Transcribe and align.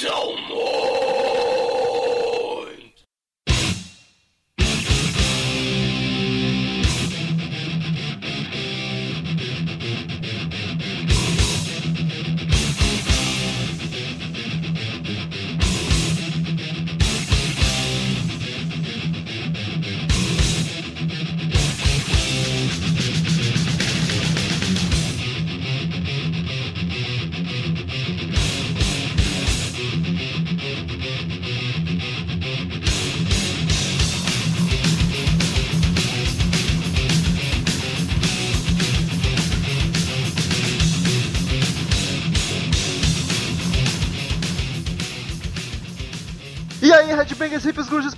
E 0.00 0.08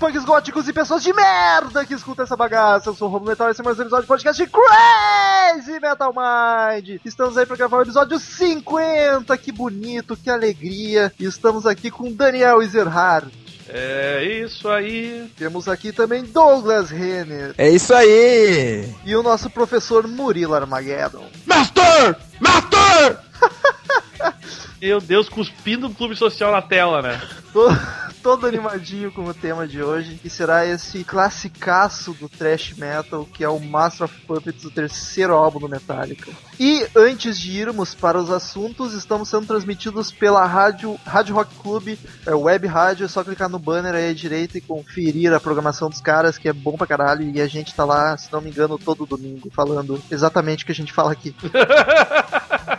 punks, 0.04 0.24
góticos 0.26 0.68
e 0.68 0.72
pessoas 0.72 1.02
de 1.02 1.14
merda 1.14 1.82
que 1.86 1.94
escutam 1.94 2.24
essa 2.24 2.36
bagaça. 2.36 2.90
Eu 2.90 2.94
sou 2.94 3.08
o 3.08 3.10
Robo 3.10 3.26
Metal 3.26 3.48
e 3.48 3.52
esse 3.52 3.62
é 3.62 3.64
mais 3.64 3.78
um 3.78 3.82
episódio 3.82 4.04
do 4.04 4.08
podcast 4.08 4.44
de 4.44 4.50
Crazy 4.50 5.80
Metal 5.80 6.12
Mind. 6.12 7.00
Estamos 7.02 7.38
aí 7.38 7.46
para 7.46 7.56
gravar 7.56 7.78
o 7.78 7.82
episódio 7.82 8.18
50. 8.18 9.34
Que 9.38 9.50
bonito, 9.50 10.14
que 10.14 10.28
alegria. 10.28 11.10
E 11.18 11.24
estamos 11.24 11.64
aqui 11.64 11.90
com 11.90 12.12
Daniel 12.12 12.60
Ezerhard. 12.60 13.32
É 13.66 14.22
isso 14.22 14.68
aí. 14.68 15.26
Temos 15.38 15.68
aqui 15.68 15.90
também 15.90 16.22
Douglas 16.22 16.90
Renner. 16.90 17.54
É 17.56 17.70
isso 17.70 17.94
aí! 17.94 18.86
E 19.06 19.16
o 19.16 19.22
nosso 19.22 19.48
professor 19.48 20.06
Murilo 20.06 20.54
Armageddon. 20.54 21.24
Master! 21.46 22.14
Master! 22.38 23.20
Meu 24.82 25.00
Deus, 25.00 25.30
cuspindo 25.30 25.86
o 25.86 25.94
clube 25.94 26.14
social 26.14 26.52
na 26.52 26.60
tela, 26.60 27.00
né? 27.00 27.22
Todo, 28.24 28.46
animadinho 28.46 29.12
com 29.12 29.22
o 29.26 29.34
tema 29.34 29.68
de 29.68 29.82
hoje, 29.82 30.14
que 30.14 30.30
será 30.30 30.64
esse 30.64 31.04
classicaço 31.04 32.14
do 32.14 32.26
thrash 32.26 32.72
metal, 32.72 33.26
que 33.26 33.44
é 33.44 33.48
o 33.50 33.60
Master 33.60 34.06
of 34.06 34.18
Puppets, 34.22 34.64
o 34.64 34.70
terceiro 34.70 35.34
álbum 35.34 35.58
do 35.58 35.68
Metallica. 35.68 36.32
E 36.58 36.86
antes 36.96 37.38
de 37.38 37.52
irmos 37.52 37.94
para 37.94 38.18
os 38.18 38.30
assuntos, 38.30 38.94
estamos 38.94 39.28
sendo 39.28 39.46
transmitidos 39.46 40.10
pela 40.10 40.46
rádio, 40.46 40.98
rádio 41.04 41.34
Rock 41.34 41.54
Club, 41.56 41.98
é 42.24 42.34
web 42.34 42.66
rádio, 42.66 43.04
é 43.04 43.08
só 43.08 43.22
clicar 43.22 43.50
no 43.50 43.58
banner 43.58 43.94
aí 43.94 44.08
à 44.08 44.14
direita 44.14 44.56
e 44.56 44.62
conferir 44.62 45.30
a 45.34 45.38
programação 45.38 45.90
dos 45.90 46.00
caras, 46.00 46.38
que 46.38 46.48
é 46.48 46.52
bom 46.54 46.78
pra 46.78 46.86
caralho, 46.86 47.28
e 47.28 47.42
a 47.42 47.46
gente 47.46 47.74
tá 47.74 47.84
lá, 47.84 48.16
se 48.16 48.32
não 48.32 48.40
me 48.40 48.48
engano, 48.48 48.78
todo 48.78 49.04
domingo, 49.04 49.50
falando 49.50 50.02
exatamente 50.10 50.64
o 50.64 50.66
que 50.66 50.72
a 50.72 50.74
gente 50.74 50.94
fala 50.94 51.12
aqui. 51.12 51.36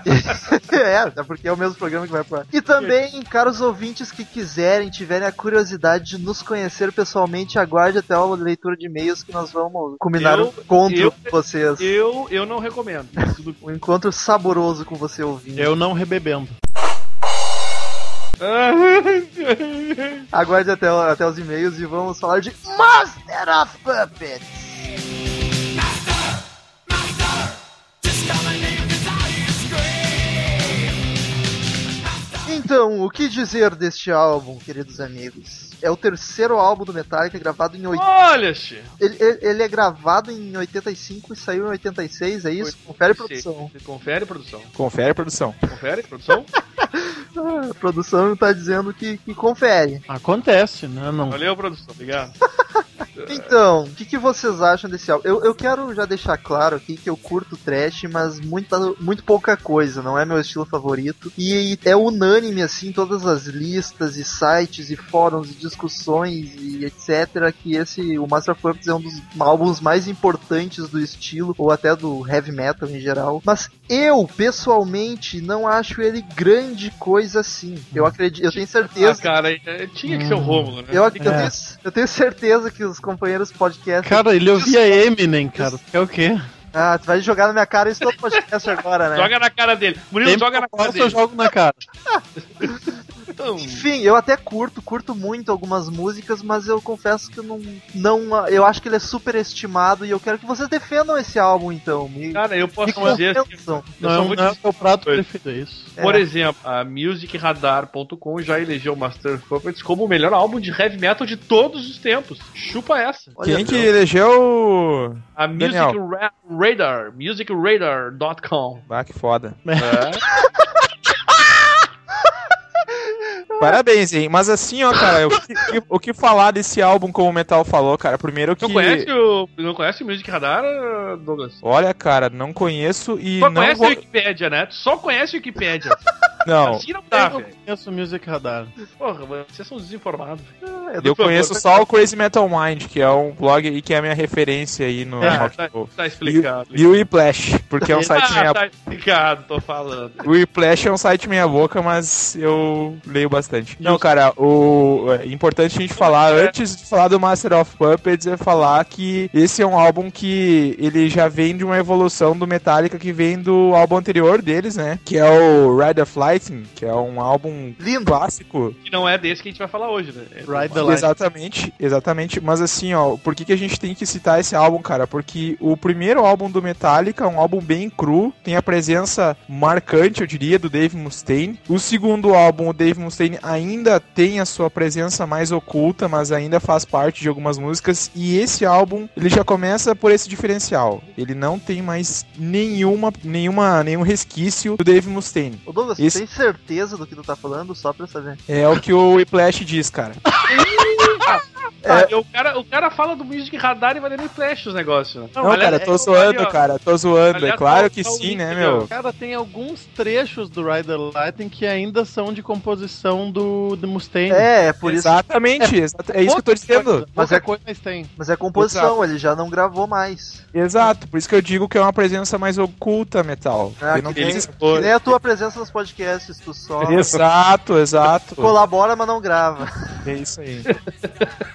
é, 0.71 1.23
porque 1.23 1.47
é 1.47 1.51
o 1.51 1.57
mesmo 1.57 1.75
programa 1.75 2.05
que 2.05 2.11
vai 2.11 2.23
pro 2.23 2.39
ar. 2.39 2.47
E 2.51 2.61
também, 2.61 3.21
caros 3.23 3.61
ouvintes 3.61 4.11
que 4.11 4.23
quiserem, 4.23 4.89
tiverem 4.89 5.27
a 5.27 5.31
curiosidade 5.35 6.05
de 6.05 6.17
nos 6.17 6.41
conhecer 6.41 6.91
pessoalmente, 6.91 7.59
aguarde 7.59 7.97
até 7.99 8.13
a 8.13 8.23
leitura 8.25 8.75
de 8.75 8.85
e-mails 8.87 9.21
que 9.23 9.31
nós 9.31 9.51
vamos 9.51 9.95
combinar 9.99 10.39
Eu- 10.39 10.45
um 10.45 10.61
encontro 10.61 10.97
eu- 10.97 11.11
com 11.11 11.29
vocês. 11.31 11.79
Eu, 11.79 12.27
eu 12.31 12.45
não 12.45 12.59
recomendo. 12.59 13.07
Um 13.61 13.71
encontro 13.71 14.11
saboroso 14.11 14.85
com 14.85 14.95
você 14.95 15.21
ouvindo. 15.23 15.59
Eu 15.59 15.75
não 15.75 15.93
rebebendo. 15.93 16.49
Aguarde 20.31 20.71
até, 20.71 20.87
até 20.87 21.25
os 21.27 21.37
e-mails 21.37 21.79
e 21.79 21.85
vamos 21.85 22.19
falar 22.19 22.39
de 22.41 22.53
Master 22.77 23.61
of 23.61 23.77
Puppets. 23.79 24.64
Então, 32.65 33.01
o 33.03 33.11
que 33.11 33.29
dizer 33.29 33.75
deste 33.75 34.11
álbum, 34.11 34.57
queridos 34.57 34.99
amigos? 34.99 35.69
É 35.83 35.91
o 35.91 35.95
terceiro 35.95 36.57
álbum 36.57 36.83
do 36.83 36.91
Metallica 36.93 37.37
gravado 37.37 37.77
em 37.77 37.85
80. 37.85 38.03
Olha. 38.03 38.53
Ele, 38.99 39.15
ele- 39.19 39.39
ele 39.43 39.63
é 39.63 39.67
gravado 39.67 40.31
em 40.31 40.57
85 40.57 41.33
e 41.33 41.35
saiu 41.37 41.67
em 41.67 41.69
86, 41.69 42.43
é 42.45 42.51
isso? 42.51 42.75
Confere 42.83 43.13
produção. 43.13 43.71
Confere, 43.83 44.25
produção. 44.25 44.61
Confere, 44.73 45.13
produção. 45.13 45.53
Confere, 45.61 46.03
produção. 46.03 46.43
Ah, 47.37 47.69
a 47.69 47.73
produção 47.73 48.33
tá 48.33 48.53
dizendo 48.53 48.93
que, 48.93 49.17
que 49.17 49.33
confere. 49.35 50.01
Acontece, 50.07 50.87
né? 50.87 51.11
Não. 51.11 51.29
Valeu, 51.29 51.53
produção. 51.57 51.87
Obrigado. 51.89 52.31
Então, 53.33 53.83
o 53.83 53.89
que, 53.91 54.05
que 54.05 54.17
vocês 54.17 54.61
acham 54.61 54.89
desse 54.89 55.11
álbum? 55.11 55.27
Eu, 55.27 55.43
eu 55.43 55.55
quero 55.55 55.93
já 55.93 56.05
deixar 56.05 56.37
claro 56.37 56.75
aqui 56.75 56.97
que 56.97 57.09
eu 57.09 57.17
curto 57.17 57.57
trash, 57.57 58.03
mas 58.03 58.39
muita, 58.39 58.77
muito 58.99 59.23
pouca 59.23 59.55
coisa, 59.57 60.01
não 60.01 60.17
é 60.17 60.25
meu 60.25 60.39
estilo 60.39 60.65
favorito. 60.65 61.31
E 61.37 61.77
é 61.85 61.95
unânime, 61.95 62.61
assim, 62.61 62.91
todas 62.91 63.25
as 63.25 63.45
listas 63.45 64.17
e 64.17 64.23
sites 64.23 64.89
e 64.89 64.95
fóruns 64.95 65.49
e 65.51 65.53
discussões 65.55 66.53
e 66.55 66.85
etc. 66.85 67.53
que 67.61 67.75
esse, 67.75 68.17
o 68.17 68.27
Master 68.27 68.53
of 68.53 68.61
Puppets 68.61 68.87
é 68.87 68.93
um 68.93 69.01
dos 69.01 69.21
álbuns 69.39 69.79
mais 69.79 70.07
importantes 70.07 70.87
do 70.89 70.99
estilo, 70.99 71.53
ou 71.57 71.71
até 71.71 71.95
do 71.95 72.27
heavy 72.27 72.51
metal 72.51 72.89
em 72.89 72.99
geral. 72.99 73.41
Mas 73.45 73.69
eu, 73.89 74.27
pessoalmente, 74.35 75.41
não 75.41 75.67
acho 75.67 76.01
ele 76.01 76.21
grande 76.35 76.91
coisa 76.99 77.39
assim. 77.41 77.75
Eu 77.93 78.05
acredito, 78.05 78.43
eu 78.43 78.51
tenho 78.51 78.63
Ah, 78.65 78.67
certeza. 78.67 79.21
cara, 79.21 79.51
é- 79.51 79.87
tinha 79.87 80.17
que 80.17 80.25
ser 80.25 80.33
o 80.33 80.39
Rômulo, 80.39 80.81
né? 80.81 80.87
Eu, 80.89 81.03
eu, 81.03 81.05
É. 81.05 81.09
tenho, 81.11 81.49
eu 81.83 81.91
tenho 81.91 82.07
certeza 82.07 82.71
que 82.71 82.83
os 82.83 82.99
companheiros 83.15 83.51
podcast. 83.51 84.07
Cara, 84.07 84.35
ele 84.35 84.49
ouvia 84.49 84.85
Eminem, 85.05 85.47
cara. 85.47 85.79
É 85.93 85.99
o 85.99 86.07
quê? 86.07 86.37
Ah, 86.73 86.97
tu 86.97 87.05
vai 87.05 87.21
jogar 87.21 87.47
na 87.47 87.53
minha 87.53 87.65
cara 87.65 87.89
isso 87.89 88.01
todo 88.01 88.17
podcast 88.17 88.69
agora, 88.69 89.09
né? 89.09 89.15
Joga 89.15 89.39
na 89.39 89.49
cara 89.49 89.75
dele. 89.75 89.97
Murilo, 90.11 90.31
Sempre 90.31 90.45
joga 90.45 90.59
na 90.61 90.67
cara 90.67 90.83
posso, 90.91 90.97
eu 90.97 91.07
dele. 91.07 91.09
jogo 91.09 91.35
na 91.35 91.49
cara. 91.49 91.73
Então, 93.27 93.55
Enfim, 93.55 94.01
eu 94.01 94.15
até 94.15 94.37
curto, 94.37 94.81
curto 94.81 95.15
muito 95.15 95.51
algumas 95.51 95.89
músicas, 95.89 96.41
mas 96.43 96.67
eu 96.67 96.81
confesso 96.81 97.29
que 97.31 97.39
eu 97.39 97.43
não, 97.43 97.59
não. 97.93 98.47
Eu 98.47 98.65
acho 98.65 98.81
que 98.81 98.87
ele 98.87 98.95
é 98.97 98.99
super 98.99 99.35
estimado 99.35 100.05
e 100.05 100.09
eu 100.11 100.19
quero 100.19 100.37
que 100.37 100.45
vocês 100.45 100.69
defendam 100.69 101.17
esse 101.17 101.39
álbum, 101.39 101.71
então. 101.71 102.07
Me, 102.07 102.31
cara, 102.33 102.55
eu 102.55 102.67
posso 102.67 102.93
dizer 103.11 103.37
assim, 103.37 103.49
eu 103.67 103.83
Não, 103.99 104.09
só 104.09 104.33
é 104.33 104.35
não 104.35 104.45
é 104.45 104.55
o 104.63 104.73
prato 104.73 105.05
preferido, 105.05 105.49
é 105.49 105.53
isso. 105.53 105.85
Por 106.01 106.13
É. 106.15 106.19
exemplo, 106.19 106.59
a 106.63 106.83
musicradar.com 106.83 108.41
já 108.41 108.59
elegeu 108.59 108.95
Master 108.95 109.35
of 109.35 109.45
Puppets 109.47 109.81
como 109.81 110.03
o 110.03 110.07
melhor 110.07 110.33
álbum 110.33 110.59
de 110.59 110.69
heavy 110.71 110.97
metal 110.99 111.25
de 111.25 111.37
todos 111.37 111.89
os 111.89 111.97
tempos. 111.97 112.37
Chupa 112.53 112.99
essa. 112.99 113.31
Olha 113.35 113.55
Quem 113.55 113.65
que 113.65 113.75
elegeu. 113.75 115.17
A. 115.35 115.47
Music 115.47 115.75
Ra- 115.77 116.31
Radar, 116.49 117.11
musicradar.com. 117.15 118.79
Ah, 118.89 119.03
que 119.03 119.13
foda. 119.13 119.53
É. 119.65 119.75
Parabéns, 123.65 124.13
hein? 124.13 124.29
Mas 124.29 124.49
assim, 124.49 124.83
ó, 124.83 124.91
cara, 124.93 125.27
o 125.27 125.29
que, 125.29 125.83
o 125.89 125.99
que 125.99 126.13
falar 126.13 126.51
desse 126.51 126.81
álbum, 126.81 127.11
como 127.11 127.29
o 127.29 127.33
Metal 127.33 127.63
falou, 127.65 127.97
cara? 127.97 128.17
Primeiro 128.17 128.55
que. 128.55 128.63
Não 128.63 128.73
conhece 128.73 129.11
o, 129.11 129.49
não 129.57 129.73
conhece 129.73 130.03
o 130.03 130.05
Music 130.05 130.29
Radar, 130.29 130.63
Douglas? 131.17 131.53
Olha, 131.61 131.93
cara, 131.93 132.29
não 132.29 132.53
conheço 132.53 133.17
e 133.19 133.39
Só 133.39 133.49
não 133.49 133.61
conhece 133.61 133.77
vou. 133.77 133.87
a 133.87 133.89
Wikipédia, 133.89 134.49
né? 134.49 134.65
Tu 134.65 134.75
só 134.75 134.97
conhece 134.97 135.35
a 135.35 135.37
Wikipédia. 135.37 135.91
Não, 136.45 136.75
Assim 136.75 136.93
não 136.93 137.03
dá, 137.09 137.25
Eu 137.33 137.39
velho. 137.39 137.55
conheço 137.65 137.89
o 137.89 137.93
Music 137.93 138.29
Radar. 138.29 138.67
Porra, 138.97 139.25
vocês 139.49 139.67
são 139.67 139.77
desinformados. 139.77 140.43
É 140.93 141.01
do- 141.01 141.07
eu 141.09 141.15
conheço 141.15 141.53
só 141.55 141.81
o 141.81 141.85
Crazy 141.85 142.15
Metal 142.15 142.47
Mind, 142.47 142.83
que 142.85 143.01
é 143.01 143.09
um 143.09 143.31
blog 143.31 143.67
aí 143.67 143.81
que 143.81 143.93
é 143.93 143.97
a 143.97 144.01
minha 144.01 144.13
referência 144.13 144.85
aí 144.85 145.03
no 145.05 145.21
Ah, 145.23 145.37
rock 145.37 145.57
tá, 145.57 145.69
tá 145.95 146.07
explicado. 146.07 146.69
E 146.71 146.85
o 146.85 146.91
Whiplash, 146.91 147.59
porque 147.69 147.91
é 147.91 147.97
um 147.97 148.03
site 148.03 148.31
meia 148.33 148.51
ah, 148.51 148.53
tá 148.53 148.67
explicado, 148.67 149.43
tô 149.47 149.59
falando. 149.59 150.11
O 150.25 150.31
Whiplash 150.31 150.87
é 150.87 150.91
um 150.91 150.97
site 150.97 151.27
meia 151.27 151.47
boca, 151.47 151.81
mas 151.81 152.35
eu 152.35 152.95
leio 153.05 153.29
bastante. 153.29 153.75
Não, 153.79 153.97
cara, 153.97 154.31
o 154.37 155.07
é 155.19 155.25
importante 155.25 155.77
a 155.77 155.81
gente 155.81 155.93
falar, 155.93 156.33
É. 156.33 156.47
antes 156.47 156.75
de 156.75 156.85
falar 156.85 157.07
do 157.07 157.19
Master 157.19 157.53
of 157.53 157.75
Puppets, 157.75 158.27
é 158.27 158.37
falar 158.37 158.83
que 158.85 159.29
esse 159.33 159.61
é 159.61 159.65
um 159.67 159.77
álbum 159.77 160.09
que 160.11 160.75
ele 160.79 161.09
já 161.09 161.27
vem 161.27 161.57
de 161.57 161.63
uma 161.63 161.77
evolução 161.77 162.37
do 162.37 162.45
Metallica 162.47 162.97
que 162.99 163.11
vem 163.11 163.39
do 163.39 163.73
álbum 163.75 163.97
anterior 163.97 164.41
deles, 164.41 164.75
né? 164.75 164.99
Que 165.03 165.17
é 165.17 165.25
o 165.29 165.77
Ride 165.77 166.01
of 166.01 166.17
Lightning, 166.35 166.63
que 166.75 166.85
é 166.85 166.93
um 166.93 167.19
álbum 167.21 167.73
Lindo. 167.79 168.05
clássico. 168.05 168.75
Que 168.83 168.91
não 168.91 169.07
é 169.07 169.17
desse 169.17 169.41
que 169.41 169.49
a 169.49 169.51
gente 169.51 169.59
vai 169.59 169.67
falar 169.67 169.89
hoje, 169.89 170.11
né? 170.11 170.23
É 170.35 170.39
Ride 170.39 170.73
the 170.73 170.81
Light. 170.81 170.97
Exatamente, 170.97 171.73
exatamente. 171.79 172.41
Mas 172.41 172.61
assim, 172.61 172.93
ó, 172.93 173.15
por 173.15 173.33
que, 173.33 173.45
que 173.45 173.53
a 173.53 173.57
gente 173.57 173.79
tem 173.79 173.95
que 173.95 174.05
citar 174.05 174.39
esse 174.39 174.55
álbum, 174.55 174.81
cara? 174.81 175.07
Porque 175.07 175.57
o 175.59 175.77
primeiro 175.77 176.25
álbum 176.25 176.49
do 176.49 176.61
Metallica 176.61 177.23
é 177.23 177.27
um 177.27 177.39
álbum 177.39 177.61
bem 177.61 177.89
cru, 177.89 178.33
tem 178.43 178.55
a 178.55 178.61
presença 178.61 179.35
marcante, 179.47 180.21
eu 180.21 180.27
diria, 180.27 180.59
do 180.59 180.69
Dave 180.69 180.97
Mustaine. 180.97 181.59
O 181.69 181.79
segundo 181.79 182.33
álbum, 182.33 182.69
o 182.69 182.73
Dave 182.73 182.99
Mustaine 182.99 183.39
ainda 183.41 183.99
tem 183.99 184.39
a 184.39 184.45
sua 184.45 184.69
presença 184.69 185.25
mais 185.25 185.51
oculta, 185.51 186.07
mas 186.09 186.31
ainda 186.31 186.59
faz 186.59 186.83
parte 186.83 187.21
de 187.21 187.29
algumas 187.29 187.57
músicas. 187.57 188.11
E 188.13 188.37
esse 188.37 188.65
álbum, 188.65 189.07
ele 189.15 189.29
já 189.29 189.43
começa 189.43 189.95
por 189.95 190.11
esse 190.11 190.27
diferencial. 190.27 191.01
Ele 191.17 191.33
não 191.33 191.57
tem 191.57 191.81
mais 191.81 192.25
nenhuma, 192.37 193.11
nenhuma, 193.23 193.83
nenhum 193.83 194.01
resquício 194.01 194.75
do 194.77 194.83
Dave 194.83 195.09
Mustaine. 195.09 195.59
Ô 195.65 195.71
Douglas, 195.71 195.99
Esse- 195.99 196.24
tem 196.25 196.27
certeza 196.27 196.97
do 196.97 197.05
que 197.05 197.15
tu 197.15 197.23
tá 197.23 197.35
falando, 197.35 197.75
só 197.75 197.93
pra 197.93 198.07
saber. 198.07 198.37
É 198.47 198.67
o 198.67 198.79
que 198.79 198.91
o 198.91 199.13
Whiplash 199.13 199.63
diz, 199.63 199.89
cara. 199.89 200.15
Ah, 201.83 202.17
o, 202.17 202.25
cara, 202.25 202.59
o 202.59 202.63
cara 202.63 202.89
fala 202.89 203.15
do 203.15 203.23
Music 203.23 203.55
Radar 203.57 203.95
e 203.95 203.99
vai 203.99 204.15
nem 204.17 204.27
flash 204.27 204.65
os 204.65 204.73
negócios. 204.73 205.23
Né? 205.23 205.29
Não, 205.35 205.43
cara, 205.57 205.79
tô 205.79 205.97
zoando, 205.97 206.47
cara, 206.47 206.79
tô 206.79 206.97
zoando. 206.97 207.45
É 207.45 207.55
claro 207.55 207.83
tá- 207.83 207.89
que 207.89 208.03
tá 208.03 208.09
o 208.09 208.13
sim, 208.13 208.23
link 208.29 208.37
né, 208.37 208.55
meu? 208.55 208.87
Cara, 208.87 209.13
tem 209.13 209.33
alguns 209.33 209.85
trechos 209.95 210.49
do 210.49 210.67
Rider 210.67 210.97
Lightning 210.97 211.49
que 211.49 211.65
ainda 211.65 212.03
são 212.05 212.33
de 212.33 212.41
composição 212.41 213.29
do, 213.31 213.75
do 213.75 213.87
Mustaine. 213.87 214.31
É, 214.31 214.67
é 214.67 214.73
por 214.73 214.93
isso. 214.93 215.07
Exatamente, 215.07 215.75
exato, 215.75 216.11
é 216.11 216.21
isso 216.23 216.33
que 216.33 216.39
eu 216.39 216.43
tô 216.43 216.53
dizendo. 216.53 217.07
Mas 217.15 217.31
é- 217.31 217.35
é 217.35 217.39
coisa, 217.39 217.61
mas 217.65 217.79
tem. 217.79 218.09
Mas 218.17 218.29
é 218.29 218.35
composição, 218.35 219.03
ele 219.03 219.17
já 219.17 219.35
não 219.35 219.49
gravou 219.49 219.85
mais. 219.87 220.43
Exato, 220.53 221.07
por 221.07 221.17
isso 221.17 221.29
que 221.29 221.35
eu 221.35 221.41
digo 221.41 221.69
que 221.69 221.77
é 221.77 221.81
uma 221.81 221.93
presença 221.93 222.37
mais 222.37 222.57
oculta, 222.57 223.23
Metal. 223.23 223.73
Ele 223.81 224.01
não 224.01 224.13
que 224.13 224.21
tem 224.21 224.33
nem-. 224.33 224.41
Que 224.41 224.81
nem 224.81 224.91
a 224.91 224.99
tua 224.99 225.19
presença 225.19 225.59
nos 225.59 225.69
podcasts, 225.69 226.39
tu 226.39 226.53
só 226.53 226.83
Exato, 226.91 227.77
exato. 227.77 228.35
colabora, 228.35 228.95
mas 228.95 229.07
não 229.07 229.21
grava. 229.21 229.67
É 230.05 230.13
isso 230.13 230.41
aí. 230.41 230.63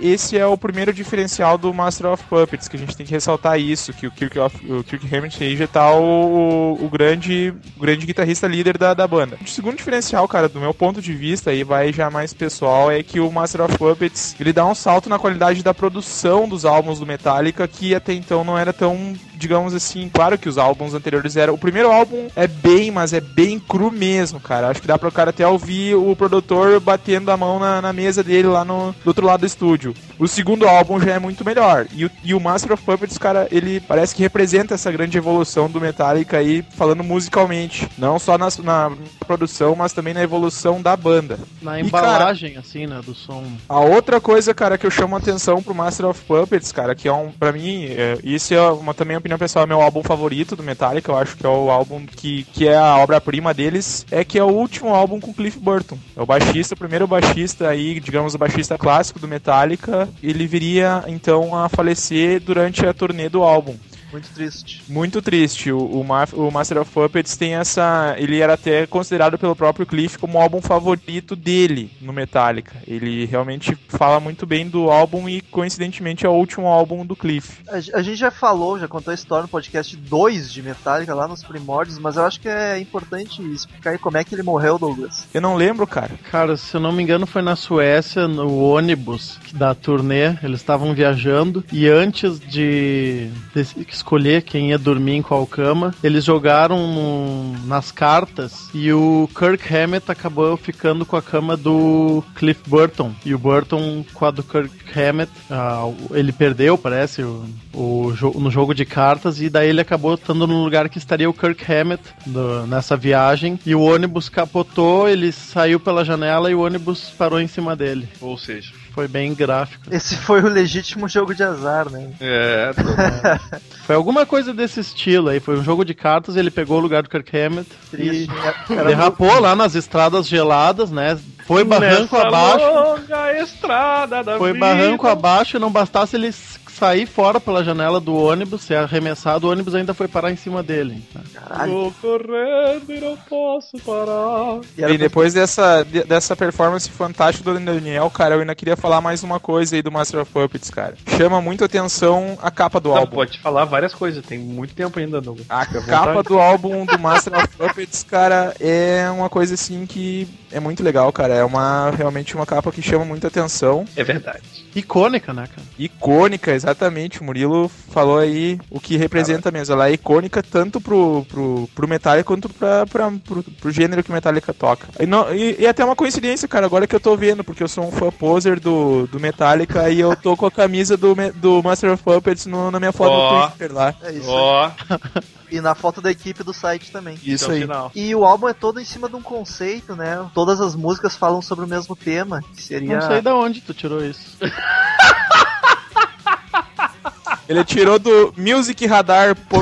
Esse 0.00 0.38
é 0.38 0.46
o 0.46 0.56
primeiro 0.56 0.92
diferencial 0.92 1.58
do 1.58 1.72
Master 1.72 2.06
of 2.12 2.24
Puppets, 2.24 2.68
que 2.68 2.76
a 2.76 2.78
gente 2.78 2.96
tem 2.96 3.06
que 3.06 3.12
ressaltar 3.12 3.58
isso, 3.60 3.92
que 3.92 4.06
o 4.06 4.10
Kirk, 4.10 4.38
of- 4.38 4.72
o 4.72 4.82
Kirk 4.84 5.14
Hammett 5.14 5.42
aí 5.42 5.56
já 5.56 5.66
tá 5.66 5.90
o, 5.92 6.78
o 6.80 6.88
grande, 6.88 7.52
o 7.76 7.80
grande 7.80 8.06
guitarrista 8.06 8.46
líder 8.46 8.78
da, 8.78 8.94
da 8.94 9.06
banda. 9.06 9.36
O 9.44 9.48
segundo 9.48 9.76
diferencial, 9.76 10.26
cara, 10.28 10.48
do 10.48 10.60
meu 10.60 10.72
ponto 10.72 11.00
de 11.02 11.12
vista, 11.12 11.50
aí 11.50 11.62
vai 11.64 11.92
já 11.92 12.10
mais 12.10 12.32
pessoal, 12.32 12.90
é 12.90 13.02
que 13.02 13.20
o 13.20 13.30
Master 13.30 13.62
of 13.62 13.76
Puppets, 13.78 14.34
ele 14.38 14.52
dá 14.52 14.64
um 14.66 14.74
salto 14.74 15.08
na 15.08 15.18
qualidade 15.18 15.62
da 15.62 15.74
produção 15.74 16.48
dos 16.48 16.64
álbuns 16.64 16.98
do 17.00 17.06
Metallica, 17.06 17.66
que 17.68 17.94
até 17.94 18.12
então 18.12 18.44
não 18.44 18.58
era 18.58 18.72
tão, 18.72 19.14
digamos 19.34 19.74
assim, 19.74 20.10
claro 20.12 20.38
que 20.38 20.48
os 20.48 20.58
álbuns 20.58 20.94
anteriores 20.94 21.36
eram... 21.36 21.54
O 21.54 21.58
primeiro 21.58 21.90
álbum 21.90 22.28
é 22.34 22.46
bem, 22.46 22.90
mas 22.90 23.12
é 23.12 23.20
bem 23.20 23.58
cru 23.58 23.90
mesmo, 23.90 24.40
cara. 24.40 24.68
Acho 24.68 24.80
que 24.80 24.86
dá 24.86 24.98
pro 24.98 25.12
cara 25.12 25.30
até 25.30 25.46
ouvir 25.46 25.94
o 25.94 26.14
produtor 26.16 26.80
batendo 26.80 27.30
a 27.30 27.36
mão 27.36 27.58
na, 27.58 27.82
na 27.82 27.92
mesa 27.92 28.22
dele 28.22 28.48
lá 28.48 28.64
no 28.64 28.94
do 29.04 29.08
outro 29.08 29.26
lado 29.26 29.40
do 29.40 29.46
estúdio. 29.46 29.65
O 30.18 30.26
segundo 30.26 30.66
álbum 30.66 31.00
já 31.00 31.14
é 31.14 31.18
muito 31.18 31.44
melhor. 31.44 31.86
E 31.92 32.04
o, 32.04 32.10
e 32.24 32.34
o 32.34 32.40
Master 32.40 32.72
of 32.72 32.82
Puppets, 32.82 33.18
cara, 33.18 33.48
ele 33.50 33.80
parece 33.80 34.14
que 34.14 34.22
representa 34.22 34.74
essa 34.74 34.90
grande 34.90 35.18
evolução 35.18 35.68
do 35.68 35.80
Metallica 35.80 36.38
aí, 36.38 36.64
falando 36.76 37.02
musicalmente. 37.04 37.88
Não 37.98 38.18
só 38.18 38.38
na, 38.38 38.48
na 38.62 38.92
produção, 39.26 39.74
mas 39.74 39.92
também 39.92 40.14
na 40.14 40.22
evolução 40.22 40.80
da 40.80 40.96
banda. 40.96 41.38
Na 41.60 41.78
E, 41.78 41.82
embalagem, 41.82 42.56
assim, 42.56 42.86
né, 42.86 43.00
do 43.04 43.14
som. 43.14 43.44
A 43.68 43.80
outra 43.80 44.20
coisa, 44.20 44.54
cara, 44.54 44.78
que 44.78 44.86
eu 44.86 44.90
chamo 44.90 45.14
a 45.16 45.18
atenção 45.18 45.62
pro 45.62 45.74
Master 45.74 46.06
of 46.06 46.22
Puppets, 46.24 46.72
cara, 46.72 46.94
que 46.94 47.08
é 47.08 47.12
um, 47.12 47.30
pra 47.30 47.52
mim, 47.52 47.86
é, 47.90 48.18
isso 48.22 48.54
é 48.54 48.70
uma 48.70 48.94
também 48.94 49.16
opinião 49.16 49.38
pessoal, 49.38 49.64
é 49.64 49.68
meu 49.68 49.80
álbum 49.80 50.02
favorito 50.02 50.56
do 50.56 50.62
Metallica, 50.62 51.10
eu 51.10 51.16
acho 51.16 51.36
que 51.36 51.44
é 51.44 51.48
o 51.48 51.70
álbum 51.70 52.04
que, 52.06 52.44
que 52.52 52.68
é 52.68 52.76
a 52.76 52.96
obra-prima 52.96 53.52
deles, 53.52 54.06
é 54.10 54.24
que 54.24 54.38
é 54.38 54.44
o 54.44 54.48
último 54.48 54.94
álbum 54.94 55.20
com 55.20 55.34
Cliff 55.34 55.58
Burton. 55.58 55.98
É 56.16 56.22
o 56.22 56.26
baixista, 56.26 56.74
o 56.74 56.78
primeiro 56.78 57.06
baixista 57.06 57.68
aí, 57.68 57.98
digamos, 58.00 58.34
o 58.34 58.38
baixista 58.38 58.78
clássico 58.78 59.18
do 59.18 59.28
Metallica, 59.28 59.55
ele 60.22 60.46
viria, 60.46 61.04
então, 61.06 61.56
a 61.56 61.68
falecer 61.68 62.40
durante 62.40 62.86
a 62.86 62.92
turnê 62.92 63.28
do 63.28 63.42
álbum. 63.42 63.74
Muito 64.16 64.30
triste. 64.32 64.82
Muito 64.88 65.20
triste. 65.20 65.70
O, 65.70 65.78
o, 65.78 66.02
Ma- 66.04 66.26
o 66.32 66.50
Master 66.50 66.78
of 66.78 66.90
Puppets 66.90 67.36
tem 67.36 67.54
essa. 67.54 68.14
Ele 68.18 68.40
era 68.40 68.54
até 68.54 68.86
considerado 68.86 69.36
pelo 69.36 69.54
próprio 69.54 69.84
Cliff 69.84 70.18
como 70.18 70.38
o 70.38 70.40
álbum 70.40 70.62
favorito 70.62 71.36
dele 71.36 71.90
no 72.00 72.14
Metallica. 72.14 72.76
Ele 72.86 73.26
realmente 73.26 73.76
fala 73.88 74.18
muito 74.18 74.46
bem 74.46 74.66
do 74.68 74.90
álbum 74.90 75.28
e, 75.28 75.42
coincidentemente, 75.42 76.24
é 76.24 76.28
o 76.30 76.32
último 76.32 76.66
álbum 76.66 77.04
do 77.04 77.14
Cliff. 77.14 77.58
A, 77.68 77.98
a 77.98 78.02
gente 78.02 78.16
já 78.16 78.30
falou, 78.30 78.78
já 78.78 78.88
contou 78.88 79.10
a 79.10 79.14
história 79.14 79.42
no 79.42 79.48
podcast 79.48 79.94
2 79.94 80.50
de 80.50 80.62
Metallica 80.62 81.14
lá 81.14 81.28
nos 81.28 81.42
primórdios, 81.44 81.98
mas 81.98 82.16
eu 82.16 82.24
acho 82.24 82.40
que 82.40 82.48
é 82.48 82.78
importante 82.78 83.42
explicar 83.42 83.90
aí 83.90 83.98
como 83.98 84.16
é 84.16 84.24
que 84.24 84.34
ele 84.34 84.42
morreu, 84.42 84.78
Douglas. 84.78 85.26
Eu 85.34 85.42
não 85.42 85.56
lembro, 85.56 85.86
cara. 85.86 86.12
Cara, 86.30 86.56
se 86.56 86.74
eu 86.74 86.80
não 86.80 86.90
me 86.92 87.02
engano, 87.02 87.26
foi 87.26 87.42
na 87.42 87.54
Suécia, 87.54 88.26
no 88.26 88.58
ônibus 88.60 89.38
da 89.52 89.74
turnê. 89.74 90.36
Eles 90.42 90.60
estavam 90.60 90.94
viajando 90.94 91.62
e 91.70 91.86
antes 91.86 92.40
de, 92.40 93.28
de 93.54 93.62
escolher 94.06 94.42
quem 94.42 94.68
ia 94.70 94.78
dormir 94.78 95.14
em 95.16 95.22
qual 95.22 95.44
cama, 95.48 95.92
eles 96.02 96.24
jogaram 96.24 96.78
no- 96.86 97.66
nas 97.66 97.90
cartas 97.90 98.70
e 98.72 98.92
o 98.92 99.28
Kirk 99.36 99.74
Hammett 99.74 100.08
acabou 100.10 100.56
ficando 100.56 101.04
com 101.04 101.16
a 101.16 101.22
cama 101.22 101.56
do 101.56 102.22
Cliff 102.36 102.60
Burton. 102.68 103.12
E 103.24 103.34
o 103.34 103.38
Burton 103.38 104.04
com 104.14 104.24
a 104.24 104.30
do 104.30 104.44
Kirk 104.44 104.70
Hammett, 104.96 105.32
ah, 105.50 105.90
ele 106.12 106.30
perdeu, 106.32 106.78
parece, 106.78 107.22
o, 107.22 107.44
o 107.74 108.12
no 108.38 108.48
jogo 108.50 108.72
de 108.74 108.84
cartas 108.84 109.40
e 109.40 109.50
daí 109.50 109.70
ele 109.70 109.80
acabou 109.80 110.14
estando 110.14 110.46
no 110.46 110.62
lugar 110.62 110.88
que 110.88 110.98
estaria 110.98 111.28
o 111.28 111.34
Kirk 111.34 111.64
Hammett 111.70 112.02
do- 112.24 112.64
nessa 112.68 112.96
viagem 112.96 113.58
e 113.66 113.74
o 113.74 113.80
ônibus 113.82 114.28
capotou, 114.28 115.08
ele 115.08 115.32
saiu 115.32 115.80
pela 115.80 116.04
janela 116.04 116.48
e 116.48 116.54
o 116.54 116.60
ônibus 116.64 117.10
parou 117.18 117.40
em 117.40 117.48
cima 117.48 117.74
dele. 117.74 118.08
Ou 118.20 118.38
seja, 118.38 118.72
Foi 118.96 119.06
bem 119.06 119.32
gráfico. 119.34 119.84
Esse 119.90 120.16
foi 120.16 120.40
o 120.40 120.48
legítimo 120.48 121.06
jogo 121.06 121.34
de 121.34 121.42
azar, 121.44 121.88
né? 121.90 122.10
é. 122.18 122.70
Foi 123.86 123.94
alguma 123.94 124.26
coisa 124.26 124.52
desse 124.52 124.80
estilo 124.80 125.28
aí. 125.28 125.38
Foi 125.38 125.56
um 125.56 125.62
jogo 125.62 125.84
de 125.84 125.94
cartas, 125.94 126.34
ele 126.34 126.50
pegou 126.50 126.78
o 126.78 126.80
lugar 126.80 127.04
do 127.04 127.08
Kirk 127.08 127.30
Hammett 127.36 127.68
Triste. 127.90 128.28
e 128.68 128.72
Era 128.72 128.84
derrapou 128.88 129.38
lá 129.38 129.54
nas 129.54 129.76
estradas 129.76 130.26
geladas, 130.26 130.90
né? 130.90 131.16
Foi 131.46 131.62
barranco 131.62 132.16
Nessa 132.16 132.26
abaixo. 132.26 132.64
longa 132.66 133.40
estrada 133.40 134.24
da 134.24 134.38
Foi 134.38 134.52
vida. 134.54 134.66
barranco 134.66 135.06
abaixo 135.06 135.56
e 135.56 135.60
não 135.60 135.70
bastasse 135.70 136.16
ele 136.16 136.26
s- 136.28 136.58
sair 136.78 137.06
fora 137.06 137.40
pela 137.40 137.64
janela 137.64 138.00
do 138.00 138.14
ônibus, 138.14 138.62
ser 138.62 138.76
arremessado, 138.76 139.46
o 139.46 139.50
ônibus 139.50 139.74
ainda 139.74 139.94
foi 139.94 140.06
parar 140.08 140.30
em 140.30 140.36
cima 140.36 140.62
dele. 140.62 141.02
né? 141.14 141.22
Caralho. 141.34 141.72
Vou 141.72 141.92
correndo 142.00 142.92
e 142.92 143.00
não 143.00 143.16
posso 143.28 143.78
parar. 143.84 144.60
E 144.76 144.82
E 144.82 144.98
depois 144.98 145.34
dessa, 145.34 145.82
de- 145.84 146.04
dessa 146.04 146.34
performance 146.36 146.90
fantástica 146.90 147.52
do 147.52 147.58
Daniel, 147.60 148.10
cara, 148.10 148.34
eu 148.34 148.40
ainda 148.40 148.54
queria 148.54 148.76
falar 148.76 149.00
mais 149.00 149.22
uma 149.22 149.38
coisa 149.40 149.74
aí 149.76 149.82
do 149.82 149.90
Master 149.92 150.20
of 150.20 150.30
Puppets, 150.32 150.70
cara. 150.70 150.94
Chama 151.16 151.40
muito 151.40 151.64
atenção 151.64 152.38
a 152.42 152.50
capa 152.50 152.78
do 152.80 152.90
Não, 152.90 152.96
álbum. 152.98 153.16
pode 153.16 153.38
falar 153.40 153.64
várias 153.64 153.94
coisas, 153.94 154.24
tem 154.24 154.38
muito 154.38 154.74
tempo 154.74 154.98
ainda, 154.98 155.20
Douglas. 155.20 155.46
A 155.48 155.64
capa 155.66 156.22
do 156.22 156.38
álbum 156.38 156.84
do 156.84 156.98
Master 156.98 157.36
of 157.38 157.48
Puppets, 157.56 158.02
cara, 158.02 158.54
é 158.60 159.08
uma 159.10 159.28
coisa 159.28 159.54
assim 159.54 159.86
que 159.86 160.28
é 160.56 160.60
muito 160.60 160.82
legal, 160.82 161.12
cara. 161.12 161.34
É 161.34 161.44
uma 161.44 161.90
realmente 161.90 162.34
uma 162.34 162.46
capa 162.46 162.72
que 162.72 162.80
chama 162.82 163.04
muita 163.04 163.28
atenção. 163.28 163.84
É 163.96 164.02
verdade. 164.02 164.42
Icônica, 164.74 165.32
né, 165.32 165.46
cara? 165.46 165.66
Icônica, 165.78 166.52
exatamente. 166.52 167.20
O 167.20 167.24
Murilo 167.24 167.68
falou 167.90 168.18
aí 168.18 168.58
o 168.70 168.78
que 168.80 168.96
representa 168.96 169.50
mesmo. 169.50 169.74
Ela 169.74 169.88
é 169.88 169.92
icônica 169.92 170.42
tanto 170.42 170.80
pro, 170.80 171.24
pro, 171.28 171.68
pro 171.74 171.88
Metallica 171.88 172.24
quanto 172.26 172.48
pra, 172.48 172.86
pra, 172.86 173.10
pro, 173.24 173.42
pro 173.42 173.70
gênero 173.70 174.02
que 174.02 174.10
o 174.10 174.12
Metallica 174.12 174.52
toca. 174.52 174.86
E, 175.00 175.06
não, 175.06 175.32
e, 175.34 175.56
e 175.60 175.66
até 175.66 175.84
uma 175.84 175.96
coincidência, 175.96 176.46
cara, 176.48 176.66
agora 176.66 176.86
que 176.86 176.94
eu 176.94 177.00
tô 177.00 177.16
vendo, 177.16 177.42
porque 177.44 177.62
eu 177.62 177.68
sou 177.68 177.84
um 177.86 177.92
fã 177.92 178.10
poser 178.10 178.58
do, 178.60 179.06
do 179.06 179.20
Metallica 179.20 179.88
e 179.90 180.00
eu 180.00 180.14
tô 180.16 180.36
com 180.36 180.46
a 180.46 180.50
camisa 180.50 180.96
do, 180.96 181.14
do 181.34 181.62
Master 181.62 181.92
of 181.92 182.02
Puppets 182.02 182.46
no- 182.46 182.70
na 182.70 182.78
minha 182.78 182.92
foto 182.92 183.10
Ó. 183.12 183.40
no 183.42 183.48
Twitter 183.48 183.72
lá. 183.74 183.94
É 184.02 184.12
isso. 184.12 184.28
Ó, 184.28 184.70
E 185.50 185.60
na 185.60 185.74
foto 185.74 186.00
da 186.00 186.10
equipe 186.10 186.42
do 186.42 186.52
site 186.52 186.90
também. 186.90 187.18
Isso 187.22 187.46
é 187.46 187.48
o 187.48 187.52
aí. 187.52 187.60
final. 187.60 187.92
E 187.94 188.14
o 188.14 188.24
álbum 188.24 188.48
é 188.48 188.52
todo 188.52 188.80
em 188.80 188.84
cima 188.84 189.08
de 189.08 189.16
um 189.16 189.22
conceito, 189.22 189.94
né? 189.94 190.28
Todas 190.34 190.60
as 190.60 190.74
músicas 190.74 191.16
falam 191.16 191.40
sobre 191.40 191.64
o 191.64 191.68
mesmo 191.68 191.94
tema, 191.94 192.42
que 192.54 192.62
seria 192.62 192.98
Não 192.98 193.06
sei 193.06 193.20
da 193.20 193.34
onde 193.34 193.60
tu 193.60 193.72
tirou 193.72 194.04
isso. 194.04 194.36
Ele 197.48 197.64
tirou 197.64 197.98
do 197.98 198.34
musicradar.com. 198.36 199.60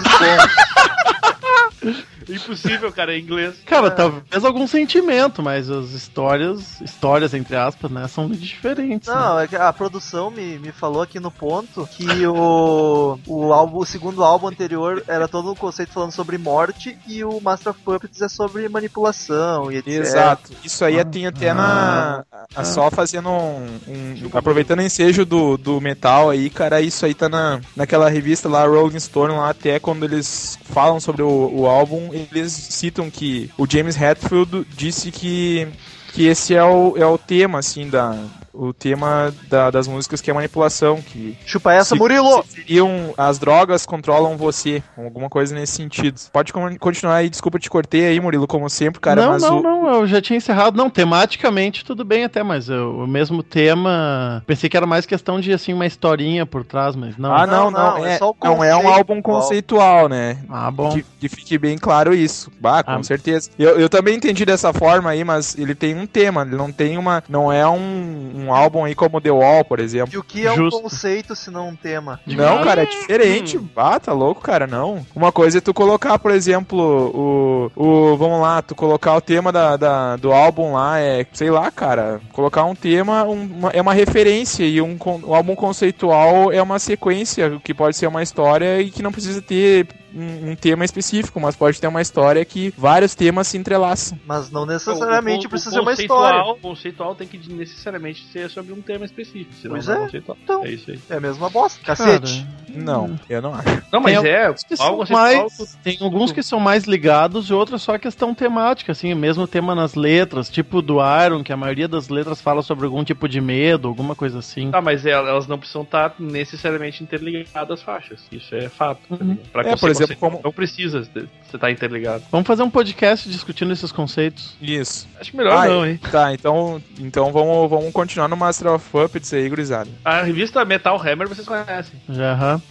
Impossível, 2.28 2.92
cara, 2.92 3.16
em 3.16 3.22
inglês. 3.22 3.54
Cara, 3.66 3.90
talvez 3.90 4.44
algum 4.44 4.66
sentimento, 4.66 5.42
mas 5.42 5.70
as 5.70 5.90
histórias, 5.90 6.80
histórias 6.80 7.34
entre 7.34 7.56
aspas, 7.56 7.90
né, 7.90 8.06
são 8.08 8.28
diferentes. 8.28 9.08
né? 9.08 9.14
Não, 9.14 9.38
é 9.40 9.46
que 9.48 9.56
a 9.56 9.72
produção 9.72 10.30
me, 10.30 10.58
me 10.58 10.72
falou 10.72 11.02
aqui 11.02 11.18
no 11.20 11.30
ponto 11.30 11.86
que 11.92 12.26
o, 12.26 13.18
o, 13.26 13.52
álbum, 13.52 13.78
o 13.78 13.84
segundo 13.86 14.22
álbum 14.24 14.48
anterior 14.48 15.02
era 15.08 15.26
todo 15.28 15.50
um 15.50 15.54
conceito 15.54 15.92
falando 15.92 16.12
sobre 16.12 16.38
morte 16.38 16.96
e 17.06 17.24
o 17.24 17.40
Master 17.40 17.70
of 17.70 17.80
Puppets 17.84 18.20
é 18.22 18.28
sobre 18.28 18.68
manipulação 18.68 19.70
e 19.70 19.76
etc. 19.76 19.88
Exato. 19.88 20.52
Isso 20.64 20.84
aí 20.84 21.04
tem 21.04 21.26
até 21.26 21.52
na. 21.52 22.24
a- 22.54 22.64
Só 22.64 22.90
fazendo 22.90 23.28
um. 23.28 23.66
um- 23.88 24.30
aproveitando 24.32 24.78
o 24.80 24.82
ensejo 24.82 25.24
do, 25.24 25.56
do 25.56 25.80
metal 25.80 26.30
aí, 26.30 26.48
cara, 26.50 26.80
isso 26.80 27.04
aí 27.04 27.14
tá 27.14 27.28
na, 27.28 27.60
naquela 27.76 28.08
revista 28.08 28.48
lá, 28.48 28.66
Rolling 28.66 28.98
Stone, 29.00 29.34
lá 29.34 29.50
até 29.50 29.78
quando 29.78 30.04
eles 30.04 30.58
falam 30.64 30.98
sobre 31.00 31.22
o, 31.22 31.50
o 31.54 31.66
álbum, 31.66 32.10
eles 32.14 32.52
citam 32.52 33.10
que 33.10 33.50
o 33.58 33.66
James 33.68 34.00
Hetfield 34.00 34.66
disse 34.76 35.10
que. 35.10 35.68
Que 36.12 36.28
esse 36.28 36.54
é 36.54 36.62
o, 36.62 36.96
é 36.96 37.04
o 37.04 37.18
tema, 37.18 37.58
assim, 37.58 37.90
da, 37.90 38.16
o 38.54 38.72
tema 38.72 39.34
da- 39.48 39.70
das 39.70 39.86
músicas 39.88 40.20
que 40.20 40.30
é 40.30 40.34
manipulação, 40.34 41.00
que 41.02 41.36
Chupa 41.44 41.72
essa, 41.72 41.94
se- 41.94 41.98
Murilo! 42.00 42.42
se 42.44 42.56
seriam 42.62 43.12
as 43.16 43.38
drogas 43.38 43.84
controlam 43.84 44.36
você, 44.36 44.82
alguma 44.96 45.28
coisa 45.28 45.54
nesse 45.54 45.72
sentido. 45.74 46.20
Pode 46.32 46.52
con- 46.52 46.76
continuar 46.78 47.16
aí, 47.16 47.28
desculpa 47.28 47.58
te 47.58 47.68
cortei 47.68 48.06
aí, 48.06 48.20
Murilo, 48.20 48.46
como 48.46 48.68
sempre, 48.70 49.00
cara, 49.00 49.22
não, 49.22 49.32
mas 49.32 49.42
não, 49.42 49.58
o, 49.58 49.62
não, 49.62 49.94
eu 49.94 50.06
já 50.06 50.20
tinha 50.22 50.36
encerrado. 50.36 50.76
Não, 50.76 50.88
tematicamente 50.88 51.84
tudo 51.84 52.04
bem 52.04 52.24
até, 52.24 52.42
mas 52.42 52.68
eu- 52.68 52.96
o 52.98 53.06
mesmo 53.06 53.42
tema. 53.42 54.42
Pensei 54.46 54.68
que 54.70 54.76
era 54.76 54.86
mais 54.86 55.06
questão 55.06 55.40
de 55.40 55.52
assim 55.52 55.72
uma 55.72 55.86
historinha 55.86 56.46
por 56.46 56.64
trás, 56.64 56.94
mas 56.96 57.16
não. 57.16 57.34
Ah, 57.34 57.46
não, 57.46 57.64
Não, 57.64 57.70
não, 57.70 57.98
não, 57.98 58.06
é 58.06 58.14
é, 58.14 58.18
só 58.18 58.30
o 58.30 58.36
não 58.42 58.62
é 58.62 58.76
um 58.76 58.88
álbum 58.88 59.20
conceitual, 59.22 60.08
né? 60.08 60.38
Ah, 60.48 60.70
bom. 60.70 60.90
Que, 60.90 61.04
que 61.20 61.28
fique 61.28 61.58
bem 61.58 61.76
claro 61.78 62.14
isso. 62.14 62.50
Bah, 62.60 62.82
com 62.82 62.92
Ah. 62.92 63.02
certeza. 63.02 63.50
Eu, 63.58 63.78
eu 63.80 63.88
também 63.88 64.16
entendi 64.16 64.44
dessa 64.44 64.72
forma 64.72 65.10
aí, 65.10 65.24
mas 65.24 65.56
ele 65.58 65.74
tem 65.74 65.94
um 65.96 66.06
tema, 66.06 66.42
ele 66.42 66.56
não 66.56 66.70
tem 66.72 66.96
uma. 66.98 67.22
Não 67.28 67.50
é 67.52 67.66
um, 67.68 68.32
um 68.43 68.43
álbum 68.52 68.84
aí 68.84 68.94
como 68.94 69.20
The 69.20 69.30
Wall, 69.30 69.64
por 69.64 69.78
exemplo. 69.80 70.12
E 70.12 70.18
o 70.18 70.22
que 70.22 70.46
é 70.46 70.54
Justo. 70.54 70.78
um 70.78 70.82
conceito 70.82 71.36
se 71.36 71.50
não 71.50 71.68
um 71.68 71.76
tema? 71.76 72.20
Não, 72.26 72.62
cara, 72.62 72.82
é 72.82 72.86
diferente. 72.86 73.60
Ah, 73.76 73.98
tá 74.00 74.12
louco, 74.12 74.40
cara, 74.40 74.66
não. 74.66 75.06
Uma 75.14 75.30
coisa 75.30 75.58
é 75.58 75.60
tu 75.60 75.72
colocar, 75.72 76.18
por 76.18 76.30
exemplo, 76.30 77.70
o. 77.76 78.12
o 78.12 78.16
vamos 78.16 78.40
lá, 78.40 78.60
tu 78.62 78.74
colocar 78.74 79.14
o 79.14 79.20
tema 79.20 79.52
da, 79.52 79.76
da- 79.76 80.16
do 80.16 80.32
álbum 80.32 80.72
lá, 80.74 80.98
é, 81.00 81.24
sei 81.32 81.50
lá, 81.50 81.70
cara, 81.70 82.20
colocar 82.32 82.64
um 82.64 82.74
tema 82.74 83.24
um- 83.24 83.42
uma- 83.44 83.70
é 83.70 83.80
uma 83.80 83.94
referência 83.94 84.64
e 84.64 84.80
um, 84.80 84.96
um 85.24 85.34
álbum 85.34 85.54
conceitual 85.54 86.52
é 86.52 86.60
uma 86.62 86.78
sequência 86.78 87.60
que 87.62 87.72
pode 87.74 87.96
ser 87.96 88.06
uma 88.06 88.22
história 88.22 88.80
e 88.80 88.90
que 88.90 89.02
não 89.02 89.12
precisa 89.12 89.40
ter 89.40 89.86
um, 90.14 90.50
um 90.50 90.56
tema 90.56 90.84
específico, 90.84 91.40
mas 91.40 91.56
pode 91.56 91.80
ter 91.80 91.86
uma 91.86 92.00
história 92.02 92.44
que 92.44 92.72
vários 92.76 93.14
temas 93.14 93.48
se 93.48 93.56
entrelaçam. 93.58 94.18
Mas 94.26 94.50
não 94.50 94.62
O- 94.62 94.66
necessariamente 94.66 95.46
o- 95.46 95.50
precisa 95.50 95.70
o 95.70 95.74
ser 95.74 95.80
uma 95.80 95.92
história. 95.92 96.42
O 96.44 96.54
conceitual 96.56 97.14
tem 97.14 97.26
que 97.26 97.38
necessariamente 97.52 98.26
ser 98.32 98.48
sobre 98.50 98.72
um 98.72 98.80
tema 98.80 99.04
específico. 99.04 99.52
Senão 99.54 99.74
Pois 99.74 99.86
não 99.86 99.94
é, 99.94 99.98
conceitual. 100.00 100.38
então. 100.42 100.64
É 100.64 100.70
isso 100.70 100.90
aí. 100.90 100.98
É 101.10 101.16
a 101.16 101.20
mesma 101.20 101.50
bosta. 101.50 101.80
Cacete. 101.84 102.46
Não, 102.74 103.18
eu 103.28 103.40
não 103.40 103.54
acho. 103.54 103.82
Não, 103.92 104.00
mas 104.00 104.20
Tem 104.20 104.30
é. 104.32 104.46
alguns 104.46 104.62
que 104.64 104.76
são 104.76 104.86
Algo 104.86 105.04
mais, 105.12 105.78
tem 105.84 105.98
alguns 106.00 106.32
que 106.32 106.42
são 106.42 106.58
mais 106.58 106.84
ligados 106.84 107.48
e 107.48 107.52
outros 107.54 107.82
só 107.82 107.96
questão 107.98 108.34
temática, 108.34 108.90
assim, 108.92 109.14
mesmo 109.14 109.46
tema 109.46 109.74
nas 109.76 109.94
letras, 109.94 110.48
tipo 110.50 110.82
do 110.82 110.96
Iron, 111.24 111.44
que 111.44 111.52
a 111.52 111.56
maioria 111.56 111.86
das 111.86 112.08
letras 112.08 112.40
fala 112.40 112.62
sobre 112.62 112.84
algum 112.86 113.04
tipo 113.04 113.28
de 113.28 113.40
medo, 113.40 113.86
alguma 113.86 114.16
coisa 114.16 114.40
assim. 114.40 114.70
Tá, 114.72 114.80
mas 114.82 115.06
el- 115.06 115.26
elas 115.28 115.46
não 115.46 115.56
precisam 115.58 115.82
estar 115.82 116.14
necessariamente 116.18 117.02
interligadas 117.02 117.78
às 117.78 117.82
faixas. 117.82 118.20
Isso 118.32 118.54
é 118.56 118.68
fato. 118.68 119.00
tá 119.08 119.24
Uhum. 119.24 119.36
Pra 119.52 119.62
É, 119.62 119.74
que 119.74 119.80
por 119.80 119.94
você 119.94 120.03
exemplo, 120.04 120.30
como- 120.30 120.40
Não 120.44 120.52
precisa 120.52 121.02
de- 121.02 121.28
você 121.48 121.56
estar 121.56 121.70
interligado. 121.70 122.24
Vamos 122.30 122.46
fazer 122.46 122.62
um 122.62 122.70
podcast 122.70 123.28
discutindo 123.28 123.72
esses 123.72 123.90
conceitos. 123.92 124.54
Isso. 124.60 125.06
Acho 125.20 125.36
melhor 125.36 125.56
Ah, 125.56 125.66
não, 125.68 125.86
hein? 125.86 125.98
Tá, 126.10 126.32
então, 126.32 126.82
então 126.98 127.32
vamos, 127.32 127.68
vamos 127.70 127.92
continuar 127.92 128.28
no 128.28 128.36
Master 128.36 128.68
of 128.72 128.88
Puppets 128.90 129.32
aí, 129.32 129.48
gurizada. 129.48 129.90
A 130.04 130.22
revista 130.22 130.64
Metal 130.64 131.00
Hammer 131.00 131.28
vocês 131.28 131.46
conhecem. 131.46 132.00
Já, 132.08 132.32
aham. 132.32 132.62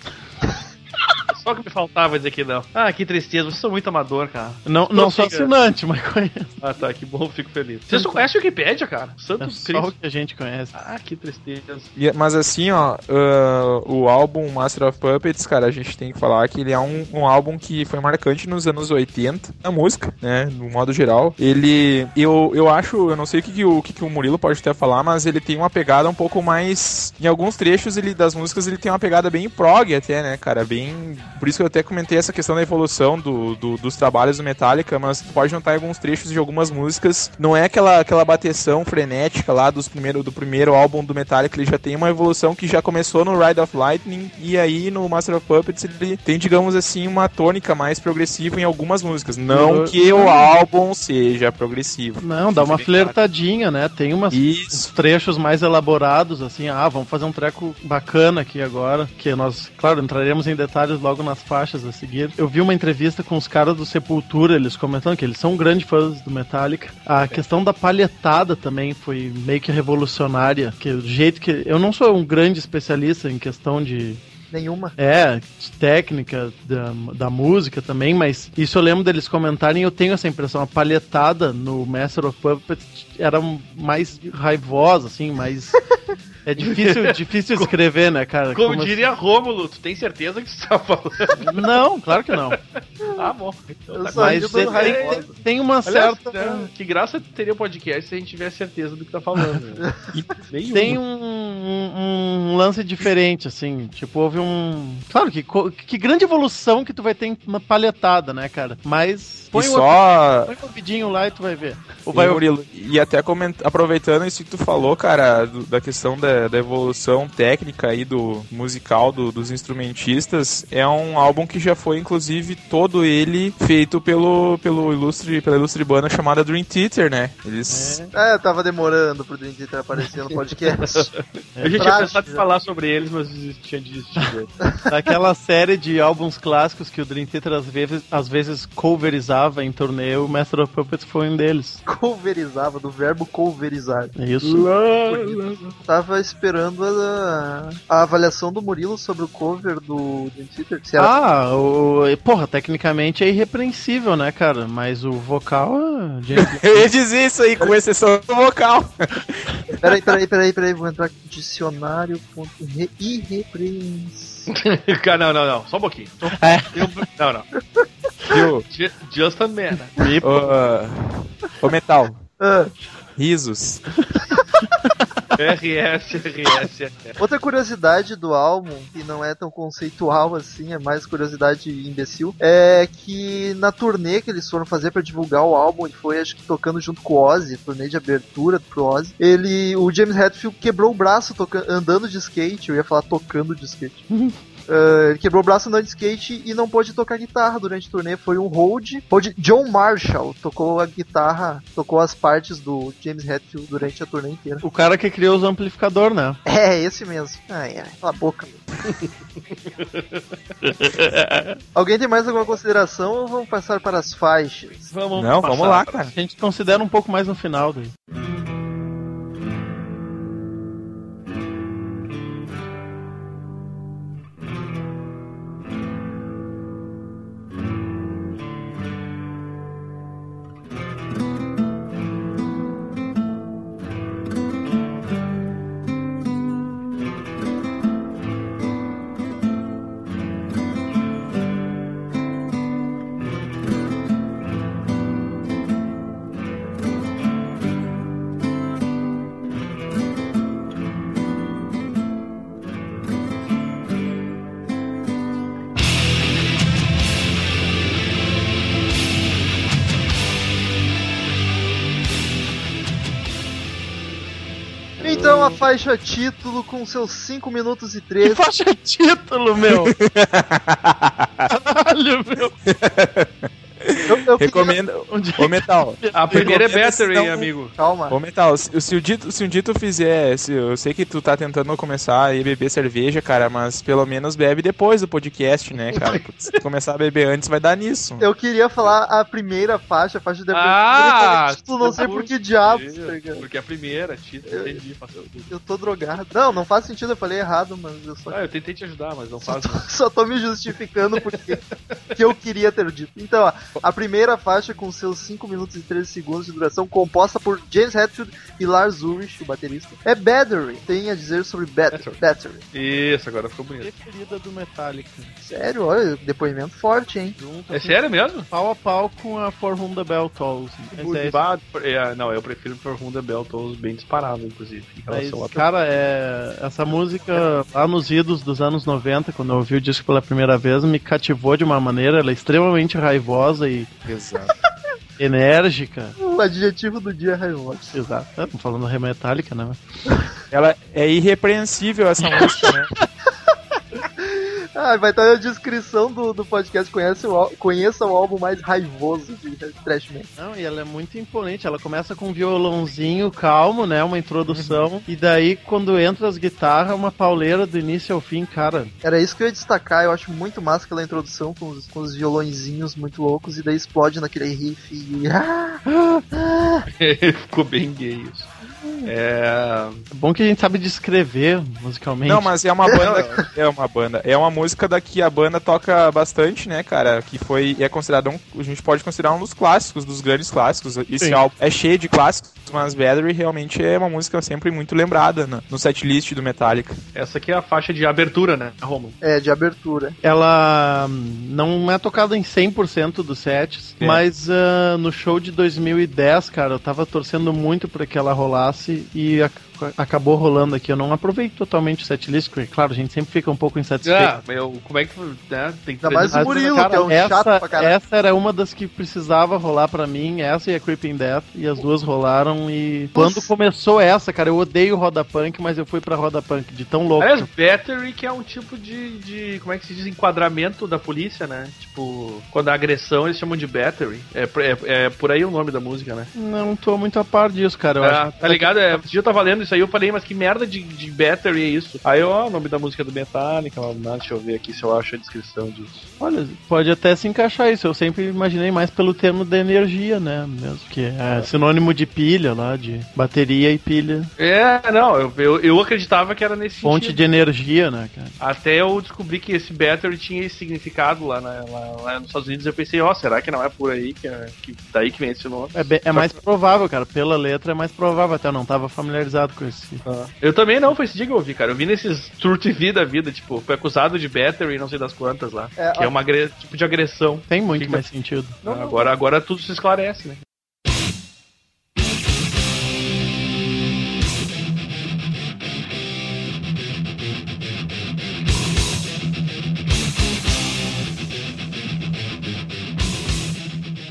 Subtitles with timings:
[1.43, 2.63] Só que me faltava dizer que não.
[2.73, 4.51] Ah, que tristeza, vocês são muito amador, cara.
[4.65, 6.33] Não, não sou assinante, mas conheço.
[6.61, 7.81] Ah, tá, que bom, fico feliz.
[7.85, 9.13] Vocês não conhecem o Wikipedia, cara?
[9.17, 9.95] É Santo só o Cristo.
[9.99, 10.71] que a gente conhece.
[10.73, 11.61] Ah, que tristeza.
[11.97, 16.19] E- Mas assim, ó, ah, o álbum Master of Puppets, cara, a gente tem que
[16.19, 20.13] falar que ele é um, um álbum que foi marcante nos anos 80, na música,
[20.21, 21.35] né, no modo geral.
[21.37, 24.09] Ele, eu, eu acho, eu não sei o que, que, o, o que, que o
[24.09, 27.97] Murilo pode até falar, mas ele tem uma pegada um pouco mais, em alguns trechos
[27.97, 30.92] ele, das músicas ele tem uma pegada bem prog até, né, cara, bem,
[31.39, 34.43] por isso que eu até comentei essa questão da evolução do, do- dos trabalhos do
[34.43, 38.83] Metallica, mas tu pode notar alguns trechos de algumas músicas, não é aquela, aquela bateção
[38.85, 42.67] frenética lá dos primeiro, do primeiro álbum do Metallica, ele já tem uma evolução que
[42.67, 46.75] já começou no Ride of Lightning e aí no Master of Puppets ele tem, digamos
[46.75, 49.37] assim, uma tônica mais progressiva em algumas músicas.
[49.37, 52.21] Não Eu- que o álbum seja progressivo.
[52.21, 53.89] Não, dá uma flertadinha, né?
[53.89, 54.93] Tem umas, Isso.
[54.93, 60.01] trechos mais elaborados, assim, ah, vamos fazer um treco bacana aqui agora, que nós, claro,
[60.03, 62.31] entraremos em detalhes logo nas faixas a seguir.
[62.37, 65.87] Eu vi uma entrevista com os caras do Sepultura, eles comentando que eles são grandes
[65.87, 66.89] fãs do Metallica.
[67.05, 71.63] A questão da palhetada também foi meio que revolucionária, que o jeito que...
[71.65, 74.15] Eu não sou um grande especialista em questão de
[74.53, 74.93] Nenhuma.
[74.95, 75.39] é,
[75.79, 80.61] técnica da, da música também, mas isso eu lembro deles comentarem eu tenho essa impressão.
[80.61, 83.39] A palhetada no Master of Puppets era
[83.75, 85.71] mais raivosa, assim, mais.
[86.45, 88.53] É difícil, difícil escrever, né, cara?
[88.53, 88.85] Como, assim?
[88.85, 91.11] diria Rômulo, tu tem certeza que você tá falando?
[91.61, 92.51] Não, claro que não.
[93.17, 93.53] ah, bom.
[93.69, 94.11] Então, tá.
[94.15, 96.31] Mas tem, tem- tem uma Aliás, certa.
[96.55, 99.61] né, que graça teria o podcast se a gente tivesse certeza do que tá falando.
[99.77, 99.93] né?
[100.73, 103.87] Tem um, um- um lance diferente, assim.
[103.87, 104.95] Tipo, houve um.
[105.11, 105.43] Claro que,
[105.87, 108.77] que grande evolução que tu vai ter uma palhetada, né, cara?
[108.83, 109.43] Mas.
[109.53, 111.75] E o só, Põe um vidinho lá e tu vai ver.
[112.05, 113.53] Ou E, vai Murilo, e até coment...
[113.63, 118.43] aproveitando isso que tu falou, cara, do- da questão da, da evolução técnica aí do
[118.51, 124.57] musical do- dos instrumentistas, é um álbum que já foi, inclusive, todo ele feito pelo,
[124.59, 127.29] pelo ilustre, pela ilustre banda chamada Dream Theater, né?
[127.45, 128.03] Eles...
[128.13, 131.11] É, tava demorando pro Dream Theater aparecer no podcast.
[131.55, 133.27] Eu já tinha pensado em falar sobre eles, mas
[133.63, 134.47] tinha desistido.
[134.89, 139.71] Daquela série de álbuns clássicos que o Dream Theater às vezes, às vezes coverizava em
[139.71, 141.81] turnê, o Master of Puppets foi um deles.
[141.85, 144.09] Coverizava, do verbo coverizar.
[144.17, 144.65] É isso.
[145.85, 150.81] Tava esperando a, a avaliação do Murilo sobre o cover do Dream Theater.
[150.83, 154.67] Se era Ah, o, porra, tecnicamente é irrepreensível, né, cara?
[154.67, 155.75] Mas o vocal
[156.19, 156.21] é.
[156.23, 158.83] gente- Eu ia dizer isso aí, com exceção do vocal.
[159.81, 161.15] Peraí, peraí, peraí, peraí, vou entrar aqui.
[161.29, 162.19] Dicionário.
[162.75, 164.33] re- Irrepreensível.
[165.17, 166.07] Não, não, não, só um pouquinho.
[166.41, 166.57] É.
[166.75, 167.43] Eu- não, não.
[169.11, 169.77] Just a man.
[171.61, 172.65] Ô, Metal, Ah,
[173.17, 173.81] risos.
[175.33, 177.19] RS, RS, RS.
[177.21, 182.87] outra curiosidade do álbum, que não é tão conceitual assim, é mais curiosidade imbecil, é
[182.91, 186.43] que na turnê que eles foram fazer pra divulgar o álbum, ele foi acho que
[186.43, 190.91] tocando junto com o Ozzy, turnê de abertura pro Ozzy, ele, o James Hetfield quebrou
[190.91, 191.35] o braço
[191.67, 194.05] andando de skate, eu ia falar tocando de skate.
[194.67, 197.91] Uh, ele quebrou o braço andando de skate e não pôde tocar guitarra durante o
[197.91, 198.17] turnê.
[198.17, 198.91] Foi um hold.
[199.09, 199.33] hold.
[199.37, 204.59] John Marshall tocou a guitarra, tocou as partes do James Hetfield durante a turnê inteira.
[204.61, 206.35] O cara que criou os amplificadores, né?
[206.45, 207.37] É, esse mesmo.
[207.49, 208.47] Ai, ai, cala a boca.
[211.73, 214.91] Alguém tem mais alguma consideração ou vamos passar para as faixas?
[214.91, 216.05] Vamos Não, vamos lá, cara.
[216.05, 217.91] A gente considera um pouco mais no final daí.
[265.43, 268.35] Então a faixa título com seus 5 minutos e Que 13.
[268.35, 269.83] faixa título, meu!
[271.35, 272.53] Caralho, meu!
[274.25, 275.05] Eu, eu Recomendo.
[275.37, 275.95] Ô, Metal.
[276.13, 277.71] A primeira é Battery, não- hein, amigo.
[277.75, 278.13] Calma.
[278.13, 281.05] Ô, Metal, se, se o dito, se um dia tu fizer, se, eu sei que
[281.05, 285.07] tu tá tentando começar a ir beber cerveja, cara, mas pelo menos bebe depois do
[285.07, 286.19] podcast, né, cara?
[286.19, 288.15] Porque se tu começar a beber antes, vai dar nisso.
[288.19, 292.07] Eu queria falar a primeira faixa, a faixa de Ah, abertura, e título, não sei
[292.07, 293.33] por que diabos, tá?
[293.39, 294.93] Porque a primeira, título, entendi.
[294.95, 295.23] passou.
[295.49, 296.25] Eu tô drogado.
[296.33, 299.15] Não, não faz sentido, eu falei errado, mas eu só, Ah, eu tentei te ajudar,
[299.15, 299.63] mas não só, faz.
[299.65, 301.57] tô, só tô me justificando porque
[302.15, 303.11] que eu queria ter dito.
[303.17, 307.39] Então, ó, a primeira faixa com seus 5 minutos e 13 segundos de duração, composta
[307.39, 310.77] por James Hetfield e Lars Ulrich, o baterista, é Battery.
[310.85, 312.15] Tem a dizer sobre Battery.
[312.19, 312.53] Battery.
[312.73, 313.91] Isso, agora ficou bonito.
[313.91, 315.09] Preferida do Metallica.
[315.41, 317.35] Sério, olha, depoimento forte, hein?
[317.39, 318.43] Junto É sério mesmo?
[318.45, 320.73] pau a pau com a For Whom the Bell Tolls.
[320.97, 324.85] É, Bah, é, não, eu prefiro por Runda Bell, tô bem disparado, inclusive.
[324.97, 329.75] Em mas, cara, é, essa música lá nos idos dos anos 90, quando eu ouvi
[329.75, 333.87] o disco pela primeira vez, me cativou de uma maneira, ela é extremamente raivosa e
[334.07, 334.53] Exato.
[335.19, 336.09] enérgica.
[336.19, 337.79] O adjetivo do dia é raivoso.
[337.93, 338.27] Exato.
[338.29, 339.71] Estamos falando Remetálica, né?
[340.51, 342.85] Ela é irrepreensível essa música, né?
[344.75, 346.91] Ah, vai estar na descrição do, do podcast.
[346.91, 350.21] Conhece o, conheça o álbum mais raivoso de Trash Man.
[350.37, 351.67] Não, e ela é muito imponente.
[351.67, 354.03] Ela começa com um violãozinho calmo, né?
[354.03, 355.01] Uma introdução.
[355.07, 358.87] E daí, quando entra as guitarras, uma pauleira do início ao fim, cara.
[359.03, 360.05] Era isso que eu ia destacar.
[360.05, 363.75] Eu acho muito massa aquela introdução com os, com os violõezinhos muito loucos e daí
[363.75, 365.23] explode naquele riff e.
[367.33, 368.52] Ficou bem gay isso.
[369.05, 369.13] É.
[370.11, 372.29] É bom que a gente sabe descrever musicalmente.
[372.29, 373.49] Não, mas é uma banda.
[373.55, 374.21] É uma banda.
[374.23, 377.21] É uma música da que a banda toca bastante, né, cara?
[377.21, 377.75] Que foi.
[377.79, 378.39] É considerado um.
[378.59, 380.97] A gente pode considerar um dos clássicos, dos grandes clássicos.
[380.97, 381.33] Esse Sim.
[381.33, 385.63] álbum é cheio de clássicos, mas Battery realmente é uma música sempre muito lembrada no,
[385.69, 386.95] no setlist do Metallica.
[387.13, 389.13] Essa aqui é a faixa de abertura, né, Romulo?
[389.21, 390.13] É, de abertura.
[390.21, 394.05] Ela hum, não é tocada em 100% dos sets, É.
[394.05, 398.72] mas ah, no show de 2010, cara, eu tava torcendo muito pra que ela rolasse
[399.13, 399.61] e ac-
[399.97, 400.91] acabou rolando aqui.
[400.91, 404.21] Eu não aproveito totalmente o setlist, porque, claro, a gente sempre fica um pouco insatisfeito.
[404.23, 405.19] Ah, meu, como é que.
[405.49, 407.87] Né, tem Ainda mais o Murilo, cara, que é um essa, chato pra caralho.
[407.95, 411.67] essa era uma das que precisava rolar pra mim, essa e a Creeping Death, e
[411.67, 412.69] as duas rolaram.
[412.69, 416.73] E quando começou essa, cara, eu odeio roda punk, mas eu fui pra roda punk
[416.73, 417.23] de tão louco.
[417.23, 419.59] Aliás, Battery que é um tipo de, de.
[419.59, 420.05] Como é que se diz?
[420.05, 421.67] Enquadramento da polícia, né?
[421.79, 424.19] Tipo, quando a agressão eles chamam de Battery.
[424.33, 426.25] É, é, é por aí o nome da música, né?
[426.35, 427.99] Não tô muito a par disso, cara.
[427.99, 428.79] Eu Ah, acho tá ligado?
[428.79, 431.11] É, esse dia eu tava lendo isso aí, eu falei, mas que merda de, de
[431.11, 431.99] Battery é isso?
[432.03, 434.97] Aí, ó, o nome da música do Metallica, lá, deixa eu ver aqui se eu
[434.97, 436.07] acho a descrição disso.
[436.19, 437.87] Olha, pode até se encaixar isso.
[437.87, 440.45] Eu sempre imaginei mais pelo termo da energia, né?
[440.47, 444.21] Mesmo que é sinônimo de pilha lá, de bateria e pilha.
[444.37, 447.17] É, não, eu, eu, eu acreditava que era nesse Fonte sentido.
[447.17, 448.27] de energia, né, cara?
[448.39, 452.47] Até eu descobri que esse Battery tinha esse significado lá, na- lá, lá nos Estados
[452.47, 452.65] Unidos.
[452.65, 455.31] Eu pensei, ó, será que não é por aí que, é, que daí que vem
[455.31, 455.69] esse nome?
[455.73, 457.05] É, bem- é mais provável, cara.
[457.05, 458.35] Pela letra é mais provável.
[458.35, 459.99] Até eu não tava familiarizado com esse.
[460.41, 461.71] Eu também não, foi esse dia que eu ouvi, cara.
[461.71, 465.13] Eu vi nesses Tour TV da vida, tipo, foi acusado de Battery, não sei das
[465.13, 465.69] quantas lá.
[465.77, 467.41] É, que é uma agre- tipo de agressão.
[467.49, 468.45] Tem muito Fica- mais sentido.
[468.65, 470.35] agora, agora tudo se esclarece, né?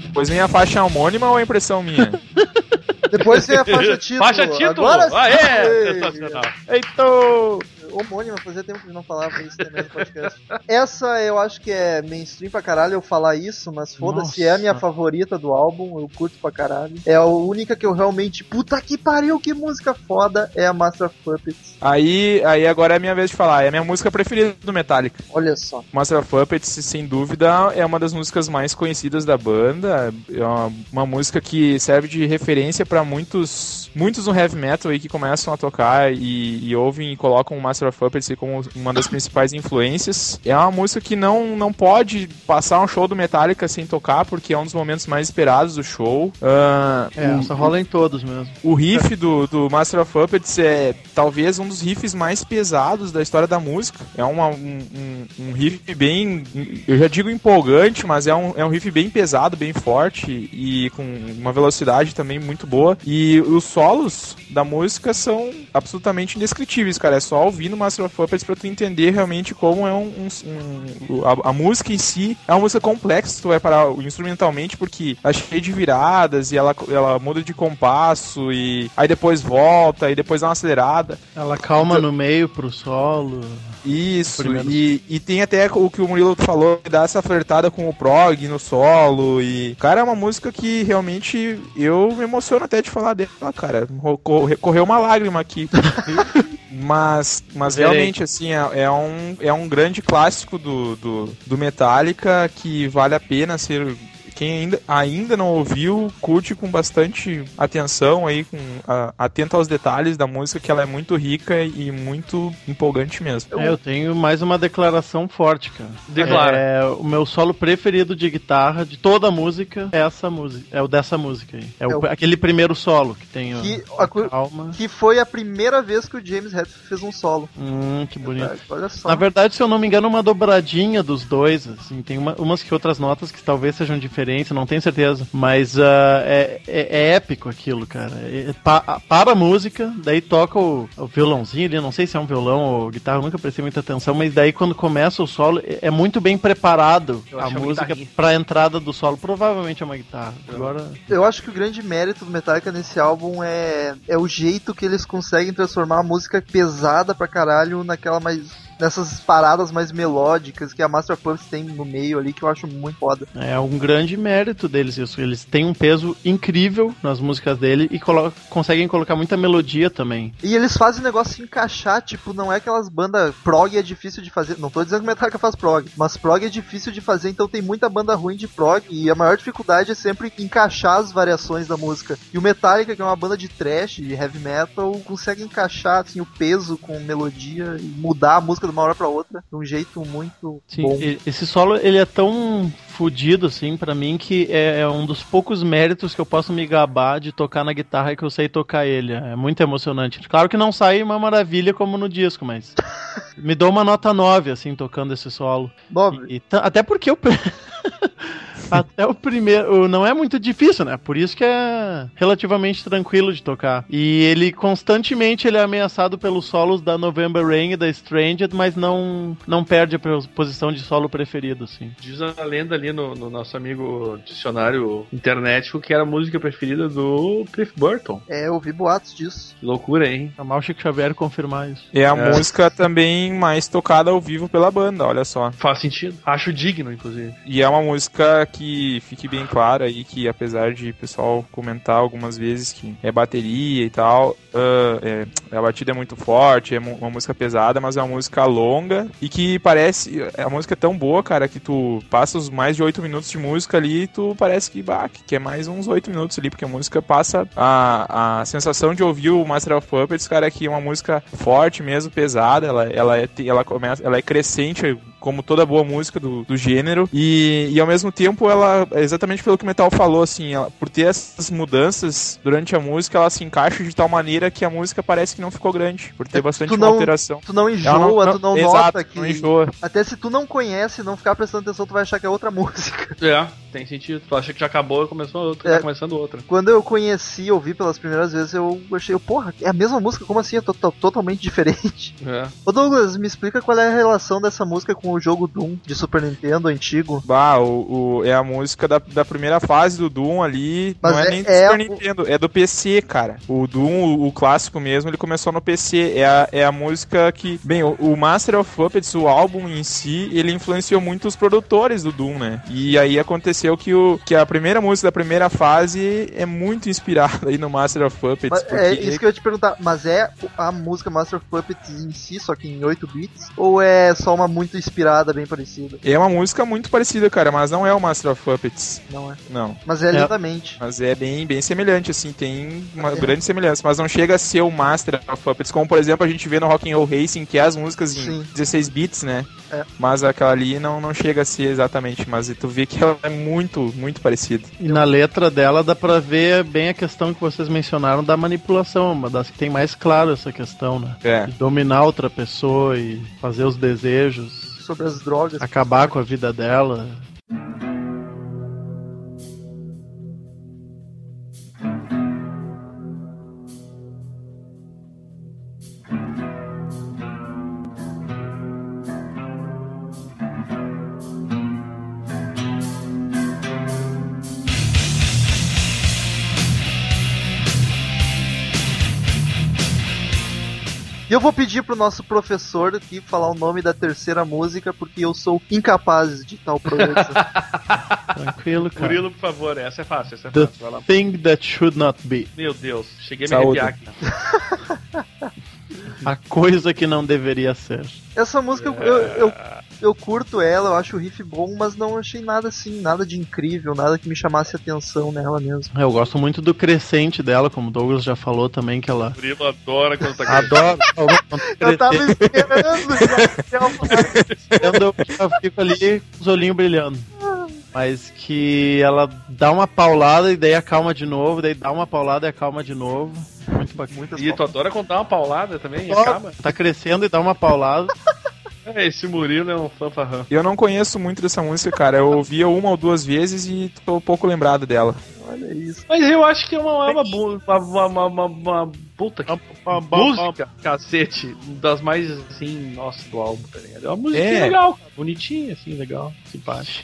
[0.04, 2.12] Depois vem a faixa homônima ou a impressão minha?
[3.12, 4.24] Depois tem a faixa título.
[4.26, 4.86] Faixa título!
[4.88, 5.16] Agora sim.
[5.16, 5.92] Aê!
[5.94, 6.42] Sensacional.
[6.68, 7.02] Eita!
[7.92, 10.40] Homônima, fazia tempo que não falava isso também no podcast.
[10.66, 14.58] Essa eu acho que é mainstream pra caralho eu falar isso, mas foda-se, é a
[14.58, 16.94] minha favorita do álbum, eu curto pra caralho.
[17.06, 21.06] É a única que eu realmente, puta que pariu, que música foda, é a Master
[21.06, 21.76] of Puppets.
[21.80, 24.72] Aí, aí agora é a minha vez de falar, é a minha música preferida do
[24.72, 25.22] Metallica.
[25.32, 25.84] Olha só.
[25.92, 30.12] Master of Puppets, sem dúvida, é uma das músicas mais conhecidas da banda.
[30.32, 34.98] É uma, uma música que serve de referência pra muitos muitos no heavy metal aí
[34.98, 38.92] que começam a tocar e, e ouvem e colocam o Master of Puppets como uma
[38.92, 40.40] das principais influências.
[40.44, 44.54] É uma música que não, não pode passar um show do Metallica sem tocar, porque
[44.54, 46.32] é um dos momentos mais esperados do show.
[46.40, 48.48] Uh, é, o, só rola em todos mesmo.
[48.62, 53.22] O riff do, do Master of Puppets é talvez um dos riffs mais pesados da
[53.22, 54.00] história da música.
[54.16, 56.44] É uma, um, um, um riff bem,
[56.86, 60.90] eu já digo empolgante, mas é um, é um riff bem pesado, bem forte e
[60.90, 61.02] com
[61.38, 62.96] uma velocidade também muito boa.
[63.06, 67.16] E o solos da música são absolutamente indescritíveis, cara.
[67.16, 70.06] É só ouvir no Master of Puppets pra tu entender realmente como é um.
[70.06, 70.28] um,
[71.10, 75.16] um a, a, música em si é uma música complexa, tu vai parar instrumentalmente, porque
[75.24, 80.14] é cheia de viradas e ela, ela muda de compasso e aí depois volta e
[80.14, 81.18] depois dá uma acelerada.
[81.34, 83.40] Ela calma então, no meio pro solo.
[83.84, 87.94] Isso, e, e tem até o que o Murilo falou, dá essa flertada com o
[87.94, 89.42] prog no solo.
[89.42, 93.88] E, cara, é uma música que realmente eu me emociono até de falar dela, cara.
[94.60, 95.68] Correu uma lágrima aqui.
[96.72, 102.50] mas mas realmente, assim, é, é, um, é um grande clássico do, do, do Metallica
[102.56, 103.96] que vale a pena ser
[104.32, 110.16] quem ainda, ainda não ouviu, curte com bastante atenção aí, com, a, atento aos detalhes
[110.16, 113.60] da música, que ela é muito rica e muito empolgante mesmo.
[113.60, 115.90] É, eu tenho mais uma declaração forte, cara.
[116.08, 116.56] Declara.
[116.56, 120.82] É, o meu solo preferido de guitarra de toda a música é essa música, é
[120.82, 121.68] o dessa música aí.
[121.78, 124.70] É, é o, aquele primeiro solo que tem que, a, calma.
[124.72, 127.48] Que foi a primeira vez que o James Hetfield fez um solo.
[127.58, 128.48] Hum, que bonito.
[128.48, 129.08] Verdade, olha só.
[129.08, 132.62] Na verdade, se eu não me engano, uma dobradinha dos dois, assim, tem uma, umas
[132.62, 134.21] que outras notas que talvez sejam diferentes
[134.54, 135.26] não tenho certeza.
[135.32, 135.82] Mas uh,
[136.24, 138.12] é, é, é, épico aquilo, cara.
[138.24, 142.20] É, pa, para a música, daí toca o, o, violãozinho ali, não sei se é
[142.20, 145.78] um violão ou guitarra, nunca prestei muita atenção, mas daí quando começa o solo, é,
[145.82, 149.16] é muito bem preparado a música para a entrada do solo.
[149.16, 150.34] Provavelmente é uma guitarra.
[150.48, 150.90] Agora...
[151.08, 154.84] Eu acho que o grande mérito do Metallica nesse álbum é, é o jeito que
[154.84, 160.82] eles conseguem transformar a música pesada pra caralho naquela mais nessas paradas mais melódicas que
[160.82, 163.28] a Master Puppets tem no meio ali, que eu acho muito foda.
[163.36, 165.20] É um grande mérito deles isso.
[165.20, 170.34] Eles têm um peso incrível nas músicas dele e colo conseguem colocar muita melodia também.
[170.42, 174.20] E eles fazem o negócio se encaixar, tipo, não é aquelas bandas prog é difícil
[174.20, 174.58] de fazer.
[174.58, 177.62] Não tô dizendo que Metallica faz prog, mas prog é difícil de fazer, então tem
[177.62, 181.76] muita banda ruim de prog e a maior dificuldade é sempre encaixar as variações da
[181.76, 182.18] música.
[182.34, 186.20] E o Metallica, que é uma banda de trash, de heavy metal, consegue encaixar assim
[186.20, 189.64] o peso com melodia e mudar a música de uma hora para outra de um
[189.64, 190.98] jeito muito Sim, bom.
[191.26, 195.62] Esse solo ele é tão fudido assim para mim que é, é, um dos poucos
[195.62, 198.86] méritos que eu posso me gabar de tocar na guitarra e que eu sei tocar
[198.86, 199.12] ele.
[199.12, 200.20] É muito emocionante.
[200.28, 202.74] Claro que não sai uma maravilha como no disco, mas
[203.36, 205.70] me dou uma nota 9 assim tocando esse solo.
[205.90, 206.26] 9.
[206.28, 207.18] E, e até porque eu
[208.72, 209.86] Até o primeiro.
[209.86, 210.96] Não é muito difícil, né?
[210.96, 213.84] Por isso que é relativamente tranquilo de tocar.
[213.90, 218.74] E ele constantemente ele é ameaçado pelos solos da November Rain e da Stranged, mas
[218.74, 219.98] não, não perde a
[220.34, 221.92] posição de solo preferido, assim.
[222.00, 226.88] Diz a lenda ali no, no nosso amigo dicionário internet que era a música preferida
[226.88, 228.20] do Cliff Burton.
[228.28, 229.54] É, eu ouvi boatos disso.
[229.58, 230.32] Que loucura, hein?
[230.36, 231.84] A mal Chico Xavier confirmar isso.
[231.94, 232.30] É a é.
[232.30, 235.50] música também mais tocada ao vivo pela banda, olha só.
[235.52, 236.16] Faz sentido.
[236.24, 237.34] Acho digno, inclusive.
[237.46, 241.44] E é uma música que que fique bem claro aí que apesar de o pessoal
[241.50, 246.74] comentar algumas vezes que é bateria e tal, uh, é, a batida é muito forte,
[246.74, 250.22] é uma música pesada, mas é uma música longa e que parece.
[250.38, 253.38] A música é tão boa, cara, que tu passa os mais de 8 minutos de
[253.38, 256.68] música ali tu parece que, bah, que é mais uns 8 minutos ali, porque a
[256.68, 260.80] música passa a, a sensação de ouvir o Master of Puppets, cara, que é uma
[260.80, 265.84] música forte mesmo, pesada, ela, ela, é, ela, começa, ela é crescente como toda boa
[265.84, 269.90] música do, do gênero, e, e ao mesmo tempo ela, exatamente pelo que o Metal
[269.90, 274.08] falou, assim, ela, por ter essas mudanças durante a música, ela se encaixa de tal
[274.08, 277.40] maneira que a música parece que não ficou grande, por ter é, bastante não, alteração.
[277.44, 279.18] Tu não enjoa, não, não, tu não exato, nota que.
[279.18, 279.68] Não enjoa.
[279.80, 282.50] Até se tu não conhece, não ficar prestando atenção, tu vai achar que é outra
[282.52, 283.16] música.
[283.24, 283.46] É.
[283.72, 284.20] tem sentido.
[284.28, 285.74] Tu acha que já acabou e começou outra, É.
[285.76, 286.40] tá começando outra.
[286.46, 290.24] Quando eu conheci, ouvi pelas primeiras vezes, eu achei, porra, é a mesma música?
[290.24, 290.56] Como assim?
[290.56, 292.14] É to- to- totalmente diferente.
[292.26, 292.46] É.
[292.64, 295.94] Ô Douglas, me explica qual é a relação dessa música com o jogo Doom de
[295.94, 297.22] Super Nintendo antigo.
[297.24, 300.96] Bah, o, o- é a música da, da primeira fase do Doom ali.
[301.00, 303.36] Mas não é, é- nem do é Super o- Nintendo, é do PC, cara.
[303.48, 306.12] O Doom, o, o clássico mesmo, ele começou no PC.
[306.16, 307.60] É a, é a música que.
[307.62, 312.02] Bem, o, o Master of Puppets, o álbum em si, ele influenciou muito os produtores
[312.02, 312.62] do Doom, né?
[312.68, 317.48] E aí aconteceu que, o, que a primeira música da primeira fase é muito inspirada
[317.48, 318.50] aí no Master of Puppets.
[318.50, 321.46] Mas porque é isso que eu ia te perguntar, mas é a música Master of
[321.50, 323.48] Puppets em si, só que em 8 bits?
[323.56, 325.01] Ou é só uma muito inspirada,
[325.34, 325.98] bem parecida?
[326.04, 329.00] é uma música muito parecida, cara, mas não é o Master of Puppets.
[329.10, 329.36] Não é.
[329.50, 329.76] Não.
[329.86, 330.12] Mas é, É.
[330.12, 330.76] lindamente.
[330.80, 333.16] Mas é bem, bem semelhante, assim, tem uma É.
[333.16, 336.28] grande semelhança, mas não chega a ser o Master of Puppets, como por exemplo a
[336.28, 338.46] gente vê no Rock'n'Roll Racing, que é as músicas em Sim.
[338.54, 339.44] 16 bits, né?
[339.70, 339.84] É.
[339.98, 343.28] Mas aquela ali não, não chega a ser exatamente, mas tu vê que ela é
[343.30, 344.64] muito, muito parecida.
[344.78, 349.12] E na letra dela dá pra ver bem a questão que vocês mencionaram da manipulação,
[349.12, 351.16] uma das que tem mais claro essa questão, né?
[351.24, 351.46] É.
[351.46, 355.62] De dominar outra pessoa e fazer os desejos, Sobre as drogas.
[355.62, 357.08] acabar com a vida dela.
[381.42, 385.60] Vou pedir pro nosso professor aqui falar o nome da terceira música, porque eu sou
[385.70, 387.28] incapaz de tal proeza.
[388.34, 389.06] Tranquilo, cara.
[389.06, 390.80] Murilo, por favor, essa é fácil, essa é The fácil.
[390.80, 391.02] Vai lá.
[391.02, 392.48] thing that should not be.
[392.56, 393.80] Meu Deus, cheguei a me Saúde.
[393.80, 395.52] arrepiar aqui.
[396.24, 398.06] A coisa que não deveria ser.
[398.36, 399.16] Essa música eu, eu,
[399.48, 399.52] eu,
[400.02, 403.38] eu curto ela, eu acho o riff bom, mas não achei nada assim, nada de
[403.38, 405.98] incrível, nada que me chamasse atenção nela mesmo.
[405.98, 409.34] Eu gosto muito do crescente dela, como o Douglas já falou também, que ela
[409.68, 410.98] adora quando tá adora.
[411.80, 413.16] Eu tava esperando
[413.70, 413.80] já,
[414.78, 417.18] Quando eu eu fico ali com os olhinhos brilhando.
[417.94, 422.46] Mas que ela dá uma paulada e daí acalma de novo, daí dá uma paulada
[422.46, 423.32] e acalma de novo.
[423.68, 424.28] Muito bacana.
[424.38, 426.08] E tu adora contar uma paulada também?
[426.08, 426.52] Só Acaba.
[426.62, 428.12] Tá crescendo e dá uma paulada.
[428.84, 430.46] É, esse Murilo é um fanfarrão.
[430.50, 432.18] Eu não conheço muito dessa música, cara.
[432.18, 435.14] Eu ouvia uma ou duas vezes e tô pouco lembrado dela.
[435.48, 436.04] Olha isso.
[436.08, 439.52] Mas eu acho que é uma, é uma, uma, uma, uma, uma, uma puta que
[440.10, 444.06] música, cacete, das mais assim, nossa, do álbum, tá ligado?
[444.06, 444.60] É uma música É.
[444.60, 447.02] legal, cara, bonitinha, assim, legal, simpática.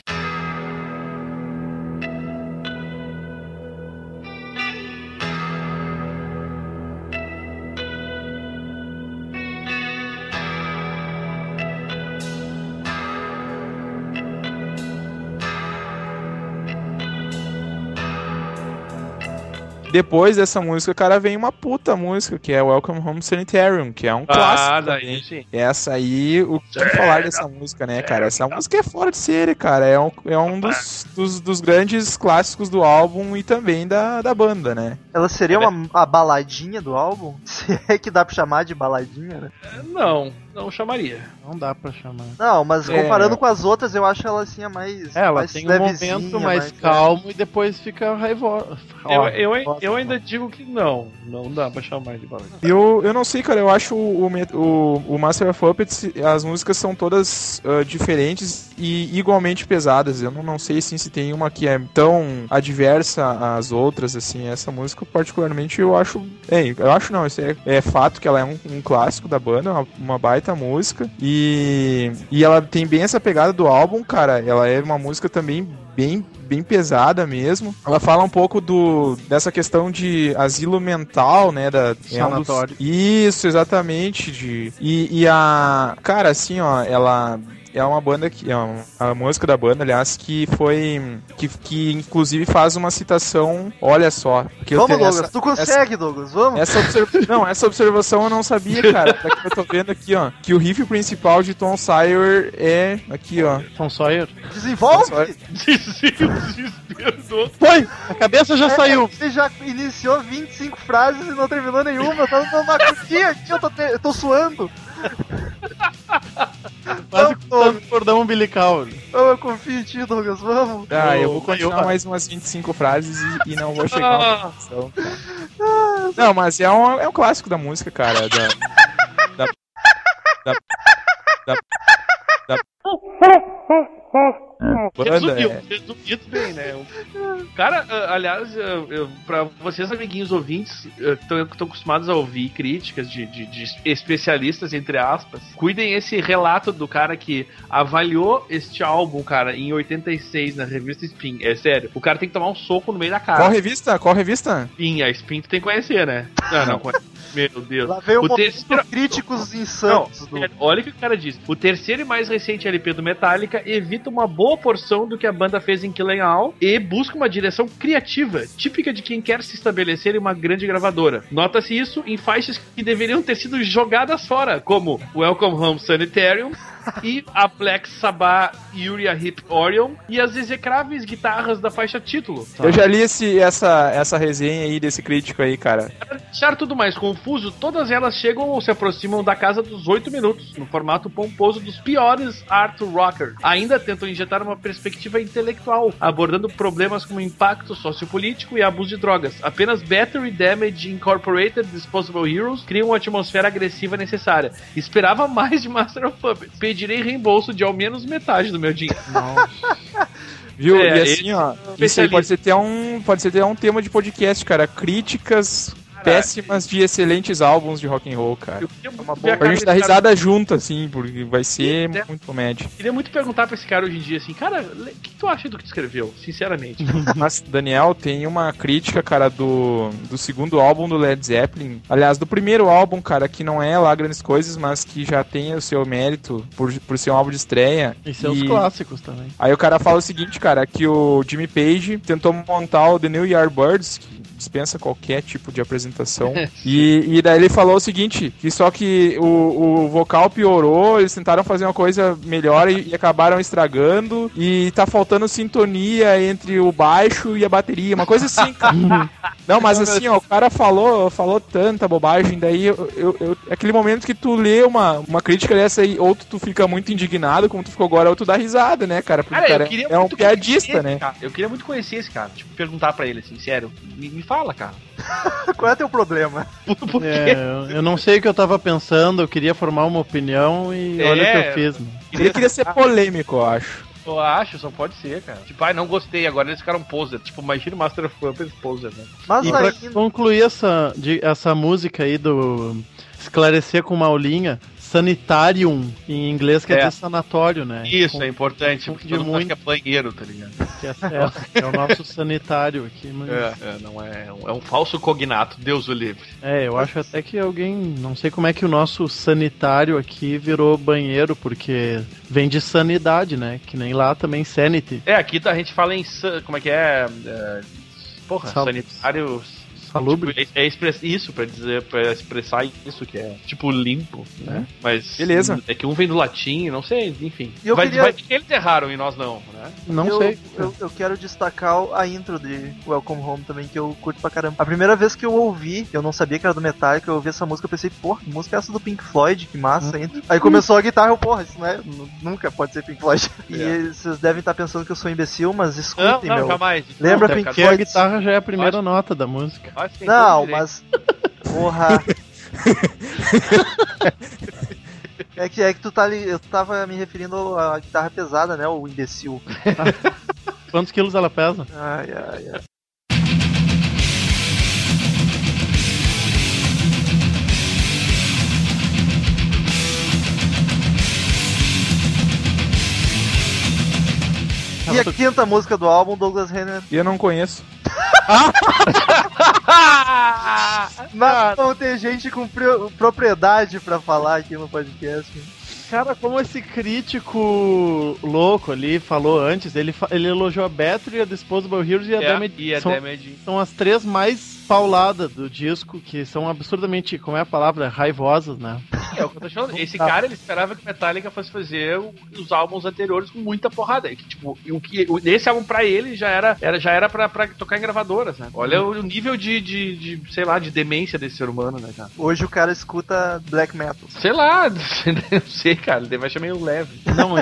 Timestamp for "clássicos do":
32.17-32.83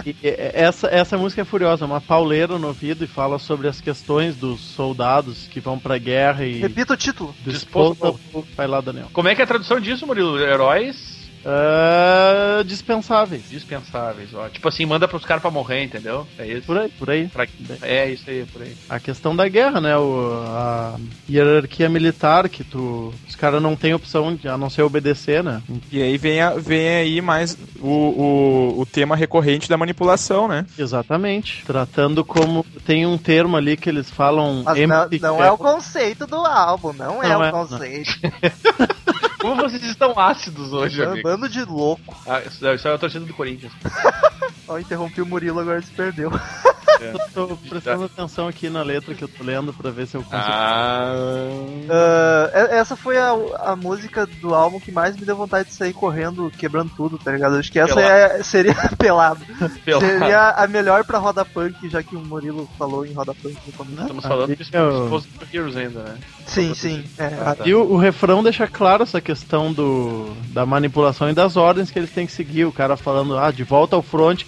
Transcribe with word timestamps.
essa, 0.54 0.88
essa 0.88 1.18
música 1.18 1.42
é 1.42 1.46
furiosa, 1.46 1.86
uma 1.86 2.00
pauleira 2.00 2.58
no 2.58 2.68
ouvido 2.68 3.04
e 3.04 3.08
fala 3.08 3.38
sobre 3.38 3.68
as 3.68 3.82
questões 3.82 4.38
dos 4.38 4.62
soldados 4.62 5.48
que 5.48 5.60
vão 5.60 5.78
pra 5.78 5.98
guerra 5.98 6.46
e 6.46 6.60
Repita 6.60 6.94
o 6.94 6.98
título. 6.98 7.17
Disposable. 7.46 8.20
Vai 8.56 8.68
lá, 8.68 8.82
Daniel. 8.82 9.10
Como 9.14 9.28
é 9.28 9.36
que 9.36 9.42
é 9.42 9.44
a 9.44 9.48
tradução 9.48 9.80
disso, 9.80 10.06
Murilo? 10.06 10.40
Heróis. 10.40 11.27
Uh, 11.48 12.62
dispensáveis. 12.66 13.50
Dispensáveis, 13.50 14.34
ó. 14.34 14.50
Tipo 14.50 14.68
assim, 14.68 14.86
manda 14.86 15.08
pros 15.08 15.24
caras 15.24 15.42
pra 15.42 15.50
morrer, 15.50 15.84
entendeu? 15.84 16.28
É 16.38 16.46
isso. 16.46 16.68
Por 16.68 16.78
aí, 16.78 16.90
por 16.90 17.10
aí. 17.10 17.28
Pra... 17.30 17.48
É 17.82 18.10
isso 18.10 18.30
aí, 18.30 18.46
por 18.46 18.62
aí. 18.62 18.76
A 18.90 19.00
questão 19.00 19.34
da 19.34 19.48
guerra, 19.48 19.80
né? 19.80 19.98
O, 19.98 20.44
a 20.46 21.00
hierarquia 21.30 21.88
militar, 21.88 22.50
que 22.50 22.66
tu. 22.66 23.14
Os 23.26 23.36
caras 23.36 23.62
não 23.62 23.78
têm 23.78 23.94
opção 23.94 24.36
de, 24.36 24.50
a 24.50 24.58
não 24.58 24.70
ser 24.70 24.82
obedecer, 24.82 25.42
né? 25.42 25.62
E 25.90 26.02
aí 26.02 26.18
vem, 26.18 26.42
a, 26.42 26.50
vem 26.56 26.90
aí 26.90 27.22
mais 27.22 27.58
o, 27.80 27.88
o, 27.88 28.82
o 28.82 28.86
tema 28.86 29.16
recorrente 29.16 29.70
da 29.70 29.78
manipulação, 29.78 30.50
né? 30.50 30.66
Exatamente. 30.78 31.64
Tratando 31.66 32.26
como. 32.26 32.66
Tem 32.86 33.06
um 33.06 33.18
termo 33.18 33.56
ali 33.56 33.78
que 33.78 33.88
eles 33.88 34.10
falam. 34.10 34.64
Mas 34.66 34.80
não, 34.86 35.08
não 35.22 35.44
é 35.44 35.50
o 35.50 35.58
conceito 35.58 36.28
do 36.28 36.36
álbum, 36.36 36.92
não, 36.92 37.24
é 37.24 37.30
não 37.30 37.44
é, 37.44 37.48
é 37.48 37.50
o 37.50 37.52
conceito. 37.54 38.12
Como 39.40 39.62
vocês 39.62 39.84
estão 39.84 40.18
ácidos 40.18 40.74
hoje, 40.74 41.04
amigo? 41.04 41.24
Bando 41.24 41.48
de 41.48 41.64
louco. 41.64 42.16
Ah, 42.28 42.42
isso, 42.42 42.68
isso 42.68 42.88
é 42.88 42.94
a 42.94 42.98
torcida 42.98 43.26
do 43.26 43.34
Corinthians. 43.34 43.72
Ó, 44.68 44.78
interrompi 44.78 45.22
o 45.22 45.26
Murilo, 45.26 45.60
agora 45.60 45.82
se 45.82 45.92
perdeu. 45.92 46.32
É. 47.02 47.12
tô, 47.34 47.48
tô 47.48 47.58
prestando 47.58 48.06
atenção 48.06 48.48
aqui 48.48 48.70
na 48.70 48.82
letra 48.82 49.14
que 49.14 49.24
eu 49.24 49.28
tô 49.28 49.44
lendo 49.44 49.74
pra 49.74 49.92
ver 49.92 50.08
se 50.08 50.16
eu 50.16 50.24
consigo. 50.24 50.42
Ah. 50.44 51.14
Uh, 51.88 52.74
essa 52.74 52.96
foi 52.96 53.18
a, 53.18 53.32
a 53.60 53.76
música 53.76 54.26
do 54.26 54.54
álbum 54.54 54.80
que 54.80 54.92
mais 54.92 55.16
me 55.16 55.26
deu 55.26 55.36
vontade 55.36 55.70
de 55.70 55.76
sair 55.76 55.94
correndo, 55.94 56.52
quebrando 56.58 56.92
tudo, 56.96 57.18
tá 57.18 57.32
ligado? 57.32 57.58
Acho 57.58 57.72
que 57.72 57.80
essa 57.80 58.00
é, 58.00 58.44
seria 58.44 58.76
pelado. 58.98 59.46
pelado. 59.84 60.06
Seria 60.06 60.50
a 60.52 60.68
melhor 60.68 61.04
pra 61.04 61.18
roda 61.18 61.46
punk, 61.46 61.90
já 61.90 62.02
que 62.02 62.16
o 62.16 62.20
Murilo 62.20 62.68
falou 62.78 63.06
em 63.06 63.14
roda 63.14 63.34
punk 63.34 63.58
no 63.66 63.74
começo. 63.74 64.02
Estamos 64.02 64.26
falando 64.26 64.56
de 64.56 64.68
eu... 64.74 65.24
Heroes 65.54 65.76
ainda, 65.78 66.04
né? 66.04 66.18
Sim, 66.46 66.74
sim. 66.74 67.04
É. 67.18 67.26
Ah, 67.46 67.56
tá. 67.56 67.68
E 67.68 67.74
o, 67.74 67.84
o, 67.84 67.98
refrão 67.98 68.44
deixa 68.44 68.68
claro 68.68 69.04
essa 69.04 69.22
questão 69.22 69.72
do, 69.72 70.34
da 70.50 70.66
manipulação 70.66 71.30
e 71.30 71.34
das 71.34 71.56
ordens 71.56 71.92
que 71.92 72.00
eles 72.00 72.12
têm 72.12 72.26
que 72.26 72.32
seguir. 72.32 72.66
O 72.66 72.72
cara 72.72 72.98
falando, 72.98 73.38
ah, 73.38 73.52
de 73.52 73.64
volta 73.64 73.96
ao 73.96 74.02
front 74.02 74.44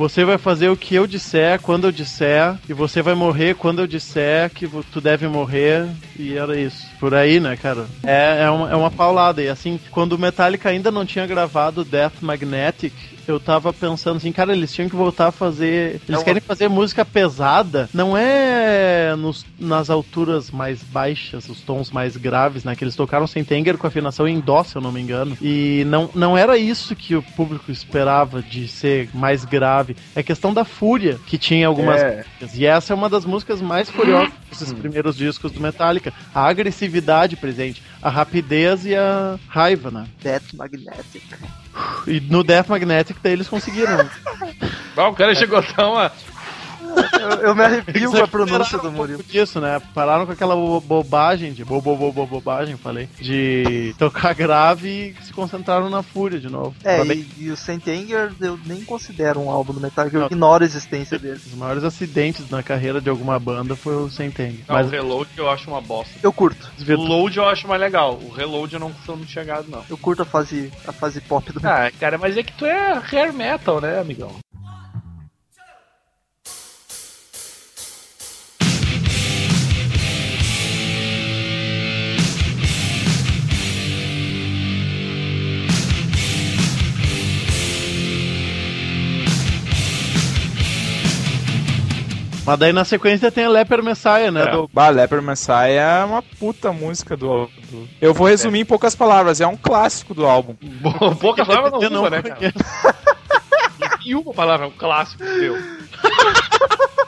você 0.00 0.24
vai 0.24 0.38
fazer 0.38 0.70
o 0.70 0.76
que 0.78 0.94
eu 0.94 1.06
disser, 1.06 1.60
quando 1.60 1.86
eu 1.86 1.92
disser, 1.92 2.56
e 2.66 2.72
você 2.72 3.02
vai 3.02 3.14
morrer 3.14 3.54
quando 3.54 3.80
eu 3.80 3.86
disser 3.86 4.48
que 4.48 4.66
tu 4.90 4.98
deve 4.98 5.28
morrer, 5.28 5.86
e 6.18 6.38
era 6.38 6.58
isso. 6.58 6.86
Por 6.98 7.12
aí, 7.12 7.38
né, 7.38 7.54
cara? 7.54 7.84
É, 8.02 8.44
é, 8.44 8.50
uma, 8.50 8.70
é 8.70 8.74
uma 8.74 8.90
paulada. 8.90 9.42
E 9.42 9.48
assim, 9.50 9.78
quando 9.90 10.14
o 10.14 10.18
Metallica 10.18 10.70
ainda 10.70 10.90
não 10.90 11.04
tinha 11.04 11.26
gravado 11.26 11.84
Death 11.84 12.14
Magnetic, 12.22 12.94
eu 13.30 13.40
tava 13.40 13.72
pensando 13.72 14.16
assim, 14.16 14.32
cara, 14.32 14.52
eles 14.52 14.72
tinham 14.72 14.88
que 14.88 14.96
voltar 14.96 15.28
a 15.28 15.32
fazer. 15.32 16.00
Eles 16.08 16.22
querem 16.22 16.40
fazer 16.40 16.68
música 16.68 17.04
pesada, 17.04 17.88
não 17.92 18.16
é 18.16 19.14
nos, 19.16 19.44
nas 19.58 19.90
alturas 19.90 20.50
mais 20.50 20.82
baixas, 20.82 21.48
os 21.48 21.60
tons 21.60 21.90
mais 21.90 22.16
graves, 22.16 22.64
né? 22.64 22.74
Que 22.74 22.84
eles 22.84 22.96
tocaram 22.96 23.26
sem 23.26 23.44
Tenger 23.44 23.76
com 23.76 23.86
afinação 23.86 24.26
em 24.26 24.40
Dó, 24.40 24.62
se 24.64 24.76
eu 24.76 24.82
não 24.82 24.92
me 24.92 25.00
engano. 25.00 25.36
E 25.40 25.84
não, 25.86 26.10
não 26.14 26.36
era 26.36 26.56
isso 26.56 26.94
que 26.94 27.14
o 27.14 27.22
público 27.22 27.70
esperava 27.70 28.42
de 28.42 28.68
ser 28.68 29.08
mais 29.14 29.44
grave. 29.44 29.96
É 30.14 30.22
questão 30.22 30.52
da 30.52 30.64
fúria 30.64 31.18
que 31.26 31.38
tinha 31.38 31.66
algumas 31.66 32.00
é. 32.00 32.16
músicas. 32.16 32.58
E 32.58 32.66
essa 32.66 32.92
é 32.92 32.96
uma 32.96 33.08
das 33.08 33.24
músicas 33.24 33.60
mais 33.60 33.90
furiosas 33.90 34.32
desses 34.48 34.72
primeiros 34.72 35.16
discos 35.16 35.52
do 35.52 35.60
Metallica. 35.60 36.12
A 36.34 36.46
agressividade 36.46 37.36
presente, 37.36 37.82
a 38.02 38.08
rapidez 38.08 38.86
e 38.86 38.94
a 38.94 39.38
raiva, 39.48 39.90
né? 39.90 40.06
Death 40.22 40.54
Magnetic. 40.54 41.22
E 42.06 42.20
no 42.20 42.42
Death 42.42 42.68
Magnetic 42.68 43.16
daí 43.22 43.32
eles 43.32 43.48
conseguiram. 43.48 43.96
Ah, 44.96 45.08
o 45.08 45.14
cara 45.14 45.34
chegou 45.34 45.56
a 45.56 45.60
dar 45.62 45.88
uma 45.88 46.12
eu, 47.20 47.28
eu 47.48 47.54
me 47.54 47.62
arrepio 47.62 48.10
com 48.10 48.18
a 48.18 48.28
pronúncia 48.28 48.78
do 48.78 48.90
Murilo. 48.90 49.20
Um 49.20 49.30
disso, 49.30 49.60
né? 49.60 49.80
Pararam 49.94 50.26
com 50.26 50.32
aquela 50.32 50.54
bobagem 50.54 51.52
de 51.52 51.64
bo, 51.64 51.80
bo, 51.80 51.96
bo, 51.96 52.12
bo, 52.12 52.26
bobagem, 52.26 52.76
falei, 52.76 53.08
de 53.18 53.94
tocar 53.98 54.34
grave 54.34 55.14
e 55.20 55.24
se 55.24 55.32
concentraram 55.32 55.90
na 55.90 56.02
fúria 56.02 56.38
de 56.38 56.48
novo. 56.48 56.74
É, 56.84 57.02
e, 57.04 57.28
e, 57.38 57.50
o 57.50 57.56
Saint 57.56 57.86
Anger 57.88 58.32
eu 58.40 58.58
nem 58.64 58.82
considero 58.84 59.40
um 59.40 59.50
álbum 59.50 59.72
do 59.72 59.80
Metallica, 59.80 60.16
eu 60.16 60.26
ignoro 60.26 60.62
a 60.62 60.66
existência 60.66 61.18
dele. 61.18 61.40
Os 61.44 61.54
maiores 61.54 61.84
acidentes 61.84 62.48
na 62.50 62.62
carreira 62.62 63.00
de 63.00 63.10
alguma 63.10 63.38
banda 63.38 63.76
foi 63.76 63.96
o 63.96 64.10
Saint 64.10 64.38
Anger. 64.38 64.64
Não, 64.68 64.74
Mas 64.74 64.86
o 64.86 64.90
Reload 64.90 65.30
eu 65.36 65.50
acho 65.50 65.70
uma 65.70 65.80
bosta. 65.80 66.12
Eu 66.22 66.32
curto. 66.32 66.70
O 66.88 66.94
Load 66.94 67.36
eu 67.36 67.48
acho 67.48 67.68
mais 67.68 67.80
legal. 67.80 68.18
O 68.22 68.30
Reload 68.30 68.74
eu 68.74 68.80
não 68.80 68.92
sou 69.04 69.16
muito 69.16 69.30
chegado, 69.30 69.70
não. 69.70 69.84
Eu 69.88 69.98
curto 69.98 70.22
a 70.22 70.24
fase, 70.24 70.72
a 70.86 70.92
fase 70.92 71.20
pop 71.20 71.52
do 71.52 71.60
Ah, 71.66 71.90
cara, 71.98 72.18
mas 72.18 72.36
é 72.36 72.42
que 72.42 72.52
tu 72.52 72.64
é 72.64 73.00
hair 73.12 73.32
metal, 73.32 73.80
né, 73.80 73.98
amigão? 73.98 74.30
Mas 92.50 92.58
daí 92.58 92.72
na 92.72 92.84
sequência 92.84 93.30
tem 93.30 93.44
a 93.44 93.48
Leper 93.48 93.80
Messiah, 93.80 94.32
né? 94.32 94.42
É. 94.42 94.50
Do... 94.50 94.68
Bah, 94.72 94.88
Leper 94.88 95.22
Messiah 95.22 96.00
é 96.00 96.04
uma 96.04 96.20
puta 96.20 96.72
música 96.72 97.16
do, 97.16 97.48
do... 97.70 97.88
Eu 98.00 98.12
vou 98.12 98.26
resumir 98.26 98.58
é. 98.58 98.62
em 98.62 98.64
poucas 98.64 98.92
palavras, 98.92 99.40
é 99.40 99.46
um 99.46 99.56
clássico 99.56 100.12
do 100.14 100.26
álbum. 100.26 100.56
poucas 101.20 101.46
palavras 101.46 101.70
não, 101.70 101.88
não, 101.88 102.10
né, 102.10 102.20
cara? 102.20 102.52
e 104.04 104.16
uma 104.16 104.34
palavra, 104.34 104.66
um 104.66 104.72
clássico 104.72 105.22
teu. 105.22 105.56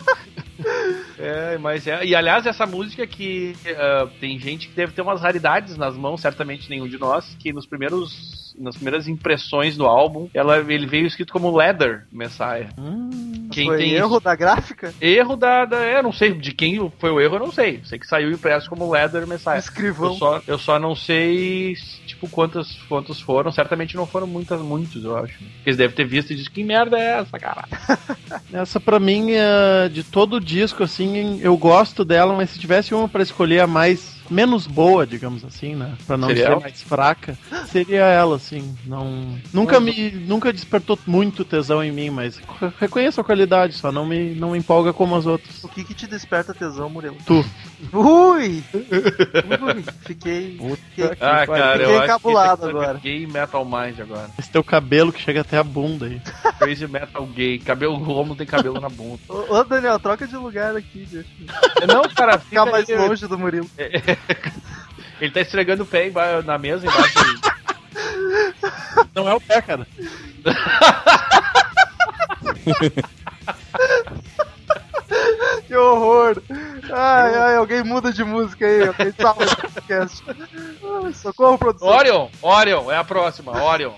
É, 1.19 1.57
mas 1.59 1.87
é. 1.87 2.05
E 2.05 2.17
aliás, 2.17 2.47
essa 2.47 2.67
música 2.67 3.07
que 3.07 3.55
uh, 3.65 4.09
tem 4.21 4.39
gente 4.41 4.67
que 4.69 4.75
deve 4.75 4.93
ter 4.93 5.03
umas 5.03 5.21
raridades 5.21 5.77
nas 5.77 5.97
mãos, 5.97 6.21
certamente 6.21 6.69
nenhum 6.69 6.89
de 6.89 6.99
nós, 6.99 7.37
que 7.39 7.53
nos 7.53 7.65
primeiros 7.65 8.43
nas 8.59 8.75
primeiras 8.75 9.09
impressões 9.09 9.77
do 9.77 9.87
álbum, 9.87 10.29
ela, 10.35 10.59
ele 10.59 10.87
veio 10.87 11.07
escrito 11.07 11.33
como 11.33 11.57
Leather 11.57 12.07
Messiah. 12.13 12.69
Hum, 12.79 13.32
quem 13.53 13.67
foi 13.67 13.79
tem 13.79 13.93
erro 13.93 14.17
isso? 14.17 14.21
da 14.21 14.35
gráfica? 14.35 14.95
Erro 15.01 15.37
da, 15.37 15.65
da. 15.65 15.77
É, 15.79 16.03
não 16.03 16.13
sei 16.13 16.33
de 16.33 16.53
quem 16.53 16.93
foi 16.99 17.11
o 17.11 17.21
erro, 17.21 17.37
eu 17.37 17.41
não 17.41 17.53
sei. 17.53 17.81
Sei 17.85 17.99
que 17.99 18.07
saiu 18.07 18.31
impresso 18.31 18.69
como 18.69 18.91
Leather 18.91 19.27
Messiah. 19.27 19.59
Escrivão. 19.59 20.13
Eu 20.13 20.19
só, 20.19 20.43
eu 20.47 20.59
só 20.59 20.79
não 20.79 20.95
sei, 20.95 21.75
tipo, 22.07 22.29
quantos, 22.29 22.79
quantos 22.89 23.21
foram. 23.21 23.53
Certamente 23.53 23.97
não 23.97 24.07
foram 24.07 24.27
muitas, 24.27 24.61
muitos, 24.61 25.05
eu 25.05 25.17
acho. 25.17 25.39
Porque 25.39 25.71
eles 25.71 25.77
devem 25.77 25.95
ter 25.95 26.05
visto 26.05 26.33
e 26.33 26.37
dito, 26.37 26.51
que 26.51 26.65
merda 26.65 26.99
é 26.99 27.21
essa, 27.21 27.39
cara? 27.39 27.65
essa 28.53 28.81
pra 28.81 28.99
mim, 28.99 29.33
é, 29.33 29.89
de 29.89 30.03
todo 30.03 30.37
o 30.37 30.41
disco, 30.41 30.83
assim, 30.83 31.41
eu 31.43 31.57
gosto 31.57 32.05
dela, 32.05 32.35
mas 32.35 32.51
se 32.51 32.59
tivesse 32.59 32.95
uma 32.95 33.09
para 33.09 33.23
escolher 33.23 33.61
a 33.61 33.67
mais 33.67 34.22
menos 34.33 34.67
boa, 34.67 35.07
digamos 35.07 35.45
assim, 35.45 35.75
né? 35.75 35.95
Pra 36.07 36.17
não 36.17 36.29
seria 36.29 36.47
ser 36.47 36.61
mais 36.61 36.83
fraca, 36.83 37.39
seria 37.67 38.05
ela, 38.05 38.37
assim. 38.37 38.77
Não, 38.87 39.39
nunca 39.53 39.79
me, 39.79 40.11
nunca 40.11 40.53
despertou 40.53 40.99
muito 41.07 41.45
tesão 41.45 41.83
em 41.83 41.93
mim, 41.93 42.11
mas 42.11 42.41
reconheço 42.81 43.21
a 43.21 43.25
qualidade, 43.25 43.75
só 43.75 43.93
não 43.93 44.07
me, 44.07 44.35
não 44.35 44.53
me 44.53 44.59
empolga 44.59 44.93
como 44.93 45.15
as 45.15 45.27
outras. 45.27 45.63
O 45.63 45.69
que 45.69 45.85
que 45.85 45.95
te 45.95 46.07
desperta 46.07 46.55
tesão, 46.55 46.89
Murilo? 46.89 47.17
Tu. 47.27 47.45
Ui! 47.93 48.63
Ui! 48.75 49.85
Fiquei, 50.03 50.59
fiquei, 50.59 51.11
ah, 51.21 51.47
cara, 51.47 51.79
fiquei 51.79 51.95
eu 51.95 52.05
encabulado 52.05 52.69
agora. 52.69 52.99
Gay 52.99 53.27
Metal 53.27 53.65
Mind 53.65 54.01
agora. 54.01 54.31
Esse 54.39 54.51
teu 54.51 54.65
cabelo 54.65 55.13
que 55.13 55.21
chega 55.21 55.43
até 55.43 55.59
a 55.59 55.65
bunda 55.65 56.07
aí. 56.07 56.21
Crazy 56.59 56.87
Metal 56.87 57.27
Gay. 57.27 57.59
Cabelo, 57.59 57.95
o 57.95 58.13
homem 58.13 58.29
não 58.29 58.37
tem 58.37 58.47
cabelo 58.47 58.81
na 58.81 58.89
bunda. 58.89 59.21
Ô, 59.29 59.57
ô, 59.57 59.65
Daniel, 59.65 59.99
troca 59.99 60.27
de 60.27 60.37
lugar 60.37 60.77
aqui. 60.77 61.07
Não, 61.87 62.03
cara, 62.15 62.39
fica 62.39 62.65
mais 62.67 62.89
longe 62.89 63.27
do 63.27 63.39
Murilo. 63.39 63.69
É, 63.77 64.17
Ele 65.21 65.31
tá 65.31 65.41
esfregando 65.41 65.85
o 65.85 65.87
pé 65.87 66.11
na 66.45 66.59
mesa 66.59 66.87
embaixo. 66.87 67.19
Não 69.15 69.29
é 69.29 69.35
o 69.35 69.41
pé, 69.41 69.63
cara. 69.63 69.87
que 75.67 75.77
horror! 75.77 76.43
Ai, 76.93 77.35
ai, 77.35 77.57
alguém 77.57 77.85
muda 77.85 78.13
de 78.13 78.25
música 78.25 78.67
aí, 78.67 78.89
alguém 78.89 79.13
salva 79.13 79.45
o 79.45 79.57
podcast. 79.57 80.25
Socorro, 81.15 81.59
produção. 81.59 81.89
Orion, 81.89 82.29
Orion, 82.41 82.91
é 82.91 82.97
a 82.97 83.05
próxima, 83.05 83.53
Orion. 83.63 83.95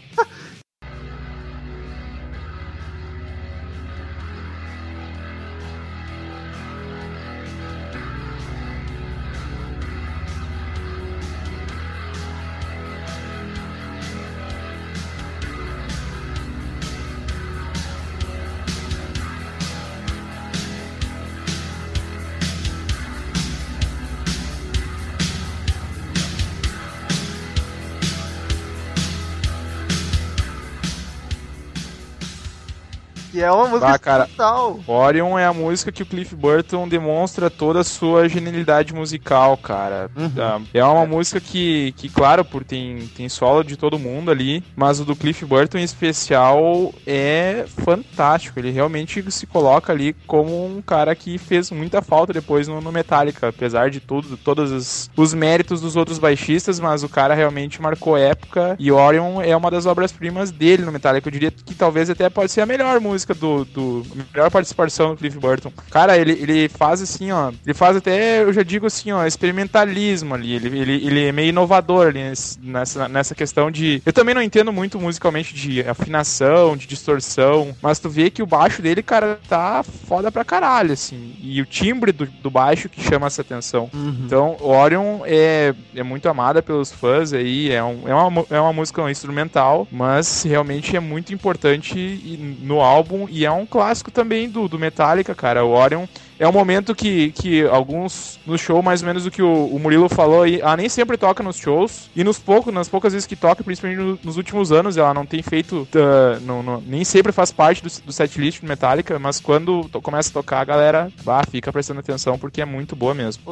E 33.35 33.41
é 33.43 33.51
uma 33.51 33.67
música 33.67 33.89
Ah, 33.93 33.99
cara. 33.99 34.27
total. 34.27 34.79
Orion 34.87 35.37
é 35.39 35.45
a 35.45 35.53
música 35.53 35.91
que 35.91 36.03
o 36.03 36.07
Cliff 36.07 36.35
Burton 36.37 36.87
demonstra 36.89 37.51
toda 37.51 37.81
a 37.81 37.85
sua 37.85 38.29
genialidade 38.29 38.95
musical, 38.95 39.57
cara. 39.57 40.09
Ah, 40.39 40.61
É 40.73 40.85
uma 40.85 41.05
música 41.05 41.41
que, 41.41 41.93
que 41.97 42.09
claro, 42.09 42.45
por 42.45 42.63
tem, 42.65 43.09
tem 43.17 43.29
solo 43.29 43.65
de 43.65 43.77
todo 43.77 43.99
mundo 43.99 44.31
ali, 44.31 44.63
mas 44.77 45.01
o 45.01 45.05
do 45.05 45.17
Cliff 45.17 45.45
Burton 45.45 45.79
em 45.79 45.83
especial 45.83 46.93
é 47.07 47.65
fantástico. 47.67 48.59
Ele 48.59 48.71
realmente 48.71 49.25
se 49.33 49.47
coloca 49.47 49.93
ali 49.93 50.13
como 50.27 50.65
um 50.65 50.81
cara 50.81 51.15
que 51.15 51.37
fez 51.39 51.71
muita 51.71 52.01
falta 52.01 52.33
depois 52.33 52.69
no, 52.69 52.81
no 52.81 52.93
Metallica, 52.93 53.49
apesar 53.49 53.91
de 53.91 53.99
tudo, 54.01 54.37
todos 54.37 54.71
os, 54.71 55.11
os 55.17 55.35
méritos 55.35 55.81
dos 55.81 55.97
outros 55.97 56.19
baixistas, 56.19 56.79
mas 56.79 57.03
o 57.03 57.09
cara 57.09 57.35
realmente 57.35 57.83
marcou 57.83 58.17
época 58.17 58.77
e 58.79 58.93
Orion 58.93 59.41
é 59.43 59.57
uma 59.57 59.71
das 59.71 59.87
obras-primas 59.87 60.51
dele 60.51 60.85
no 60.85 60.93
Metallica. 60.93 61.27
Eu 61.29 61.33
diria 61.33 61.51
que 61.51 61.75
talvez 61.75 62.09
até 62.11 62.29
pode 62.29 62.53
ser 62.53 62.61
a 62.61 62.67
melhor 62.67 63.01
música 63.01 63.24
do, 63.33 63.65
do 63.65 64.07
a 64.13 64.37
melhor 64.37 64.51
participação 64.51 65.11
do 65.11 65.17
Cliff 65.17 65.39
Burton. 65.39 65.73
Cara, 65.91 66.19
ele, 66.19 66.33
ele 66.33 66.69
faz 66.69 67.01
assim, 67.01 67.31
ó, 67.31 67.53
ele 67.65 67.75
faz 67.75 67.97
até, 67.97 68.43
eu 68.43 68.53
já 68.53 68.63
digo 68.63 68.87
assim, 68.87 69.13
ó, 69.13 69.25
experimentalismo 69.25 70.35
ali. 70.35 70.53
Ele, 70.53 70.79
ele, 70.79 71.07
ele 71.07 71.25
é 71.27 71.33
meio 71.33 71.51
inovador 71.51 72.09
ali 72.09 72.21
nessa, 72.63 73.09
nessa 73.09 73.35
questão 73.35 73.71
de. 73.71 74.03
Eu 74.05 74.13
também 74.13 74.35
não 74.35 74.43
entendo 74.43 74.73
muito 74.73 74.99
musicalmente 74.99 75.55
de 75.55 75.81
afinação, 75.83 76.77
de 76.77 76.87
distorção, 76.87 77.75
mas 77.81 77.99
tu 77.99 78.11
vê 78.11 78.31
que 78.31 78.43
o 78.43 78.47
baixo 78.47 78.83
dele, 78.83 79.03
cara, 79.03 79.39
tá 79.49 79.83
foda 79.83 80.31
pra 80.33 80.45
caralho, 80.45 80.93
assim. 80.93 81.37
E 81.41 81.63
o 81.63 81.67
timbre 81.67 82.13
do, 82.13 82.27
do 82.27 82.51
baixo 82.51 82.89
que 82.89 83.01
chama 83.03 83.27
essa 83.27 83.43
atenção. 83.43 83.89
Então, 84.25 84.57
o 84.61 84.71
Orion 84.71 85.21
é, 85.25 85.75
é 85.95 86.03
muito 86.03 86.29
amada 86.29 86.63
pelos 86.63 86.91
fãs 86.91 87.33
aí, 87.33 87.71
é, 87.71 87.83
um, 87.83 88.09
é, 88.09 88.15
uma, 88.15 88.47
é 88.51 88.61
uma 88.61 88.73
música 88.73 89.09
instrumental, 89.11 89.87
mas 89.91 90.43
realmente 90.43 90.97
é 90.97 91.01
muito 91.01 91.33
importante 91.33 92.59
no 92.61 92.81
álbum 92.81 93.14
e 93.31 93.45
é 93.45 93.51
um 93.51 93.67
clássico 93.67 94.11
também 94.11 94.49
do, 94.49 94.69
do 94.69 94.79
Metallica, 94.79 95.35
cara. 95.35 95.65
O 95.65 95.71
Orion 95.71 96.07
é 96.39 96.47
um 96.49 96.53
momento 96.53 96.95
que, 96.95 97.31
que 97.33 97.67
alguns 97.67 98.39
no 98.47 98.59
show, 98.59 98.83
mais 98.83 99.01
ou 99.03 99.07
menos 99.07 99.25
o 99.27 99.31
que 99.31 99.43
o, 99.43 99.67
o 99.67 99.79
Murilo 99.79 100.09
falou 100.09 100.43
aí, 100.43 100.61
ela 100.61 100.77
nem 100.77 100.89
sempre 100.89 101.17
toca 101.17 101.43
nos 101.43 101.57
shows, 101.57 102.09
e 102.15 102.23
nos 102.25 102.39
poucos, 102.39 102.73
nas 102.73 102.89
poucas 102.89 103.13
vezes 103.13 103.27
que 103.27 103.37
toca, 103.37 103.63
principalmente 103.65 103.99
no- 104.01 104.19
nos 104.23 104.37
últimos 104.37 104.71
anos, 104.73 104.97
ela 104.97 105.15
não 105.15 105.25
tem 105.27 105.43
feito, 105.43 105.87
ah, 105.97 106.39
não- 106.43 106.63
não- 106.63 106.81
nem 106.87 107.05
sempre 107.05 107.33
faz 107.33 107.51
parte 107.53 107.83
do, 107.83 107.91
do 108.07 108.13
setlist 108.13 108.61
do 108.61 108.67
Metallica, 108.69 109.19
mas 109.19 109.41
quando 109.41 109.85
to- 109.91 110.01
começa 110.03 110.31
a 110.31 110.33
tocar, 110.33 110.61
a 110.61 110.65
galera 110.65 111.13
bah, 111.25 111.43
fica 111.51 111.73
prestando 111.73 112.01
atenção 112.01 112.39
porque 112.39 112.61
é 112.61 112.65
muito 112.65 112.95
boa 112.97 113.15
mesmo. 113.15 113.43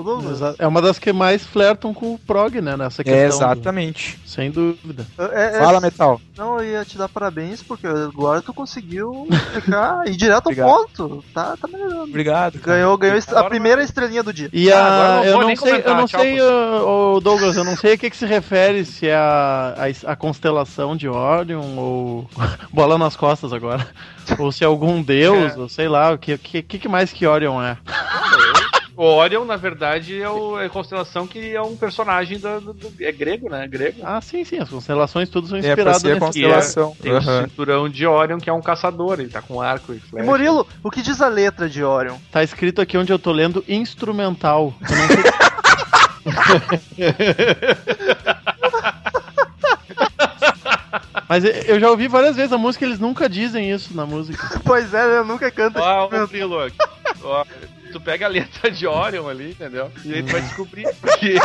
É 0.59 0.66
uma 0.66 0.83
das 0.83 0.99
que 0.99 1.12
mais 1.12 1.45
flertam 1.45 1.93
com 1.95 2.14
o 2.14 2.18
prog, 2.18 2.61
né? 2.61 2.76
Nessa 2.76 3.03
questão. 3.05 3.20
É, 3.20 3.28
do- 3.28 3.35
exatamente. 3.35 4.18
Sem 4.26 4.51
dúvida. 4.51 5.07
é- 5.18 5.57
é- 5.57 5.59
Fala, 5.59 5.80
Metal. 5.80 6.20
Não, 6.37 6.61
eu 6.61 6.70
ia 6.72 6.85
te 6.85 6.97
dar 6.99 7.09
parabéns, 7.09 7.62
porque 7.62 7.87
agora 7.87 8.43
tu 8.43 8.53
conseguiu 8.53 9.26
ficar 9.55 10.07
e 10.07 10.11
direto 10.16 10.49
ao 10.49 10.53
ponto. 10.87 11.24
Tá, 11.33 11.57
tá 11.61 11.68
melhorando. 11.68 12.03
Obrigado. 12.05 12.59
cara. 12.59 12.72
Ganhou, 12.73 12.97
ganhou 12.99 13.18
a 13.37 13.45
primeira 13.45 13.83
estrelinha 13.83 14.23
do 14.23 14.33
dia. 14.33 14.49
E 14.53 14.70
Ah, 14.73 15.20
a, 15.20 15.27
eu 15.27 15.41
não 15.41 15.57
sei, 15.57 15.83
eu 15.85 15.95
não 15.95 16.07
sei, 16.07 16.41
ô, 16.41 17.20
Douglas, 17.20 17.57
eu 17.57 17.64
não 17.64 17.77
sei 17.77 17.95
a 17.95 17.99
que, 17.99 18.11
que 18.11 18.16
se 18.16 18.27
refere, 18.27 18.85
se 18.85 19.09
é 19.09 19.14
a, 19.14 19.75
a, 20.07 20.12
a 20.12 20.16
constelação 20.16 20.97
de 20.97 21.09
Orion 21.09 21.77
ou 21.77 22.29
bola 22.73 22.99
nas 22.99 23.16
costas 23.16 23.53
agora, 23.53 23.87
ou 24.39 24.51
se 24.53 24.64
é 24.64 24.66
algum 24.66 25.03
deus, 25.03 25.57
É. 25.57 25.59
ou 25.59 25.68
sei 25.68 25.89
lá, 25.89 26.12
o 26.12 26.18
que, 26.18 26.37
que, 26.39 26.62
que 26.62 26.89
mais 26.89 27.12
que 27.12 27.27
Orion 27.27 27.62
é? 27.62 27.77
O 28.95 29.05
Orion, 29.05 29.45
na 29.47 29.57
verdade, 29.57 30.20
é, 30.20 30.28
o, 30.28 30.59
é 30.61 30.66
a 30.66 30.68
constelação 30.68 31.26
que 31.26 31.55
é 31.57 31.62
um 31.62 31.74
personagem 31.76 32.38
da- 32.38 32.59
do, 32.59 32.74
do- 32.74 32.93
É 33.01 33.11
grego, 33.11 33.49
né? 33.49 33.66
Grego. 33.66 34.01
Ah, 34.05 34.20
sim, 34.20 34.45
sim, 34.45 34.59
as 34.59 34.68
constelações 34.68 35.30
tudo 35.30 35.47
são 35.49 35.57
É, 35.57 35.61
inspiradas 35.61 36.05
a 36.05 36.09
nesse 36.09 36.20
constelação. 36.20 36.97
Tem 37.01 37.11
o 37.12 37.16
Aham. 37.16 37.43
cinturão 37.45 37.88
de 37.88 38.07
Orion, 38.07 38.38
que 38.38 38.51
é 38.51 38.53
um 38.53 38.61
caçador. 38.61 39.18
Ele 39.18 39.30
tá 39.30 39.40
com 39.40 39.62
arco 39.62 39.95
e 39.95 39.97
E 39.97 40.01
flecha. 40.01 40.26
Murilo, 40.26 40.66
o 40.82 40.90
que 40.90 41.01
diz 41.01 41.22
a 41.22 41.28
letra 41.28 41.70
de 41.70 41.82
Orion? 41.82 42.16
Tá 42.30 42.43
escrito 42.43 42.82
aqui 42.82 42.99
onde 42.99 43.11
eu 43.12 43.18
tô 43.18 43.32
lendo 43.32 43.64
instrumental. 43.66 44.74
Eu 44.90 44.97
não 44.97 45.09
sei- 45.09 46.32
Mas 51.28 51.45
eu 51.45 51.80
já 51.80 51.90
ouvi 51.90 52.09
várias 52.09 52.36
vezes 52.36 52.53
a 52.53 52.59
música, 52.59 52.84
eles 52.84 52.99
nunca 52.99 53.28
dizem 53.28 53.70
isso 53.70 53.97
na 53.97 54.05
música. 54.05 54.61
Pois 54.64 54.93
é, 54.93 55.18
eu 55.18 55.24
nunca 55.24 55.51
canto 55.51 55.78
Ó, 55.78 56.07
ô, 56.07 56.28
Frilo, 56.28 56.57
ó, 57.22 57.45
tu 57.93 58.01
pega 58.01 58.26
a 58.26 58.28
letra 58.28 58.70
de 58.70 58.86
Orion 58.86 59.28
ali, 59.28 59.51
entendeu? 59.51 59.90
E 60.05 60.14
aí 60.14 60.22
tu 60.22 60.32
vai 60.32 60.40
descobrir 60.40 60.84
que 61.20 61.36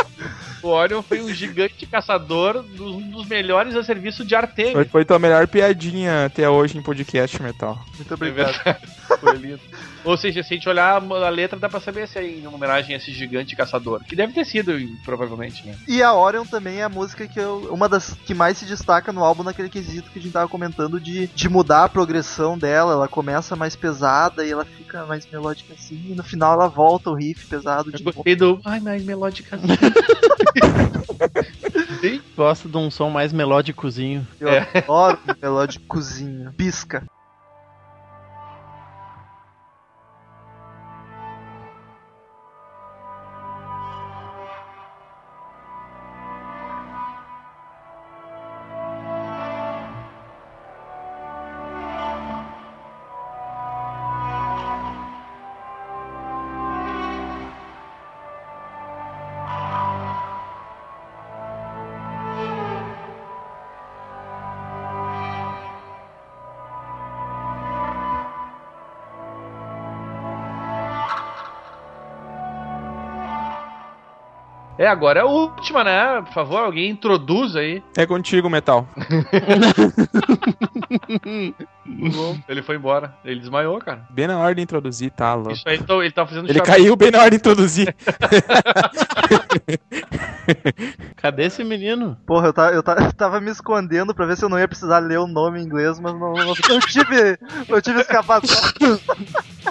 o 0.62 0.68
Orion 0.68 1.02
foi 1.02 1.20
um 1.20 1.32
gigante 1.32 1.86
caçador, 1.86 2.62
dos- 2.62 2.94
um 2.94 3.10
dos 3.10 3.26
melhores 3.26 3.76
a 3.76 3.82
serviço 3.84 4.24
de 4.24 4.30
Foi, 4.34 4.38
Artemis. 4.38 4.90
foi 4.90 5.04
tua 5.04 5.18
melhor 5.18 5.46
piadinha 5.46 6.24
até 6.26 6.48
hoje 6.48 6.76
em 6.78 6.82
podcast, 6.82 7.40
Metal. 7.42 7.78
Muito 7.96 8.14
obrigado. 8.14 8.54
Foi 9.20 9.36
lindo. 9.36 9.60
Ou 10.04 10.16
seja, 10.16 10.42
se 10.42 10.54
a 10.54 10.56
gente 10.56 10.68
olhar 10.68 11.02
a 11.02 11.28
letra, 11.28 11.58
dá 11.58 11.68
pra 11.68 11.80
saber 11.80 12.06
se 12.08 12.18
é 12.18 12.24
em 12.26 12.46
homenagem 12.46 12.94
a 12.94 12.98
esse 12.98 13.12
gigante 13.12 13.54
caçador. 13.56 14.02
Que 14.04 14.14
deve 14.16 14.32
ter 14.32 14.44
sido, 14.44 14.72
provavelmente, 15.04 15.66
né? 15.66 15.74
E 15.86 16.02
a 16.02 16.14
Orion 16.14 16.44
também 16.44 16.78
é 16.78 16.84
a 16.84 16.88
música 16.88 17.26
que 17.26 17.38
eu, 17.38 17.68
uma 17.72 17.88
das 17.88 18.14
que 18.24 18.32
mais 18.34 18.58
se 18.58 18.64
destaca 18.64 19.12
no 19.12 19.24
álbum 19.24 19.42
naquele 19.42 19.68
quesito 19.68 20.10
que 20.10 20.18
a 20.18 20.22
gente 20.22 20.32
tava 20.32 20.48
comentando 20.48 21.00
de, 21.00 21.26
de 21.26 21.48
mudar 21.48 21.84
a 21.84 21.88
progressão 21.88 22.56
dela. 22.58 22.92
Ela 22.92 23.08
começa 23.08 23.56
mais 23.56 23.74
pesada 23.76 24.44
e 24.46 24.50
ela 24.50 24.64
fica 24.64 25.04
mais 25.06 25.26
melódica 25.30 25.74
assim, 25.74 26.00
e 26.10 26.14
no 26.14 26.22
final 26.22 26.54
ela 26.54 26.68
volta 26.68 27.10
o 27.10 27.14
riff 27.14 27.46
pesado 27.46 27.90
Eu 27.90 27.98
de 27.98 28.04
novo. 28.04 28.16
gostei 28.16 28.36
do. 28.36 28.60
Ai, 28.64 28.80
mais 28.80 29.04
melódica. 29.04 29.58
Sim. 32.00 32.20
Gosto 32.36 32.68
de 32.68 32.76
um 32.76 32.90
som 32.90 33.10
mais 33.10 33.32
melódicozinho. 33.32 34.26
Eu 34.40 34.48
É. 34.48 34.68
adoro 34.74 35.18
melódicozinho. 35.42 36.52
Pisca. 36.56 37.04
É, 74.78 74.86
agora 74.86 75.18
é 75.18 75.22
a 75.22 75.26
última, 75.26 75.82
né? 75.82 76.22
Por 76.22 76.32
favor, 76.32 76.60
alguém 76.60 76.88
introduz 76.88 77.56
aí. 77.56 77.82
É 77.96 78.06
contigo, 78.06 78.48
Metal. 78.48 78.86
Ele 82.48 82.62
foi 82.62 82.76
embora. 82.76 83.14
Ele 83.24 83.40
desmaiou, 83.40 83.78
cara. 83.78 84.06
Bem 84.10 84.26
na 84.26 84.38
hora 84.38 84.54
de 84.54 84.62
introduzir, 84.62 85.10
tá 85.10 85.34
louco. 85.34 85.52
Isso 85.52 85.68
aí, 85.68 85.76
então, 85.76 86.02
ele 86.02 86.12
tá 86.12 86.26
fazendo 86.26 86.48
Ele 86.48 86.58
chapéu. 86.58 86.74
caiu 86.74 86.96
bem 86.96 87.10
na 87.10 87.18
hora 87.20 87.30
de 87.30 87.36
introduzir. 87.36 87.94
Cadê 91.16 91.44
esse 91.44 91.62
menino? 91.64 92.16
Porra, 92.26 92.48
eu, 92.48 92.54
eu, 92.72 92.82
eu 93.04 93.12
tava 93.12 93.40
me 93.40 93.50
escondendo 93.50 94.14
pra 94.14 94.26
ver 94.26 94.36
se 94.36 94.44
eu 94.44 94.48
não 94.48 94.58
ia 94.58 94.68
precisar 94.68 94.98
ler 94.98 95.18
o 95.18 95.26
nome 95.26 95.60
em 95.60 95.64
inglês, 95.64 95.98
mas 96.00 96.12
não, 96.12 96.32
não, 96.32 96.46
não 96.46 96.80
tive. 96.80 97.38
Não 97.68 97.80
tive 97.80 98.00
escapação. 98.00 98.72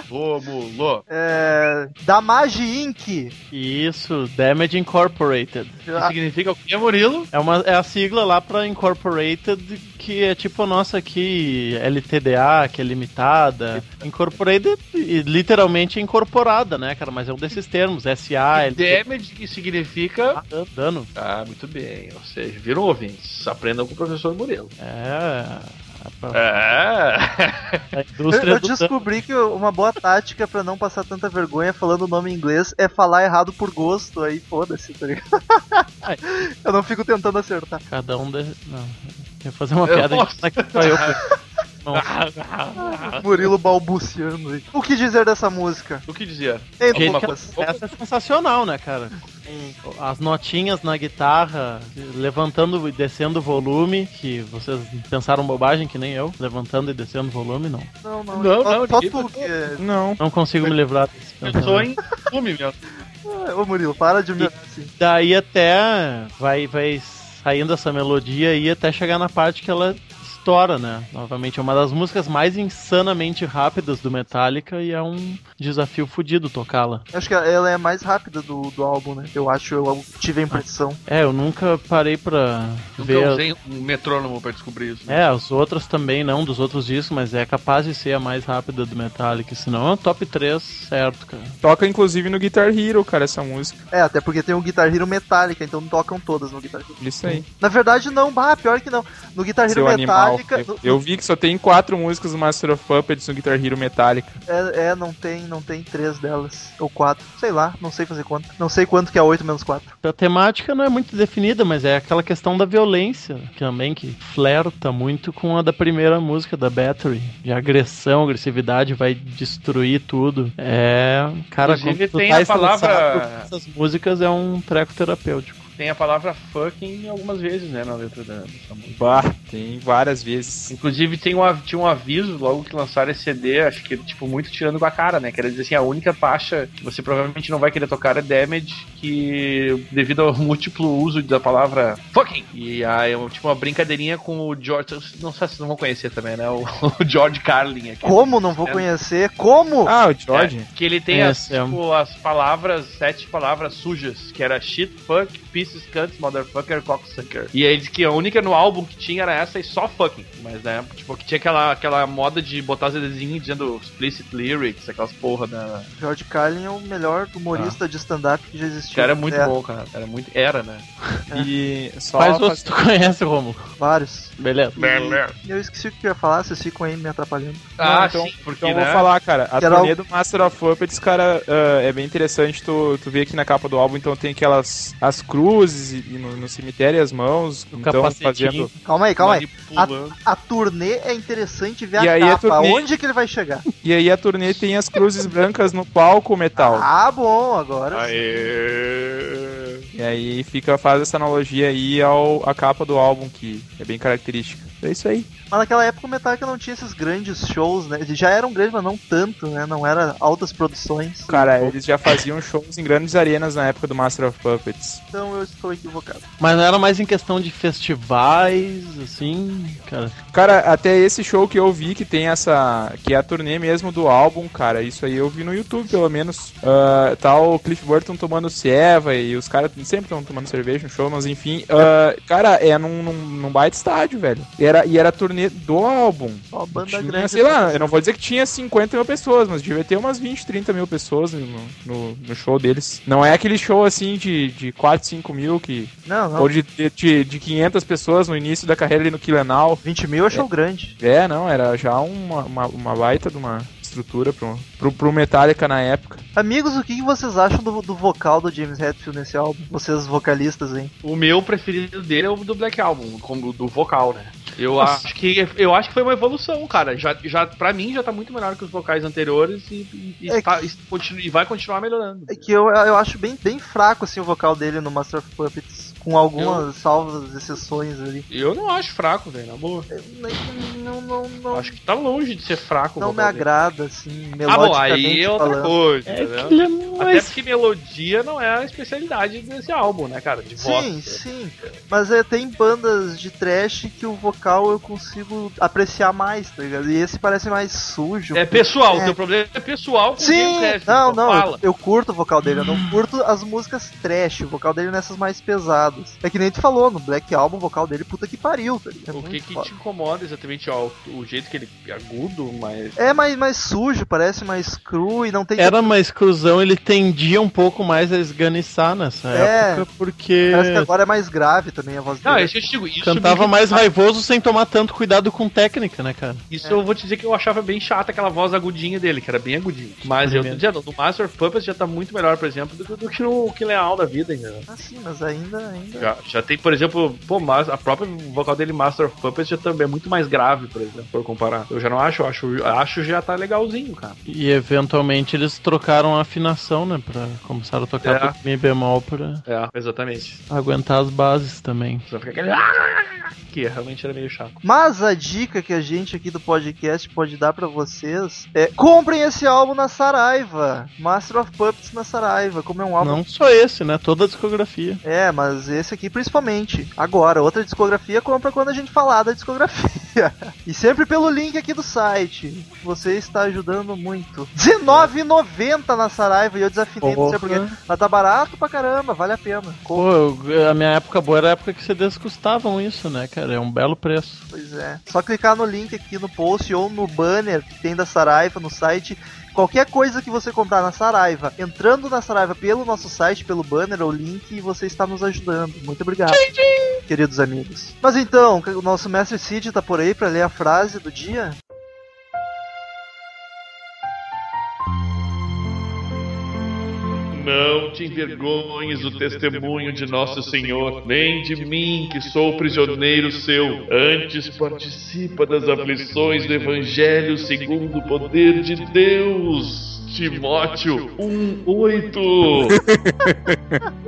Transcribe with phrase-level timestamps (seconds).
[0.08, 1.04] Rômulo.
[1.10, 1.88] É.
[2.02, 3.32] Damage Inc.
[3.52, 5.70] Isso, Damage Incorporated.
[5.84, 7.26] Que significa o quê, Murilo?
[7.32, 12.68] É, uma, é a sigla lá pra Incorporated, que é tipo a nossa aqui, LTDA,
[12.72, 13.82] que é limitada.
[14.04, 17.10] Incorporated, literalmente incorporada, né, cara?
[17.10, 19.04] Mas é um desses termos, SA, LTDA.
[19.04, 20.42] Damage que significa.
[20.74, 21.06] Dano.
[21.14, 22.08] Ah, muito bem.
[22.14, 23.46] Ou seja, viram ouvintes.
[23.46, 24.68] Aprendam com o professor Murilo.
[24.80, 25.87] É.
[26.34, 27.16] É.
[27.96, 28.76] a Eu, indústria eu dano.
[28.76, 32.74] descobri que uma boa tática pra não passar tanta vergonha falando o nome em inglês
[32.78, 35.42] é falar errado por gosto, aí foda-se, tá ligado?
[36.02, 36.16] Ai.
[36.64, 37.80] Eu não fico tentando acertar.
[37.90, 38.30] Cada um.
[38.30, 38.44] De...
[38.66, 38.78] Não.
[38.78, 40.36] Eu ia fazer uma Eu piada posso.
[40.40, 40.96] de que só eu.
[43.22, 44.62] Murilo balbuciando aí.
[44.72, 46.02] O que dizer dessa música?
[46.06, 46.60] o que dizia?
[46.80, 47.52] Ei, Gente, Lucas.
[47.58, 49.10] essa é sensacional, né, cara?
[49.98, 51.80] as notinhas na guitarra,
[52.14, 54.78] levantando e descendo o volume, que vocês
[55.08, 57.82] pensaram bobagem que nem eu, levantando e descendo o volume, não.
[58.04, 60.16] Não, não, Não, só, não, só ninguém tu que Não.
[60.18, 61.96] Não consigo me livrar desse Pensou em
[62.42, 62.72] mesmo.
[63.26, 64.86] Ah, Ô Murilo, para de me assim.
[64.98, 67.00] Daí até vai, vai
[67.42, 69.94] saindo essa melodia aí até chegar na parte que ela
[70.48, 71.04] estoura, né?
[71.12, 76.48] Novamente, é uma das músicas mais insanamente rápidas do Metallica e é um desafio fodido
[76.48, 77.02] tocá-la.
[77.12, 79.26] Acho que ela é a mais rápida do, do álbum, né?
[79.34, 80.96] Eu acho, eu tive a impressão.
[81.06, 83.28] É, eu nunca parei pra Nunca ver.
[83.28, 85.02] usei um metrônomo pra descobrir isso.
[85.06, 85.20] né?
[85.20, 88.46] É, as outras também não, dos outros discos, mas é capaz de ser a mais
[88.46, 91.42] rápida do Metallica, senão é um top 3 certo, cara.
[91.60, 93.78] Toca inclusive no Guitar Hero, cara, essa música.
[93.92, 96.96] É, até porque tem o Guitar Hero Metallica, então não tocam todas no Guitar Hero.
[97.02, 97.44] Isso aí.
[97.60, 99.04] Na verdade, não, bah, pior que não.
[99.36, 100.37] No Guitar Hero Seu animal.
[100.38, 100.72] Metallica.
[100.72, 103.76] Eu, eu vi que só tem quatro músicas do Master of Puppets no Guitar Hero
[103.76, 104.28] Metallica.
[104.46, 106.72] É, é, não tem, não tem três delas.
[106.78, 107.24] Ou quatro.
[107.38, 108.48] Sei lá, não sei fazer conta.
[108.58, 109.88] Não sei quanto que é 8 menos 4.
[110.02, 114.08] A temática não é muito definida, mas é aquela questão da violência, que também que
[114.34, 117.20] flerta muito com a da primeira música da Battery.
[117.42, 120.52] De agressão, agressividade, vai destruir tudo.
[120.56, 121.28] É.
[121.50, 125.67] Cara, Inclusive, quando tu tem tá a palavra- essas músicas é um treco terapêutico.
[125.78, 128.94] Tem a palavra fucking algumas vezes, né, na letra da, dessa música.
[128.98, 130.72] Bah, tem várias vezes.
[130.72, 134.50] Inclusive tem um, tinha um aviso logo que lançaram esse CD, acho que tipo muito
[134.50, 135.30] tirando com a cara, né?
[135.30, 138.74] Quer dizer assim, a única faixa que você provavelmente não vai querer tocar é Damage,
[138.96, 142.44] que devido ao múltiplo uso da palavra fucking.
[142.52, 145.76] E aí é tipo uma brincadeirinha com o George, não sei se vocês não vão
[145.76, 146.50] conhecer também, né?
[146.50, 146.64] O,
[146.98, 148.00] o George Carlin aqui.
[148.00, 148.72] Como não vou É.
[148.72, 149.30] conhecer?
[149.36, 149.86] Como?
[149.88, 150.58] Ah, o George.
[150.58, 154.92] É, que ele tem as, é tipo, as palavras, sete palavras sujas, que era shit,
[155.06, 155.38] fuck,
[155.68, 157.48] pieces, cunts, motherfucker, cocksucker.
[157.52, 160.24] E aí diz que a única no álbum que tinha era essa e só fucking.
[160.42, 164.88] Mas, né, tipo, que tinha aquela, aquela moda de botar os desenhos dizendo explicit lyrics,
[164.88, 165.82] aquelas porra da...
[165.98, 168.94] George Carlin é o melhor humorista de stand-up que já existiu.
[168.94, 169.84] Que era muito é, bom, cara.
[169.92, 170.30] Era muito...
[170.34, 170.78] Era, né?
[171.44, 173.56] E só Quais faz- outros tu conhece, Romulo?
[173.78, 174.30] Vários.
[174.38, 174.72] Beleza.
[175.44, 177.56] E eu esqueci o que eu ia falar, vocês ficam aí me atrapalhando.
[177.78, 178.84] Ah, então- sim, porque, Então eu né?
[178.84, 179.44] vou falar, cara.
[179.50, 183.22] A turnê o- do Master of Puppets, cara, ah, é bem interessante tu, tu ver
[183.22, 185.22] aqui na capa do álbum, então tem aquelas as
[185.58, 189.48] cruzes e, e no, no cemitério as mãos, O então fazendo Calma aí, calma aí.
[189.70, 190.14] Manipulando.
[190.24, 192.48] A turnê é interessante ver E a aí a capa.
[192.48, 193.62] turnê- Onde que ele vai chegar?
[193.82, 196.74] E aí a turnê tem as cruzes brancas no palco metal.
[196.80, 198.02] Ah, bom, agora.
[198.02, 199.67] Aê!
[199.94, 203.98] E aí fica faz essa analogia aí ao a capa do álbum que é bem
[203.98, 204.68] característica.
[204.82, 205.26] É isso aí.
[205.50, 207.98] Mas naquela época o Metallica não tinha esses grandes shows, né?
[208.00, 209.66] Eles já eram grandes, mas não tanto, né?
[209.66, 211.24] Não era altas produções.
[211.24, 215.00] Cara, eles já faziam shows em grandes arenas na época do Master of Puppets.
[215.08, 216.20] Então eu estou equivocado.
[216.38, 220.12] Mas não era mais em questão de festivais, assim, cara.
[220.32, 222.92] Cara, até esse show que eu vi que tem essa.
[223.02, 224.82] que é a turnê mesmo do álbum, cara.
[224.82, 226.52] Isso aí eu vi no YouTube, pelo menos.
[226.62, 230.90] Ah, tá o Cliff Burton tomando ceva e os caras sempre estão tomando cerveja no
[230.90, 231.64] show, mas enfim.
[231.68, 234.44] ah, cara, é num, num, num baita estádio, velho.
[234.58, 236.32] E era, e era a turnê do álbum.
[236.52, 237.30] Ó, banda Tinha, grande.
[237.30, 240.18] sei lá, eu não vou dizer que tinha 50 mil pessoas, mas devia ter umas
[240.18, 241.46] 20, 30 mil pessoas no,
[241.86, 243.02] no, no show deles.
[243.06, 245.88] Não é aquele show assim de, de 4, 5 mil que.
[246.06, 246.40] Não, não.
[246.40, 249.76] Ou de, de, de 500 pessoas no início da carreira ali no Killenal.
[249.76, 250.96] 20 mil é show grande.
[251.00, 255.66] É, não, era já uma, uma, uma baita de uma estrutura pro, pro, pro Metallica
[255.66, 256.18] na época.
[256.36, 259.60] Amigos, o que que vocês acham do, do vocal do James Hetfield nesse álbum?
[259.70, 260.90] Vocês vocalistas, hein?
[261.02, 264.26] O meu preferido dele é o do Black Album, como do vocal, né?
[264.58, 266.96] Eu acho que eu acho que foi uma evolução, cara.
[266.96, 270.30] Já, já para mim já tá muito melhor que os vocais anteriores e, e, e
[270.30, 272.24] É tá- e continu- e vai continuar melhorando.
[272.28, 275.28] É que eu, eu acho bem, bem fraco assim, o vocal dele no Master of
[275.36, 275.94] Puppets.
[276.00, 278.24] Com algumas salvas exceções ali.
[278.30, 279.84] Eu não acho fraco, velho, na boa.
[280.76, 282.98] Não, não, não, Acho que tá longe de ser fraco.
[283.00, 285.62] não me agrada, assim, Ah, bom, melodicamente aí é outra falando.
[285.64, 286.48] coisa, É entendeu?
[286.48, 286.66] que ele é
[286.98, 290.42] Até mais porque melodia não é a especialidade desse álbum, né, cara?
[290.42, 290.84] De voz.
[290.86, 291.50] Sim, sim.
[291.90, 296.90] Mas é, tem bandas de trash que o vocal eu consigo apreciar mais, tá ligado?
[296.90, 298.36] E esse parece mais sujo.
[298.36, 299.04] É pessoal, o É.
[299.04, 302.40] teu problema é pessoal com Sim, Hetfield, não, então não, eu, eu curto o vocal
[302.40, 305.87] dele, eu não curto as músicas trash, o vocal dele nessas mais pesadas.
[306.22, 308.90] É que nem tu falou, no Black Album, o vocal dele, puta que pariu, tá
[308.90, 309.16] ligado?
[309.16, 309.66] É O que que foda.
[309.66, 312.96] te incomoda exatamente, ó, o, o jeito que ele é agudo, mas...
[312.96, 315.58] É mais, mais sujo, parece mais cru e não tem.
[315.60, 319.72] Era uma exclusão, ele tendia um pouco mais a esganiçar nessa É.
[319.72, 322.42] época, porque Parece que agora é mais grave também a voz Não, dele.
[322.42, 325.30] é isso que eu te digo, isso cantava me- mais raivoso sem tomar tanto cuidado
[325.32, 326.36] com técnica, né, cara?
[326.50, 329.30] Isso eu vou te dizer que eu achava bem chata aquela voz agudinha dele, que
[329.30, 329.92] era bem agudinha.
[330.04, 332.84] Mas eu tô dizendo, no Master of Puppets já tá muito melhor, por exemplo, do,
[332.84, 334.54] que- do que no que Leal da vida ainda.
[334.66, 335.74] Ah, sim, mas ainda.
[335.78, 336.00] Ainda...
[336.00, 339.56] Já, já tem, por exemplo, pô, mas a própria vocal dele, Master of Puppets, já
[339.56, 341.66] também é muito mais grave, por exemplo, por comparar.
[341.70, 344.14] Eu já não acho, eu acho, acho já tá legalzinho, cara.
[344.26, 347.00] E eventualmente eles trocaram a afinação né?
[347.04, 348.48] Pra começar a tocar É.
[348.48, 350.38] Mi bemol pra É, exatamente.
[350.50, 352.00] aguentar as bases também.
[352.08, 352.50] Só fica aquele.
[353.52, 354.52] Que realmente era meio chato.
[354.62, 359.22] Mas a dica que a gente aqui do podcast pode dar pra vocês é comprem
[359.22, 360.88] esse álbum na Saraiva.
[360.98, 363.96] Master of Puppets na Saraiva, como é um álbum Não só esse, né?
[363.98, 364.98] Toda a discografia.
[365.02, 366.88] É, mas esse aqui principalmente.
[366.96, 370.32] Agora, outra discografia compra quando a gente falar da discografia.
[370.66, 372.66] e sempre pelo link aqui do site.
[372.84, 374.48] Você está ajudando muito.
[374.56, 377.60] R$19,90 na Saraiva e eu desafinei, não sei porquê.
[377.86, 379.74] Mas tá barato pra caramba, vale a pena.
[379.84, 383.54] Pô, eu- a minha época boa era a época que CDs custavam isso, né, cara?
[383.54, 384.42] É um belo preço.
[384.50, 384.98] Pois é.
[385.06, 388.70] Só clicar no link aqui no post ou no banner que tem da Saraiva no
[388.70, 389.16] site.
[389.58, 394.00] Qualquer coisa que você comprar na Saraiva, entrando na Saraiva pelo nosso site, pelo banner
[394.00, 395.74] ou link, você está nos ajudando.
[395.82, 396.32] Muito obrigado,
[397.08, 397.92] queridos amigos.
[398.00, 401.50] Mas então, o nosso mestre Cid tá por aí para ler a frase do dia?
[407.48, 413.86] Não te envergonhes do testemunho de nosso Senhor, nem de mim, que sou prisioneiro seu.
[413.90, 419.98] Antes participa das aflições do Evangelho segundo o poder de Deus.
[420.14, 422.68] Timóteo 1:8.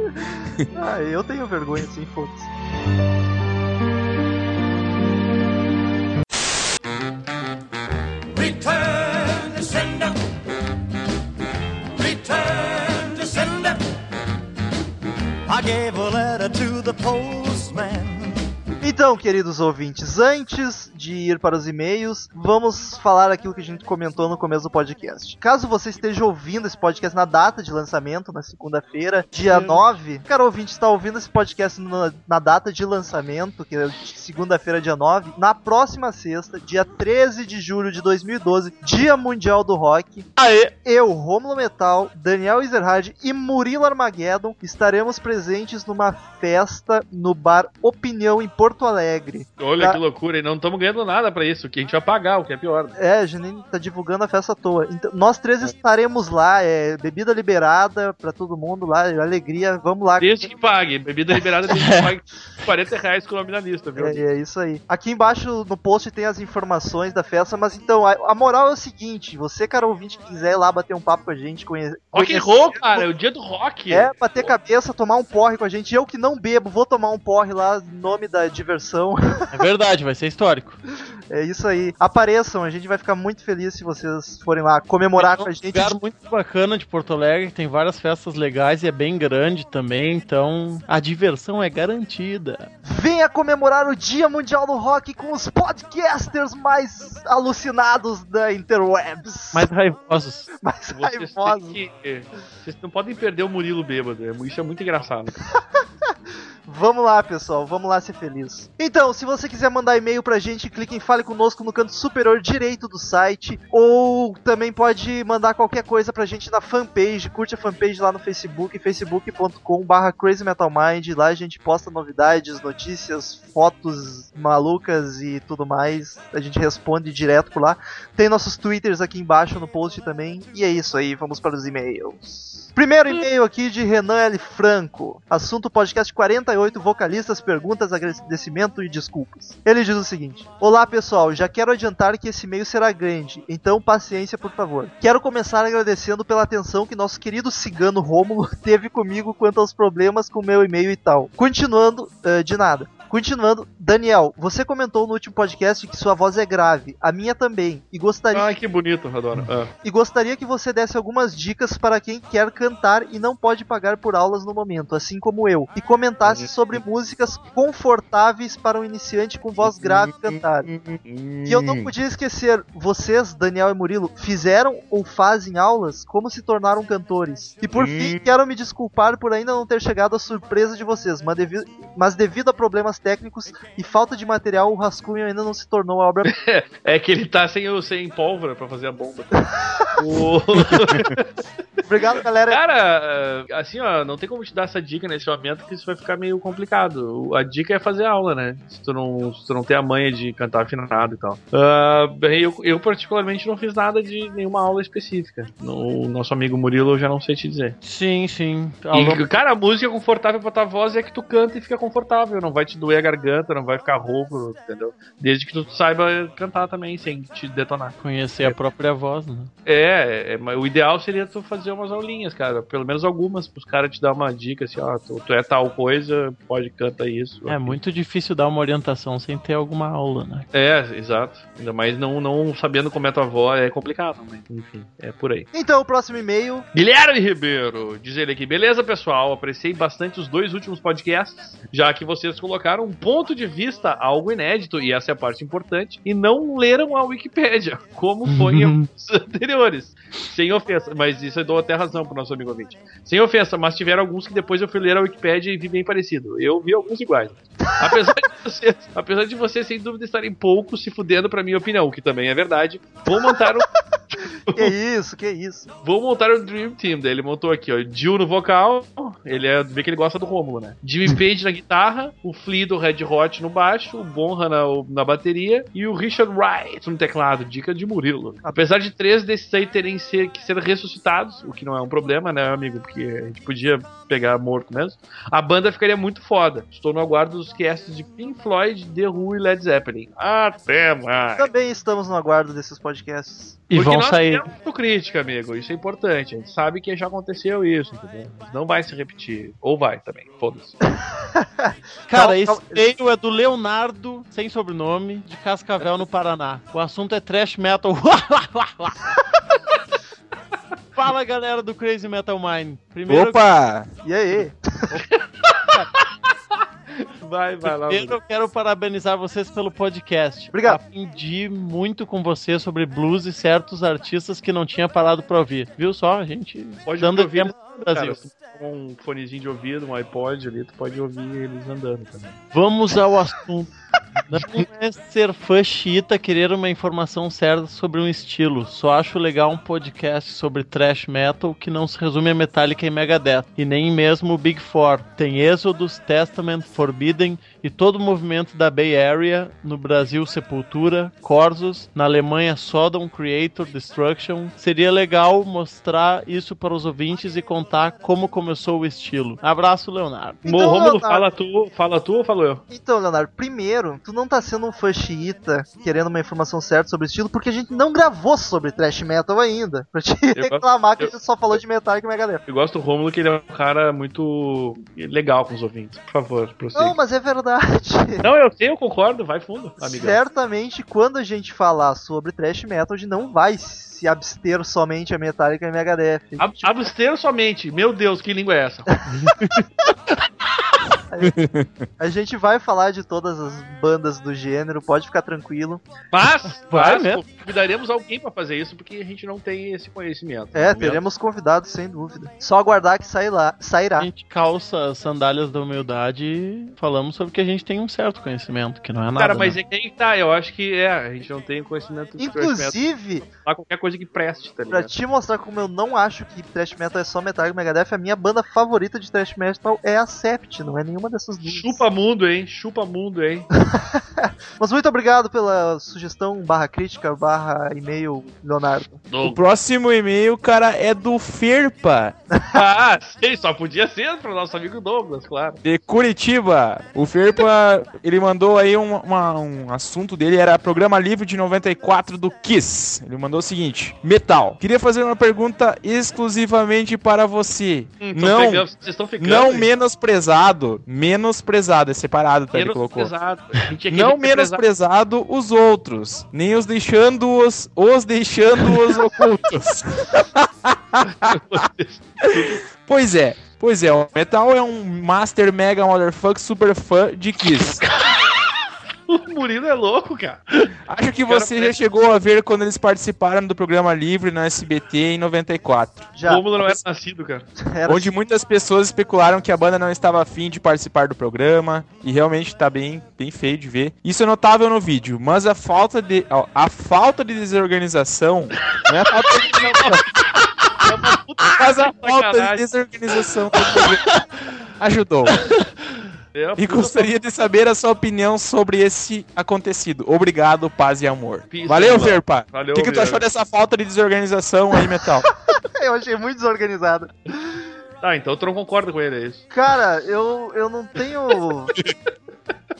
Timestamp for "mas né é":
409.34-409.64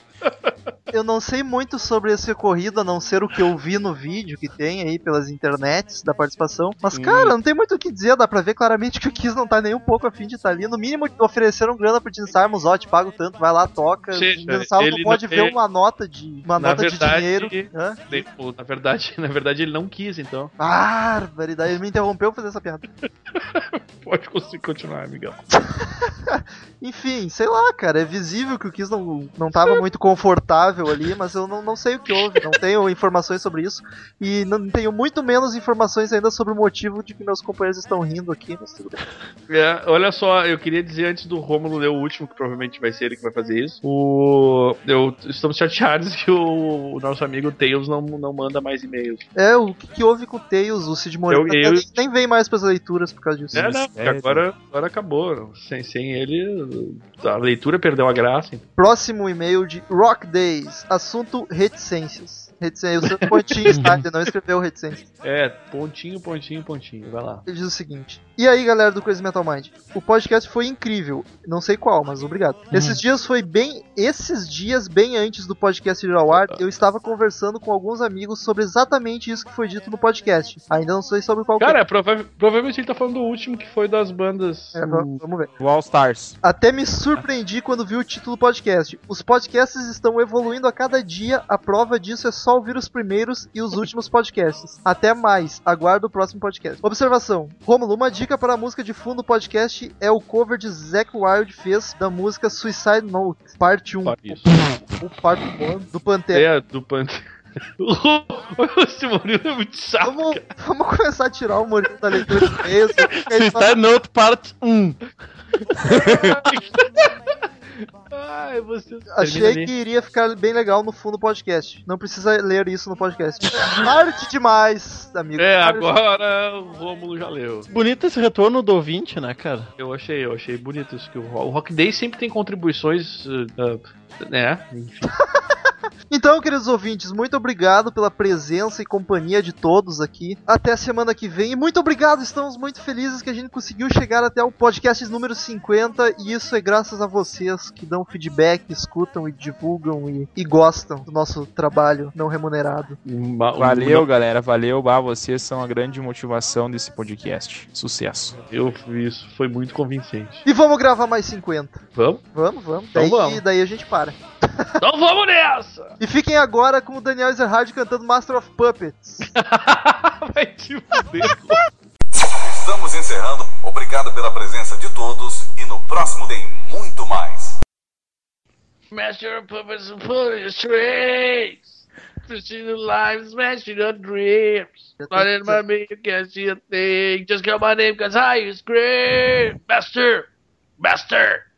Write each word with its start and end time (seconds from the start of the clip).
eu 0.93 1.05
não 1.05 1.21
sei 1.21 1.43
muito 1.43 1.79
sobre 1.79 2.13
esse 2.13 2.31
ocorrido, 2.33 2.81
a 2.81 2.85
não 2.85 3.01
ser 3.01 3.23
o 3.23 3.29
que 3.29 3.41
eu 3.41 3.57
vi 3.57 3.79
no 3.79 3.95
vídeo 3.95 4.37
que 4.37 4.49
tem 4.49 4.83
aí 4.83 4.99
pelas 4.99 5.29
internets 5.31 6.03
da 6.03 6.13
participação. 6.13 6.71
Mas, 6.83 6.99
Hum. 6.99 7.03
cara, 7.03 7.27
não 7.27 7.41
tem 7.41 7.55
muito 7.55 7.75
o 7.75 7.79
que 7.79 7.93
dizer, 7.93 8.17
dá 8.17 8.27
pra 8.27 8.41
ver 8.41 8.55
claramente 8.55 8.99
que 8.99 9.07
o 9.09 9.13
Kiss 9.13 9.37
não 9.37 9.47
tá 9.47 9.61
nem 9.63 9.73
um 9.75 9.79
pouco 9.81 10.07
afim 10.07 10.27
de 10.27 10.35
estar 10.35 10.51
ali. 10.51 10.67
No 10.67 10.77
mínimo, 10.77 11.07
ofereceram 11.21 11.77
grana 11.77 12.01
pro 12.01 12.13
Gene 12.13 12.27
Simons, 12.29 12.65
ó, 12.65 12.77
te 12.77 12.89
pago 12.89 13.13
tanto, 13.13 13.39
vai 13.39 13.53
lá, 13.53 13.69
toca. 13.69 14.13
Sim, 14.15 14.25
ele 14.25 14.47
não 14.47 15.03
pode 15.05 15.23
não- 15.27 15.31
ver 15.31 15.39
ele- 15.45 15.51
uma 15.53 15.69
nota 15.69 16.09
de 16.09 16.43
uma 16.45 16.59
Na 16.59 16.71
nota 16.71 16.83
verdade- 16.83 17.15
de 17.15 17.49
dinheiro. 17.49 17.49
Pô, 18.37 18.53
Na 18.57 18.65
verdade, 18.65 19.15
na 19.19 19.29
verdade, 19.29 19.63
ele 19.63 19.73
não 19.73 19.89
quis, 19.89 20.19
então. 20.19 20.51
Barbaridade, 20.59 21.73
ele 21.73 21.81
me 21.81 21.89
interrompeu 21.89 22.33
fazer 22.33 22.49
essa 22.49 22.61
piada. 22.61 22.81
Pode 24.03 24.29
conseguir 24.29 24.59
continuar, 24.59 25.07
Miguel. 25.09 25.35
Enfim, 26.83 27.29
sei 27.29 27.47
lá, 27.47 27.73
cara, 27.75 28.01
é 28.01 28.05
visível 28.05 28.59
que 28.59 28.67
o 28.67 28.73
Kiss 28.73 28.91
não, 28.91 29.29
não 29.37 29.51
tava 29.51 29.77
muito 29.79 29.99
confortável 30.11 30.89
ali, 30.89 31.15
mas 31.15 31.35
eu 31.35 31.47
não, 31.47 31.63
não 31.63 31.77
sei 31.77 31.95
o 31.95 32.01
que 32.01 32.13
houve, 32.13 32.41
não 32.43 32.51
tenho 32.51 32.89
informações 32.89 33.41
sobre 33.41 33.63
isso, 33.63 33.81
e 34.21 34.45
não 34.45 34.69
tenho 34.69 34.91
muito 34.91 35.23
menos 35.23 35.55
informações 35.55 36.13
ainda 36.13 36.31
sobre 36.33 36.53
o 36.53 36.57
motivo 36.57 37.01
de 37.03 37.15
que 37.15 37.23
meus 37.25 37.41
companheiros 37.41 37.79
estão 37.79 38.01
rindo 38.01 38.33
aqui, 38.33 38.59
mas 38.61 38.73
tudo 38.73 38.91
bem. 38.91 39.57
É, 39.57 39.83
olha 39.87 40.11
só, 40.11 40.45
eu 40.45 40.59
queria 40.59 40.83
dizer 40.83 41.07
antes 41.07 41.27
do 41.27 41.39
Rômulo 41.39 41.79
ler 41.79 41.89
o 41.89 41.95
último, 41.95 42.27
que 42.27 42.35
provavelmente 42.35 42.81
vai 42.81 42.93
ser 42.93 43.05
ele 43.07 43.17
que 43.17 43.23
vai 43.23 43.33
fazer 43.33 43.65
isso. 43.65 43.81
O, 43.85 44.75
eu, 44.87 45.15
estamos 45.29 45.57
chateados 45.57 46.15
que 46.17 46.31
o, 46.31 46.97
o 46.97 46.99
nosso 47.01 47.25
amigo 47.25 47.53
Tails 47.53 47.87
não, 47.89 48.01
não 48.01 48.33
manda 48.33 48.61
mais 48.61 48.83
e-mails. 48.83 49.21
É, 49.37 49.57
o 49.57 49.73
que, 49.73 49.87
que 49.87 50.03
houve 50.03 50.27
com 50.27 50.39
o 50.39 50.41
Tails, 50.41 50.87
o 50.89 50.97
Cid 50.97 51.17
Moreira, 51.19 51.45
Eu- 51.55 51.63
eu- 51.71 51.73
nem, 51.73 51.83
nem 51.97 52.11
vem 52.11 52.27
mais 52.27 52.49
pras 52.49 52.63
leituras 52.63 53.13
por 53.13 53.23
causa 53.23 53.39
disso. 53.39 53.57
É, 53.57 53.71
não, 53.71 53.87
porque 53.87 54.03
sério? 54.03 54.19
agora, 54.19 54.55
agora 54.69 54.87
acabou. 54.89 55.53
Sem, 55.69 55.85
sem 55.85 56.13
ele, 56.15 56.99
a 57.25 57.37
leitura 57.37 57.79
perdeu 57.79 58.09
a 58.09 58.13
graça. 58.13 58.59
Próximo 58.75 59.29
e-mail 59.29 59.67
de 59.67 59.83
Rock 60.03 60.29
Days, 60.29 60.87
assunto 60.89 61.47
reticências. 61.51 62.50
Reticências, 62.61 63.05
o 63.05 63.09
seu 63.09 63.19
pontinho, 63.19 63.65
tá? 63.83 63.95
Ele 63.99 64.11
não 64.13 64.21
escreveu 64.21 64.61
reticências. 64.61 65.13
É, 65.25 65.49
pontinho, 65.49 66.21
pontinho, 66.21 66.63
pontinho. 66.63 67.11
Vai 67.11 67.23
lá. 67.23 67.43
Ele 67.47 67.57
diz 67.57 67.67
o 67.67 67.71
seguinte: 67.71 68.21
E 68.37 68.47
aí, 68.47 68.65
galera 68.65 68.91
do 68.91 69.01
Crazy 69.03 69.23
Metal 69.23 69.43
Mind? 69.45 69.69
O 69.95 70.01
podcast 70.03 70.49
foi 70.51 70.67
incrível. 70.67 71.25
Não 71.47 71.61
sei 71.61 71.77
qual, 71.77 72.05
mas 72.05 72.23
obrigado. 72.23 72.57
Esses 72.73 73.01
dias 73.01 73.25
foi 73.25 73.43
bem. 73.43 73.83
Esses 73.97 74.49
dias, 74.49 74.89
bem 74.89 75.17
antes 75.17 75.47
do 75.47 75.55
podcast 75.57 76.05
ir 76.07 76.13
ao 76.15 76.33
ar, 76.33 76.49
eu 76.59 76.69
estava 76.69 77.01
conversando 77.01 77.59
com 77.59 77.73
alguns 77.73 78.01
amigos 78.01 78.43
sobre 78.45 78.63
exatamente 78.65 79.31
isso 79.31 79.45
que 79.45 79.53
foi 79.53 79.67
dito 79.69 79.91
no 79.91 79.97
podcast. 79.99 80.57
Ainda 80.69 80.93
não 80.93 81.03
sei 81.03 81.23
sobre 81.23 81.45
qual 81.45 81.59
que 81.59 81.65
é. 81.65 81.67
Cara, 81.69 81.85
prova- 81.85 82.25
provavelmente 82.39 82.81
ele 82.81 82.87
tá 82.87 82.95
falando 82.95 83.15
do 83.15 83.21
último 83.21 83.57
que 83.57 83.69
foi 83.69 83.89
das 83.89 84.11
bandas. 84.11 84.75
É, 84.75 84.85
va- 84.87 85.03
vamos 85.21 85.39
ver. 85.39 85.49
O 85.59 85.69
All 85.69 85.81
Stars. 85.81 86.37
Até 86.43 86.73
me 86.73 86.85
surpreendi 86.87 87.61
quando 87.63 87.87
vi 87.87 87.97
o 87.97 88.05
título 88.05 88.37
do 88.37 88.41
podcast. 88.41 88.99
Os 89.09 89.23
podcasts 89.23 89.87
estão 89.89 90.21
evoluindo 90.21 90.67
a 90.67 90.73
cada 90.73 91.03
dia, 91.03 91.43
a 91.49 91.57
prova 91.59 91.99
disso 91.99 92.29
é 92.29 92.33
só 92.33 92.50
ouvir 92.53 92.77
os 92.77 92.89
primeiros 92.89 93.49
e 93.55 93.61
os 93.63 93.75
últimos 93.75 94.09
podcasts. 94.09 94.81
Até 94.85 95.15
mais, 95.15 95.61
aguardo 95.65 96.07
o 96.07 96.11
próximo 96.11 96.41
podcast. 96.41 96.79
Observação: 96.83 97.49
Romulo, 97.65 97.95
uma 97.95 98.11
dica 98.11 98.37
para 98.39 98.55
a 98.55 98.57
música 98.57 98.83
de 98.85 98.93
fundo 98.93 99.17
do 99.19 99.25
podcast 99.25 99.95
é 100.01 100.11
o 100.11 100.21
cover 100.21 100.59
de 100.59 100.69
Zack 100.69 101.11
Wild 101.15 101.53
fez 101.53 101.95
da 101.99 102.09
música 102.11 102.49
Suicide 102.51 103.03
Note, 103.03 103.39
parte 103.59 103.97
1. 103.99 104.05
Isso. 104.25 104.43
O 105.03 105.11
parte 105.23 105.43
1 105.43 105.79
do 105.93 106.01
Pantera. 106.01 106.57
É, 106.57 106.61
do 106.61 106.83
Pantera. 106.83 107.41
Esse 108.87 109.07
Murilo 109.09 109.49
é 109.49 109.55
muito 109.57 109.77
chato. 109.77 110.15
Vamos, 110.15 110.37
vamos 110.67 110.87
começar 110.97 111.27
a 111.27 111.31
tirar 111.31 111.59
o 111.59 111.67
Murilo 111.67 111.99
da 111.99 112.09
leitura 112.09 112.49
de 112.49 112.57
só- 112.93 113.37
Suicide 113.37 113.75
Note 113.81 114.09
Part 114.11 114.55
1. 114.63 114.95
Ai, 118.13 118.61
você. 118.61 118.99
Achei 119.17 119.41
Termina 119.41 119.67
que 119.67 119.73
ali. 119.73 119.81
iria 119.81 120.03
ficar 120.03 120.35
bem 120.37 120.53
legal 120.53 120.83
no 120.83 120.91
fundo 120.93 121.13
do 121.13 121.21
podcast. 121.21 121.83
Não 121.87 121.97
precisa 121.97 122.37
ler 122.43 122.67
isso 122.69 122.91
no 122.91 122.97
podcast. 122.97 123.39
Arte 123.87 124.29
demais, 124.31 125.11
amigo. 125.15 125.41
É, 125.41 125.57
Arte- 125.63 125.77
agora 125.79 126.59
o 126.59 126.73
Rômulo 126.73 127.17
já 127.19 127.29
leu. 127.29 127.61
Bonito 127.71 128.07
esse 128.07 128.21
retorno 128.21 128.63
do 128.63 128.75
ouvinte, 128.75 129.21
né, 129.21 129.33
cara? 129.35 129.69
Eu 129.79 129.93
achei, 129.93 130.25
eu 130.25 130.33
achei 130.33 130.57
bonito 130.57 130.97
isso 130.97 131.11
que 131.11 131.19
o, 131.19 131.27
Ro- 131.29 131.47
o 131.47 131.51
Rock 131.51 131.73
Day 131.73 131.93
sempre 131.93 132.19
tem 132.19 132.29
contribuições, 132.29 133.25
uh, 133.27 133.47
uh, 133.59 133.81
né? 134.29 134.67
Enfim. 134.73 135.01
Então, 136.13 136.41
queridos 136.41 136.67
ouvintes, 136.67 137.13
muito 137.13 137.37
obrigado 137.37 137.93
pela 137.93 138.11
presença 138.11 138.83
e 138.83 138.85
companhia 138.85 139.41
de 139.41 139.53
todos 139.53 140.01
aqui. 140.01 140.37
Até 140.45 140.73
a 140.73 140.77
semana 140.77 141.15
que 141.15 141.29
vem. 141.29 141.53
E 141.53 141.57
muito 141.57 141.79
obrigado, 141.79 142.21
estamos 142.21 142.57
muito 142.57 142.81
felizes 142.83 143.23
que 143.23 143.31
a 143.31 143.33
gente 143.33 143.49
conseguiu 143.49 143.89
chegar 143.89 144.25
até 144.25 144.43
o 144.43 144.51
podcast 144.51 145.07
número 145.07 145.37
50. 145.37 146.17
E 146.19 146.33
isso 146.33 146.57
é 146.57 146.61
graças 146.61 147.01
a 147.01 147.07
vocês 147.07 147.71
que 147.71 147.87
dão 147.87 148.00
feedback, 148.05 148.65
escutam 148.71 149.29
e 149.29 149.33
divulgam 149.33 150.09
e, 150.09 150.29
e 150.37 150.45
gostam 150.45 150.99
do 150.99 151.13
nosso 151.13 151.47
trabalho 151.47 152.13
não 152.15 152.29
remunerado. 152.29 152.97
Valeu, 153.37 154.05
galera. 154.07 154.41
Valeu. 154.41 154.83
Bah, 154.83 155.01
vocês 155.01 155.43
são 155.43 155.63
a 155.63 155.67
grande 155.67 156.01
motivação 156.01 156.71
desse 156.71 156.91
podcast. 156.93 157.69
Sucesso. 157.73 158.37
Eu, 158.51 158.73
isso 158.89 159.29
foi 159.37 159.49
muito 159.49 159.75
convincente. 159.75 160.43
E 160.45 160.53
vamos 160.53 160.79
gravar 160.79 161.07
mais 161.07 161.25
50. 161.27 161.81
Vamos? 161.95 162.21
Vamos, 162.35 162.65
vamos. 162.65 162.91
Então 162.91 163.03
daí, 163.03 163.11
vamos. 163.11 163.41
daí 163.41 163.63
a 163.63 163.67
gente 163.67 163.87
para. 163.87 164.13
Então 164.75 164.99
vamos 164.99 165.27
nessa! 165.27 165.97
E 166.01 166.07
fiquem 166.07 166.37
agora 166.37 166.81
com 166.81 166.97
o 166.97 167.01
Daniel 167.01 167.29
Ezerhard 167.29 167.73
cantando 167.73 168.05
Master 168.05 168.37
of 168.37 168.49
Puppets. 168.51 169.19
Vai 170.35 170.47
te 170.47 170.81
fuder. 170.81 171.39
Estamos 172.53 172.95
encerrando. 172.95 173.47
Obrigado 173.63 174.13
pela 174.15 174.31
presença 174.31 174.77
de 174.77 174.89
todos 174.91 175.49
e 175.57 175.65
no 175.65 175.81
próximo 175.81 176.27
tem 176.29 176.47
muito 176.71 177.07
mais. 177.07 177.60
Master 178.93 179.37
of 179.37 179.49
puppets 179.49 179.89
and 179.91 180.01
pulling 180.01 180.49
strings. 180.51 181.87
Twisting 182.27 182.67
the 182.67 182.77
lives, 182.77 183.31
smashing 183.31 183.79
your 183.79 183.93
dreams. 183.93 184.95
Not 185.11 185.27
in 185.27 185.45
my 185.45 185.63
me, 185.63 185.87
you 185.89 185.97
can't 185.97 186.31
see 186.31 186.49
a 186.49 186.57
thing. 186.71 187.27
Just 187.27 187.45
call 187.45 187.59
my 187.59 187.75
name 187.75 187.97
cause 187.97 188.17
I 188.17 188.51
scream. 188.53 189.61
Master! 189.69 190.27
Master! 190.79 191.50